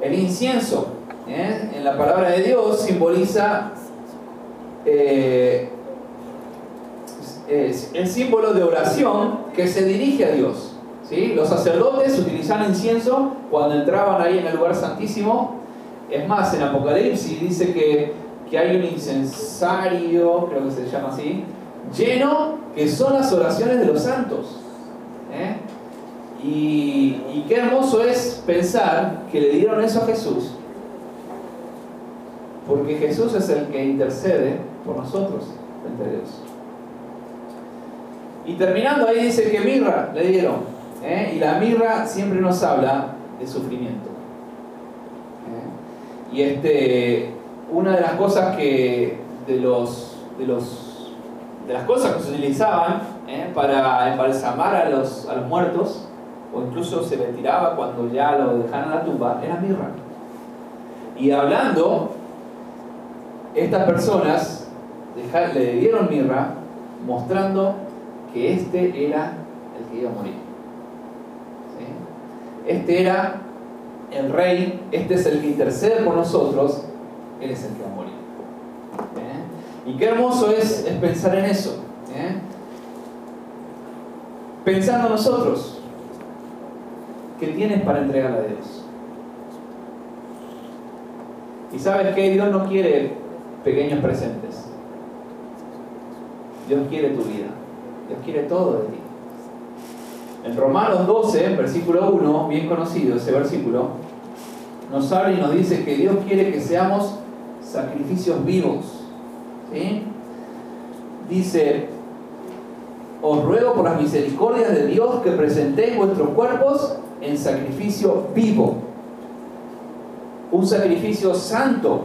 El 0.00 0.14
incienso, 0.14 0.88
¿eh? 1.28 1.70
en 1.74 1.84
la 1.84 1.96
palabra 1.96 2.30
de 2.30 2.42
Dios, 2.42 2.80
simboliza 2.80 3.72
eh, 4.84 5.68
es 7.48 7.90
el 7.94 8.08
símbolo 8.08 8.52
de 8.52 8.62
oración 8.62 9.38
que 9.54 9.68
se 9.68 9.84
dirige 9.84 10.24
a 10.24 10.30
Dios. 10.30 10.72
¿sí? 11.08 11.32
Los 11.34 11.48
sacerdotes 11.48 12.18
utilizaban 12.18 12.70
incienso 12.70 13.36
cuando 13.50 13.76
entraban 13.76 14.22
ahí 14.22 14.38
en 14.38 14.46
el 14.46 14.56
lugar 14.56 14.74
santísimo. 14.74 15.61
Es 16.12 16.28
más, 16.28 16.52
en 16.52 16.62
Apocalipsis 16.62 17.40
dice 17.40 17.72
que, 17.72 18.12
que 18.50 18.58
hay 18.58 18.76
un 18.76 18.84
incensario, 18.84 20.46
creo 20.46 20.64
que 20.64 20.70
se 20.70 20.86
llama 20.86 21.08
así, 21.08 21.42
lleno 21.96 22.58
que 22.74 22.86
son 22.86 23.14
las 23.14 23.32
oraciones 23.32 23.78
de 23.78 23.86
los 23.86 24.02
santos. 24.02 24.58
¿eh? 25.32 25.56
Y, 26.44 27.44
qué 27.48 27.56
hermoso 27.56 28.02
es 28.02 28.42
pensar 28.46 29.22
que 29.32 29.40
le 29.40 29.50
dieron 29.50 29.82
eso 29.82 30.02
a 30.02 30.06
Jesús, 30.06 30.52
porque 32.66 32.96
Jesús 32.96 33.34
es 33.34 33.48
el 33.48 33.66
que 33.66 33.84
intercede 33.84 34.58
por 34.84 34.96
nosotros 34.96 35.44
a 35.44 36.08
Dios. 36.08 36.28
Y 38.44 38.54
terminando 38.54 39.08
ahí 39.08 39.24
dice 39.24 39.50
que 39.50 39.60
mirra 39.60 40.10
le 40.14 40.28
dieron, 40.28 40.56
¿eh? 41.02 41.32
y 41.36 41.38
la 41.38 41.58
mirra 41.58 42.06
siempre 42.06 42.40
nos 42.40 42.62
habla 42.62 43.14
de 43.40 43.46
sufrimiento. 43.46 44.12
Y 46.32 46.42
este, 46.42 47.30
una 47.70 47.94
de 47.94 48.00
las 48.00 48.12
cosas 48.12 48.56
que 48.56 49.18
de 49.46 49.56
los, 49.60 50.16
de 50.38 50.46
los 50.46 50.92
de 51.66 51.74
las 51.74 51.84
cosas 51.84 52.14
que 52.14 52.22
se 52.22 52.32
utilizaban 52.32 53.02
¿eh? 53.28 53.50
para 53.54 54.12
embalsamar 54.12 54.74
a 54.74 54.88
los, 54.88 55.28
a 55.28 55.36
los 55.36 55.46
muertos 55.46 56.08
o 56.52 56.60
incluso 56.62 57.02
se 57.02 57.16
le 57.16 57.26
tiraba 57.26 57.76
cuando 57.76 58.12
ya 58.12 58.32
lo 58.32 58.58
dejaron 58.58 58.92
en 58.92 58.98
la 58.98 59.04
tumba, 59.04 59.40
era 59.42 59.56
mirra. 59.56 59.88
Y 61.18 61.30
hablando, 61.30 62.10
estas 63.54 63.84
personas 63.84 64.68
le 65.54 65.72
dieron 65.74 66.08
mirra 66.10 66.54
mostrando 67.06 67.74
que 68.32 68.54
este 68.54 69.06
era 69.06 69.32
el 69.78 69.84
que 69.90 70.00
iba 70.02 70.10
a 70.10 70.14
morir. 70.14 70.34
Este 72.66 73.02
era 73.02 73.41
el 74.14 74.32
rey, 74.32 74.80
este 74.92 75.14
es 75.14 75.26
el 75.26 75.40
que 75.40 75.48
intercede 75.48 76.02
por 76.04 76.14
nosotros, 76.14 76.84
él 77.40 77.50
es 77.50 77.64
el 77.64 77.74
que 77.74 77.82
va 77.82 77.90
a 77.90 77.94
morir. 77.94 78.12
¿Eh? 79.16 79.90
Y 79.90 79.96
qué 79.96 80.06
hermoso 80.06 80.50
es, 80.50 80.86
pensar 81.00 81.36
en 81.36 81.46
eso. 81.46 81.82
¿eh? 82.14 82.36
Pensando 84.64 85.08
nosotros, 85.08 85.80
¿qué 87.40 87.48
tienes 87.48 87.82
para 87.82 88.00
entregar 88.00 88.32
a 88.32 88.42
Dios? 88.42 88.84
Y 91.72 91.78
sabes 91.78 92.14
que 92.14 92.30
Dios 92.30 92.50
no 92.50 92.68
quiere 92.68 93.14
pequeños 93.64 94.00
presentes. 94.00 94.66
Dios 96.68 96.80
quiere 96.88 97.10
tu 97.10 97.22
vida. 97.22 97.48
Dios 98.08 98.20
quiere 98.24 98.42
todo 98.44 98.74
de 98.74 98.88
ti. 98.88 99.01
En 100.44 100.56
Romanos 100.56 101.06
12, 101.06 101.56
versículo 101.56 102.10
1, 102.10 102.48
bien 102.48 102.68
conocido 102.68 103.16
ese 103.16 103.30
versículo, 103.30 103.90
nos 104.90 105.10
habla 105.12 105.32
y 105.32 105.40
nos 105.40 105.54
dice 105.54 105.84
que 105.84 105.96
Dios 105.96 106.16
quiere 106.26 106.50
que 106.50 106.60
seamos 106.60 107.14
sacrificios 107.62 108.44
vivos. 108.44 109.04
Dice, 111.30 111.88
os 113.22 113.44
ruego 113.44 113.74
por 113.74 113.84
las 113.84 114.00
misericordias 114.00 114.74
de 114.74 114.86
Dios 114.88 115.22
que 115.22 115.30
presentéis 115.30 115.96
vuestros 115.96 116.30
cuerpos 116.30 116.96
en 117.20 117.38
sacrificio 117.38 118.26
vivo, 118.34 118.74
un 120.50 120.66
sacrificio 120.66 121.34
santo, 121.34 122.02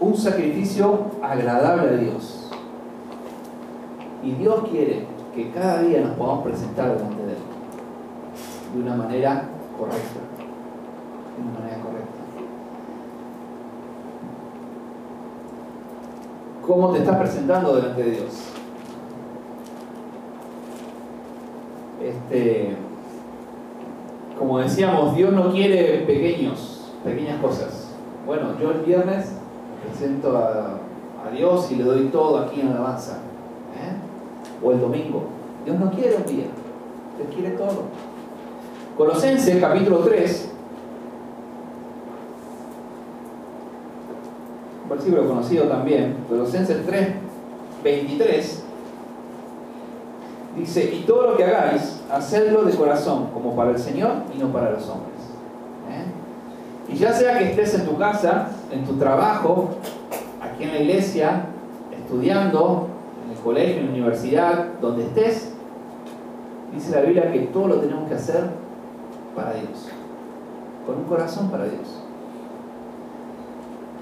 un 0.00 0.16
sacrificio 0.16 1.10
agradable 1.20 1.88
a 1.88 1.96
Dios. 1.96 2.48
Y 4.22 4.30
Dios 4.32 4.62
quiere 4.70 5.13
que 5.34 5.50
cada 5.50 5.82
día 5.82 6.00
nos 6.00 6.16
podamos 6.16 6.44
presentar 6.44 6.94
delante 6.96 7.26
de 7.26 7.32
Él 7.32 7.38
de 8.74 8.80
una 8.82 8.94
manera 8.96 9.48
correcta. 9.78 10.20
De 11.36 11.42
una 11.42 11.58
manera 11.58 11.82
correcta. 11.82 12.10
¿Cómo 16.66 16.92
te 16.92 16.98
estás 17.00 17.16
presentando 17.18 17.76
delante 17.76 18.02
de 18.02 18.10
Dios? 18.10 18.50
Este, 22.02 22.76
como 24.38 24.58
decíamos, 24.58 25.16
Dios 25.16 25.32
no 25.32 25.50
quiere 25.50 26.04
pequeños, 26.06 26.92
pequeñas 27.02 27.40
cosas. 27.40 27.88
Bueno, 28.26 28.58
yo 28.60 28.70
el 28.70 28.80
viernes 28.80 29.32
presento 29.84 30.36
a, 30.36 30.78
a 31.26 31.30
Dios 31.30 31.70
y 31.72 31.76
le 31.76 31.84
doy 31.84 32.04
todo 32.08 32.38
aquí 32.38 32.60
en 32.60 32.68
alabanza. 32.68 33.18
¿eh? 33.76 34.13
O 34.62 34.72
el 34.72 34.80
domingo. 34.80 35.24
Dios 35.64 35.78
no 35.78 35.90
quiere 35.90 36.16
un 36.16 36.26
día, 36.26 36.46
Dios 37.16 37.28
quiere 37.34 37.50
todo. 37.56 37.84
Colosenses 38.96 39.60
capítulo 39.60 39.98
3, 40.00 40.50
un 44.84 44.88
versículo 44.88 45.26
conocido 45.26 45.64
también, 45.64 46.16
Colosenses 46.28 46.86
3, 46.86 47.08
23, 47.82 48.62
dice, 50.56 50.94
y 50.94 51.00
todo 51.00 51.30
lo 51.30 51.36
que 51.36 51.44
hagáis, 51.44 52.02
hacedlo 52.10 52.62
de 52.62 52.74
corazón, 52.74 53.30
como 53.32 53.56
para 53.56 53.70
el 53.70 53.78
Señor 53.78 54.12
y 54.34 54.38
no 54.38 54.52
para 54.52 54.70
los 54.70 54.88
hombres. 54.88 55.18
¿eh? 55.90 56.92
Y 56.92 56.96
ya 56.96 57.12
sea 57.12 57.38
que 57.38 57.50
estés 57.50 57.74
en 57.74 57.86
tu 57.86 57.96
casa, 57.96 58.50
en 58.70 58.84
tu 58.84 58.94
trabajo, 58.96 59.70
aquí 60.40 60.64
en 60.64 60.72
la 60.72 60.78
iglesia, 60.78 61.46
estudiando, 61.90 62.88
colegio, 63.44 63.84
universidad, 63.84 64.66
donde 64.80 65.04
estés, 65.04 65.52
dice 66.72 66.90
la 66.90 67.02
Biblia 67.02 67.30
que 67.30 67.40
todo 67.40 67.68
lo 67.68 67.76
tenemos 67.76 68.08
que 68.08 68.14
hacer 68.14 68.50
para 69.36 69.52
Dios, 69.52 69.90
con 70.86 70.96
un 70.96 71.04
corazón 71.04 71.50
para 71.50 71.64
Dios. 71.64 72.00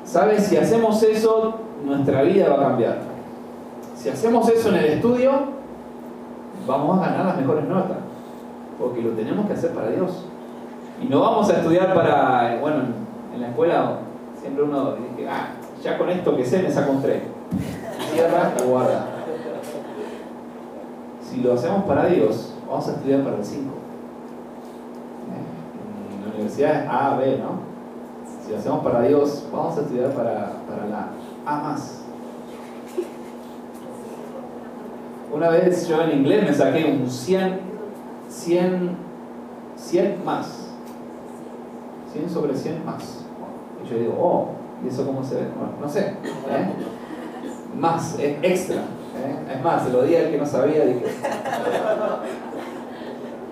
¿Sabes? 0.05 0.45
Si 0.47 0.57
hacemos 0.57 1.03
eso, 1.03 1.55
nuestra 1.85 2.23
vida 2.23 2.49
va 2.49 2.55
a 2.55 2.69
cambiar. 2.69 2.99
Si 3.97 4.09
hacemos 4.09 4.49
eso 4.49 4.69
en 4.71 4.77
el 4.77 4.85
estudio, 4.87 5.33
vamos 6.67 6.99
a 6.99 7.11
ganar 7.11 7.27
las 7.27 7.37
mejores 7.39 7.65
notas, 7.65 7.99
porque 8.79 9.03
lo 9.03 9.11
tenemos 9.11 9.47
que 9.47 9.55
hacer 9.55 9.73
para 9.73 9.91
Dios. 9.91 10.25
Y 11.03 11.07
no 11.07 11.21
vamos 11.21 11.51
a 11.51 11.59
estudiar 11.59 11.95
para, 11.95 12.59
bueno, 12.61 12.85
en 13.35 13.41
la 13.41 13.49
escuela 13.49 13.99
siempre 14.41 14.65
uno 14.65 14.97
dice, 14.97 15.29
ah, 15.29 15.49
ya 15.83 15.99
con 15.99 16.11
esto 16.11 16.37
que 16.37 16.45
sé 16.45 16.63
me 16.63 16.71
saco 16.71 16.93
un 16.93 17.03
3. 17.03 17.23
Cierra 18.13 18.53
o 18.63 18.69
guarda. 18.69 19.12
Si 21.33 21.41
lo 21.41 21.55
hacemos 21.55 21.85
para 21.85 22.09
Dios, 22.09 22.53
vamos 22.69 22.87
a 22.89 22.93
estudiar 22.93 23.25
para 23.25 23.39
el 23.39 23.45
5. 23.45 23.63
En 26.19 26.29
la 26.29 26.35
universidad 26.35 26.83
es 26.83 26.91
A, 26.91 27.17
B, 27.17 27.39
¿no? 27.39 27.73
Si 28.45 28.53
lo 28.53 28.59
hacemos 28.59 28.85
para 28.85 29.01
Dios, 29.01 29.49
vamos 29.51 29.79
a 29.79 29.81
estudiar 29.81 30.11
para, 30.11 30.53
para 30.69 30.87
la 30.89 31.09
A 31.47 31.63
más. 31.63 32.03
Una 35.33 35.49
vez 35.49 35.89
yo 35.89 36.03
en 36.03 36.19
inglés 36.19 36.45
me 36.45 36.53
saqué 36.53 36.85
un 36.85 37.09
100, 37.09 37.61
100, 38.29 38.91
100 39.77 40.25
más. 40.27 40.69
100 42.13 42.29
sobre 42.29 42.55
100 42.55 42.85
más. 42.85 43.25
Y 43.83 43.89
yo 43.89 43.99
digo, 43.99 44.19
oh, 44.21 44.49
¿y 44.85 44.89
eso 44.89 45.07
cómo 45.07 45.25
se 45.25 45.37
ve? 45.37 45.49
Bueno, 45.57 45.73
no 45.81 45.89
sé. 45.89 46.09
¿eh? 46.09 46.15
Más, 47.75 48.19
es 48.19 48.37
extra. 48.43 48.83
¿Eh? 49.23 49.55
Es 49.55 49.63
más, 49.63 49.85
se 49.85 49.91
lo 49.91 50.03
di 50.03 50.17
al 50.17 50.31
que 50.31 50.39
no 50.39 50.47
sabía, 50.47 50.85
dije. 50.85 51.05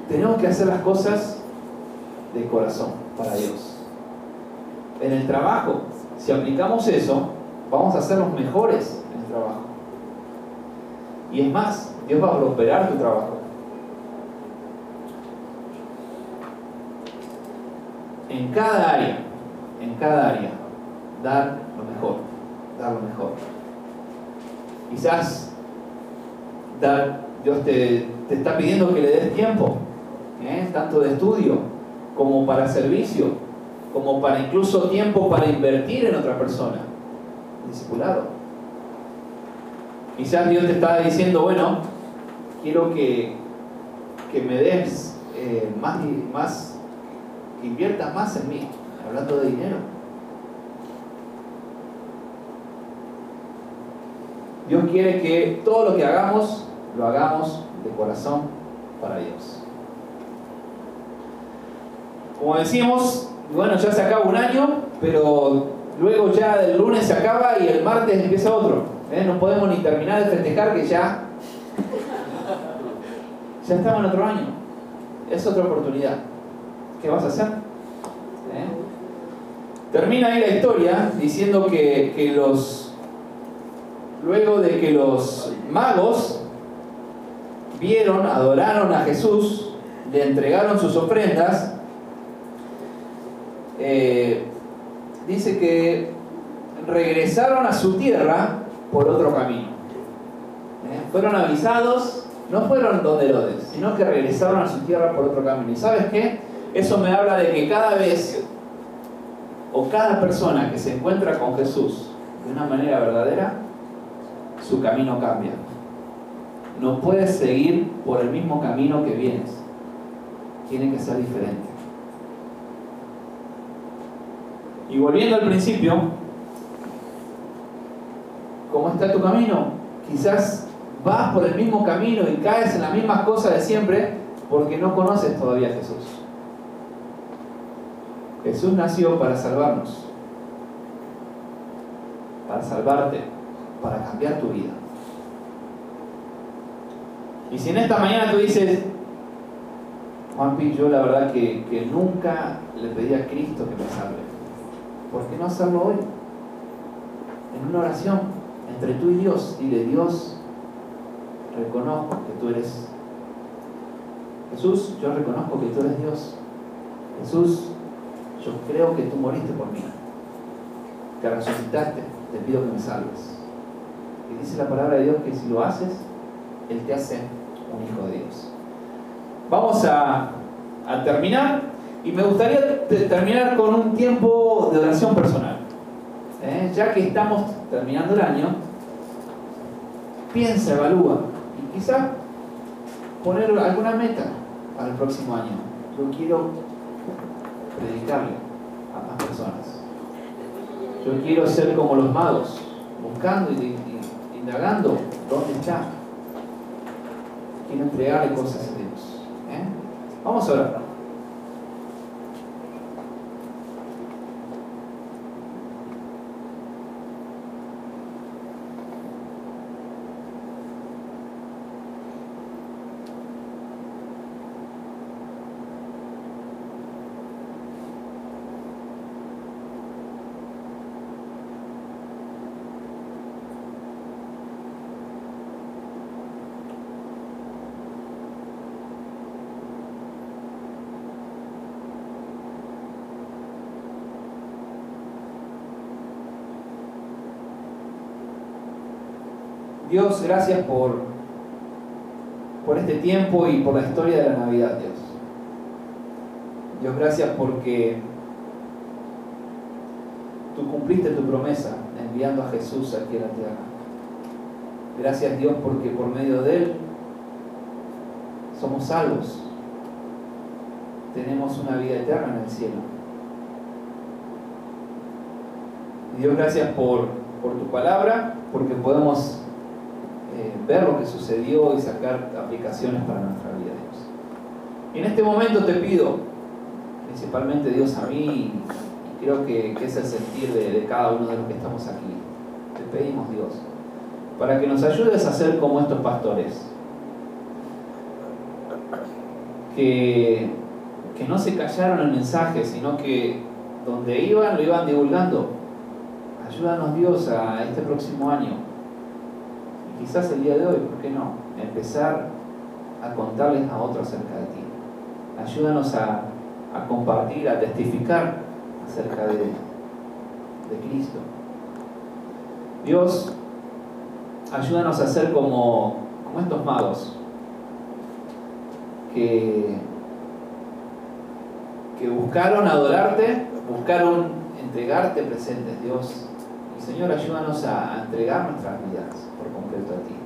Tenemos 0.09 0.39
que 0.39 0.47
hacer 0.49 0.67
las 0.67 0.81
cosas 0.83 1.39
de 2.35 2.47
corazón 2.47 2.93
para 3.17 3.35
Dios. 3.35 3.77
En 5.01 5.13
el 5.13 5.27
trabajo, 5.27 5.83
si 6.19 6.33
aplicamos 6.33 6.87
eso, 6.89 7.31
vamos 7.71 7.95
a 7.95 8.03
ser 8.03 8.19
los 8.19 8.33
mejores 8.33 9.03
en 9.15 9.21
el 9.21 9.27
trabajo. 9.27 9.61
Y 11.33 11.41
es 11.43 11.53
más, 11.53 11.95
Dios 12.09 12.23
va 12.23 12.29
a 12.29 12.39
prosperar 12.39 12.91
tu 12.91 12.97
trabajo. 12.97 13.39
En 18.29 18.49
cada 18.53 18.91
área, 18.91 19.19
en 19.81 19.95
cada 19.95 20.31
área, 20.31 20.51
dar 21.23 21.59
lo 21.77 21.85
mejor, 21.85 22.17
dar 22.79 22.93
lo 22.93 23.01
mejor. 23.01 23.33
Quizás 24.91 25.50
Dios 27.45 27.65
te, 27.65 28.07
te 28.29 28.35
está 28.35 28.57
pidiendo 28.57 28.95
que 28.95 29.01
le 29.01 29.09
des 29.09 29.35
tiempo, 29.35 29.77
¿eh? 30.43 30.69
tanto 30.73 31.01
de 31.01 31.13
estudio 31.13 31.59
como 32.17 32.47
para 32.47 32.69
servicio, 32.69 33.27
como 33.93 34.21
para 34.21 34.41
incluso 34.41 34.89
tiempo 34.89 35.29
para 35.29 35.47
invertir 35.47 36.07
en 36.07 36.15
otra 36.17 36.39
persona. 36.39 36.79
Discipulado. 37.69 38.25
Quizás 40.17 40.49
Dios 40.51 40.67
te 40.67 40.73
está 40.73 41.01
diciendo, 41.01 41.43
bueno, 41.43 41.79
quiero 42.63 42.93
que, 42.93 43.35
que 44.33 44.43
me 44.43 44.57
des 44.57 45.17
eh, 45.37 45.73
más, 45.81 45.99
más, 46.33 46.79
que 47.61 47.67
inviertas 47.67 48.15
más 48.15 48.37
en 48.37 48.49
mí, 48.49 48.69
hablando 49.07 49.39
de 49.39 49.51
dinero. 49.51 49.77
Dios 54.69 54.85
quiere 54.91 55.21
que 55.21 55.63
todo 55.65 55.91
lo 55.91 55.97
que 55.97 56.05
hagamos, 56.05 56.70
lo 56.97 57.07
hagamos 57.07 57.65
de 57.85 57.91
corazón 57.91 58.43
para 59.01 59.19
Dios. 59.19 59.63
Como 62.39 62.57
decimos, 62.57 63.29
bueno, 63.55 63.77
ya 63.77 63.93
se 63.93 64.03
acaba 64.03 64.25
un 64.25 64.37
año, 64.37 64.69
pero 65.01 65.67
luego 66.01 66.33
ya 66.33 66.57
del 66.57 66.79
lunes 66.79 67.05
se 67.05 67.13
acaba 67.13 67.59
y 67.61 67.69
el 67.69 67.85
martes 67.85 68.19
empieza 68.19 68.55
otro. 68.55 68.85
¿eh? 69.13 69.25
No 69.27 69.39
podemos 69.39 69.69
ni 69.69 69.77
terminar 69.77 70.25
de 70.25 70.31
festejar 70.31 70.75
que 70.75 70.87
ya, 70.87 71.25
ya 73.69 73.75
estamos 73.75 74.01
en 74.01 74.07
otro 74.07 74.25
año. 74.25 74.47
Es 75.31 75.47
otra 75.47 75.65
oportunidad. 75.65 76.17
¿Qué 77.03 77.09
vas 77.09 77.25
a 77.25 77.29
hacer? 77.29 77.47
¿Eh? 77.47 78.67
Termina 79.93 80.29
ahí 80.29 80.41
la 80.41 80.49
historia 80.49 81.11
diciendo 81.21 81.67
que, 81.67 82.13
que 82.15 82.33
los, 82.33 82.93
luego 84.25 84.61
de 84.61 84.81
que 84.81 84.93
los 84.93 85.53
magos 85.71 86.40
vieron, 87.81 88.27
adoraron 88.27 88.93
a 88.93 89.01
Jesús, 89.01 89.75
le 90.13 90.25
entregaron 90.25 90.79
sus 90.79 90.95
ofrendas, 90.97 91.75
eh, 93.79 94.45
dice 95.27 95.59
que 95.59 96.13
regresaron 96.87 97.67
a 97.67 97.73
su 97.73 97.95
tierra 97.97 98.59
por 98.93 99.09
otro 99.09 99.35
camino. 99.35 99.71
¿Eh? 100.91 101.01
Fueron 101.11 101.35
avisados 101.35 102.21
no 102.51 102.63
fueron 102.63 103.03
donde 103.03 103.29
Herodes, 103.29 103.71
sino 103.73 103.97
que 103.97 104.05
regresaron 104.05 104.61
a 104.61 104.69
su 104.69 104.81
tierra 104.81 105.13
por 105.13 105.27
otro 105.27 105.45
camino. 105.45 105.71
¿Y 105.73 105.77
sabes 105.77 106.07
qué? 106.07 106.41
Eso 106.75 106.99
me 106.99 107.13
habla 107.13 107.37
de 107.37 107.53
que 107.53 107.69
cada 107.69 107.95
vez 107.95 108.45
o 109.73 109.89
cada 109.89 110.21
persona 110.21 110.71
que 110.71 110.79
se 110.79 110.95
encuentra 110.97 111.39
con 111.39 111.57
Jesús 111.57 112.11
de 112.45 112.53
una 112.53 112.65
manera 112.65 113.01
verdadera, 113.01 113.55
su 114.69 114.83
camino 114.83 115.21
cambia. 115.21 115.53
No 116.81 117.01
puedes 117.01 117.37
seguir 117.37 117.91
por 118.07 118.21
el 118.21 118.31
mismo 118.31 118.61
camino 118.61 119.05
que 119.05 119.13
vienes. 119.13 119.55
Tiene 120.69 120.91
que 120.93 120.99
ser 120.99 121.19
diferente. 121.19 121.69
Y 124.89 124.99
volviendo 124.99 125.37
al 125.37 125.43
principio, 125.43 125.95
¿cómo 128.73 128.89
está 128.89 129.13
tu 129.13 129.21
camino? 129.21 129.73
Quizás 130.11 130.69
vas 131.05 131.35
por 131.35 131.47
el 131.47 131.55
mismo 131.55 131.85
camino 131.85 132.23
y 132.29 132.37
caes 132.37 132.75
en 132.75 132.83
las 132.83 132.95
mismas 132.95 133.23
cosas 133.23 133.55
de 133.55 133.61
siempre 133.61 134.15
porque 134.49 134.79
no 134.79 134.95
conoces 134.97 135.39
todavía 135.39 135.69
a 135.69 135.73
Jesús. 135.73 136.21
Jesús 138.43 138.73
nació 138.73 139.19
para 139.19 139.37
salvarnos, 139.37 140.07
para 142.49 142.63
salvarte, 142.63 143.21
para 143.83 144.03
cambiar 144.05 144.41
tu 144.41 144.49
vida. 144.49 144.73
Y 147.51 147.59
si 147.59 147.71
en 147.71 147.79
esta 147.79 147.99
mañana 147.99 148.31
tú 148.31 148.39
dices, 148.39 148.81
Juanpi, 150.37 150.73
yo 150.75 150.89
la 150.89 151.03
verdad 151.03 151.33
que, 151.33 151.65
que 151.69 151.87
nunca 151.87 152.59
le 152.81 152.89
pedí 152.91 153.15
a 153.15 153.27
Cristo 153.27 153.65
que 153.65 153.83
me 153.83 153.91
salve, 153.91 154.19
¿por 155.13 155.27
qué 155.27 155.37
no 155.37 155.47
hacerlo 155.47 155.83
hoy? 155.87 155.95
En 157.57 157.69
una 157.69 157.81
oración 157.81 158.21
entre 158.69 158.95
tú 158.95 159.11
y 159.11 159.15
Dios, 159.17 159.57
dile 159.59 159.85
Dios, 159.85 160.37
reconozco 161.57 162.19
que 162.27 162.41
tú 162.41 162.49
eres 162.51 162.89
Jesús, 164.53 164.97
yo 165.01 165.15
reconozco 165.15 165.61
que 165.61 165.67
tú 165.67 165.81
eres 165.81 165.99
Dios. 166.01 166.35
Jesús, 167.21 167.69
yo 168.45 168.53
creo 168.69 168.97
que 168.97 169.05
tú 169.05 169.17
moriste 169.17 169.53
por 169.53 169.71
mí, 169.71 169.81
que 171.21 171.31
resucitaste, 171.31 172.03
te 172.33 172.39
pido 172.39 172.65
que 172.65 172.73
me 172.73 172.79
salves. 172.79 173.39
Y 174.31 174.41
dice 174.41 174.57
la 174.57 174.69
palabra 174.69 174.97
de 174.97 175.05
Dios 175.05 175.17
que 175.25 175.35
si 175.35 175.49
lo 175.49 175.63
haces, 175.63 175.91
Él 176.69 176.81
te 176.87 176.95
hace 176.95 177.21
un 177.73 177.83
hijo 177.85 178.07
de 178.07 178.19
Dios. 178.19 178.49
Vamos 179.49 179.85
a, 179.85 180.33
terminar 181.05 181.63
y 182.03 182.11
me 182.11 182.23
gustaría 182.23 182.89
terminar 182.89 183.57
con 183.57 183.75
un 183.75 183.95
tiempo 183.95 184.71
de 184.73 184.79
oración 184.79 185.15
personal. 185.15 185.59
¿Eh? 186.43 186.73
Ya 186.75 186.93
que 186.93 187.09
estamos 187.09 187.45
terminando 187.71 188.15
el 188.15 188.21
año, 188.21 188.57
piensa, 190.33 190.75
evalúa 190.75 191.21
y 191.59 191.79
quizás 191.79 192.09
poner 193.23 193.57
alguna 193.57 193.93
meta 193.93 194.25
para 194.77 194.89
el 194.89 194.95
próximo 194.95 195.37
año. 195.37 195.53
Yo 195.97 196.11
quiero 196.17 196.51
predicarle 197.79 198.33
a 198.95 199.13
más 199.13 199.25
personas. 199.25 199.81
Yo 201.05 201.23
quiero 201.23 201.47
ser 201.47 201.75
como 201.75 201.95
los 201.97 202.13
magos, 202.13 202.61
buscando 203.03 203.53
y, 203.53 203.77
indagando 204.35 204.99
dónde 205.29 205.53
está. 205.53 205.83
Quiero 207.71 207.85
entregarle 207.85 208.35
cosas 208.35 208.69
a 208.69 208.77
Dios. 208.77 209.23
¿eh? 209.49 209.65
Vamos 210.25 210.49
a 210.49 210.53
orar. 210.53 210.91
Dios, 249.91 250.20
gracias 250.31 250.65
por, 250.65 250.95
por 252.65 252.79
este 252.79 252.95
tiempo 252.95 253.49
y 253.49 253.63
por 253.63 253.75
la 253.75 253.89
historia 253.89 254.19
de 254.19 254.31
la 254.31 254.37
Navidad, 254.37 254.79
Dios. 254.79 254.93
Dios, 256.81 256.97
gracias 256.97 257.31
porque 257.37 257.97
tú 260.55 260.71
cumpliste 260.71 261.11
tu 261.11 261.23
promesa 261.23 261.79
enviando 262.01 262.45
a 262.45 262.49
Jesús 262.51 262.95
aquí 262.95 263.17
a 263.17 263.23
la 263.23 263.33
tierra. 263.33 263.57
Gracias 265.01 265.37
Dios 265.39 265.55
porque 265.65 265.91
por 265.91 266.07
medio 266.07 266.43
de 266.43 266.57
Él 266.57 266.73
somos 268.61 268.85
salvos. 268.85 269.43
Tenemos 271.13 271.59
una 271.59 271.77
vida 271.77 271.97
eterna 271.97 272.37
en 272.37 272.45
el 272.45 272.51
cielo. 272.51 272.75
Dios, 276.19 276.37
gracias 276.37 276.69
por, 276.75 277.09
por 277.43 277.55
tu 277.55 277.67
palabra, 277.67 278.35
porque 278.53 278.75
podemos 278.75 279.40
ver 280.71 280.85
lo 280.85 280.99
que 281.01 281.07
sucedió 281.07 281.75
y 281.75 281.81
sacar 281.81 282.31
aplicaciones 282.39 283.03
para 283.03 283.21
nuestra 283.21 283.51
vida, 283.51 283.73
Dios. 283.75 284.07
En 284.95 285.05
este 285.05 285.23
momento 285.23 285.65
te 285.65 285.75
pido, 285.75 286.19
principalmente 287.07 287.71
Dios 287.71 287.97
a 287.99 288.07
mí, 288.07 288.53
y 288.55 289.25
creo 289.25 289.45
que, 289.45 289.73
es 289.73 289.97
el 289.97 290.05
sentir 290.05 290.53
de, 290.53 290.87
cada 290.89 291.11
uno 291.11 291.27
de 291.27 291.37
los 291.37 291.47
que 291.47 291.55
estamos 291.55 291.89
aquí, 291.89 292.15
te 292.77 292.97
pedimos 292.97 293.29
Dios, 293.31 293.55
para 294.39 294.61
que 294.61 294.69
nos 294.69 294.83
ayudes 294.85 295.27
a 295.27 295.33
ser 295.33 295.59
como 295.59 295.81
estos 295.81 295.99
pastores, 296.01 296.67
que, 299.75 300.51
que 301.19 301.25
no 301.25 301.37
se 301.37 301.57
callaron 301.57 302.01
el 302.01 302.13
mensaje, 302.13 302.65
sino 302.65 302.97
que 302.97 303.43
donde 303.85 304.21
iban 304.21 304.57
lo 304.57 304.63
iban 304.63 304.87
divulgando. 304.87 305.51
Ayúdanos 306.47 306.95
Dios 306.97 307.29
a 307.29 307.65
este 307.65 307.83
próximo 307.83 308.31
año 308.31 308.70
quizás 310.01 310.33
el 310.33 310.43
día 310.43 310.57
de 310.57 310.67
hoy, 310.67 310.77
¿por 310.77 310.99
qué 311.01 311.11
no? 311.11 311.35
Empezar 311.61 312.29
a 313.03 313.15
contarles 313.15 313.71
a 313.71 313.81
otros 313.81 314.09
acerca 314.09 314.35
de 314.37 314.47
ti. 314.47 314.65
Ayúdanos 315.43 315.95
a, 315.95 316.23
compartir, 316.89 317.49
a 317.49 317.61
testificar 317.61 318.39
acerca 318.87 319.27
de, 319.27 319.53
Cristo. 320.89 321.19
Dios, 322.85 323.33
ayúdanos 324.53 325.01
a 325.01 325.07
ser 325.07 325.33
como, 325.33 325.97
como 326.25 326.41
estos 326.41 326.65
magos 326.65 327.17
que, 329.13 329.79
que 331.99 332.09
buscaron 332.09 332.69
adorarte, 332.69 333.47
buscaron 333.69 334.29
entregarte 334.63 335.25
presentes, 335.25 335.83
Dios. 335.83 336.30
Señor, 336.81 337.13
ayúdanos 337.13 337.63
a 337.65 338.05
entregar 338.05 338.51
nuestras 338.51 338.81
vidas 338.87 339.29
por 339.37 339.53
completo 339.53 339.93
a 339.93 340.09
ti. 340.09 340.17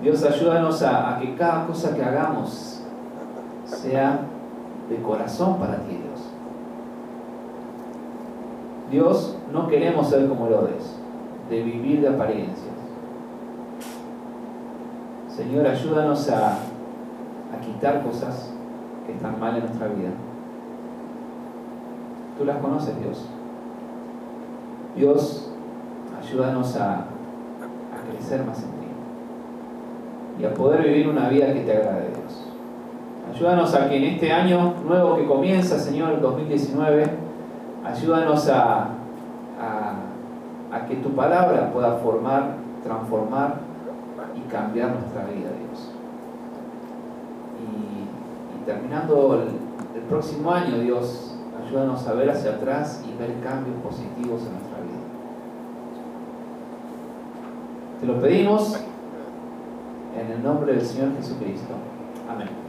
Dios, 0.00 0.22
ayúdanos 0.22 0.82
a, 0.82 1.18
que 1.20 1.34
cada 1.34 1.66
cosa 1.66 1.94
que 1.94 2.02
hagamos 2.02 2.82
sea 3.66 4.20
de 4.88 5.02
corazón 5.02 5.58
para 5.58 5.78
ti, 5.78 5.96
Dios. 5.96 6.30
Dios, 8.90 9.36
no 9.52 9.66
queremos 9.66 10.08
ser 10.08 10.28
como 10.28 10.46
Herodes, 10.46 10.94
de 11.50 11.62
vivir 11.62 12.00
de 12.00 12.08
apariencias. 12.08 12.74
Señor, 15.28 15.66
ayúdanos 15.66 16.28
a, 16.30 16.52
a 16.52 17.60
quitar 17.60 18.04
cosas 18.04 18.52
que 19.04 19.12
están 19.12 19.40
mal 19.40 19.56
en 19.56 19.64
nuestra 19.64 19.88
vida. 19.88 20.10
Tú 22.38 22.44
las 22.44 22.58
conoces, 22.58 23.00
Dios. 23.00 23.26
Dios, 24.96 25.50
ayúdanos 26.20 26.76
a 26.76 27.06
crecer 28.10 28.44
más 28.44 28.58
en 28.58 28.70
ti 28.70 28.84
y 30.40 30.44
a 30.44 30.54
poder 30.54 30.82
vivir 30.82 31.08
una 31.08 31.28
vida 31.28 31.52
que 31.52 31.60
te 31.60 31.76
agrade, 31.76 32.08
Dios. 32.08 32.44
Ayúdanos 33.34 33.74
a 33.74 33.88
que 33.88 33.96
en 33.96 34.04
este 34.04 34.32
año 34.32 34.74
nuevo 34.86 35.16
que 35.16 35.26
comienza, 35.26 35.78
Señor, 35.78 36.12
el 36.12 36.20
2019, 36.20 37.04
ayúdanos 37.84 38.48
a, 38.48 38.88
que 40.88 40.96
tu 40.96 41.10
palabra 41.10 41.72
pueda 41.72 41.92
formar, 41.94 42.56
transformar 42.82 43.54
y 44.36 44.40
cambiar 44.50 44.90
nuestra 44.90 45.22
vida, 45.24 45.48
Dios. 45.48 45.90
Y, 47.60 48.66
terminando 48.66 49.34
el, 49.34 49.98
el 49.98 50.06
próximo 50.08 50.50
año, 50.50 50.78
Dios, 50.78 51.36
ayúdanos 51.64 52.06
a 52.06 52.12
ver 52.12 52.30
hacia 52.30 52.52
atrás 52.52 53.02
y 53.06 53.18
ver 53.18 53.40
cambios 53.42 53.76
positivos 53.82 54.42
en 54.42 54.52
nuestra 54.52 54.68
vida. 54.68 54.73
Te 58.04 58.12
lo 58.12 58.20
pedimos 58.20 58.76
en 60.14 60.30
el 60.30 60.42
nombre 60.42 60.74
del 60.74 60.84
Señor 60.84 61.16
Jesucristo. 61.16 61.72
Amén. 62.28 62.63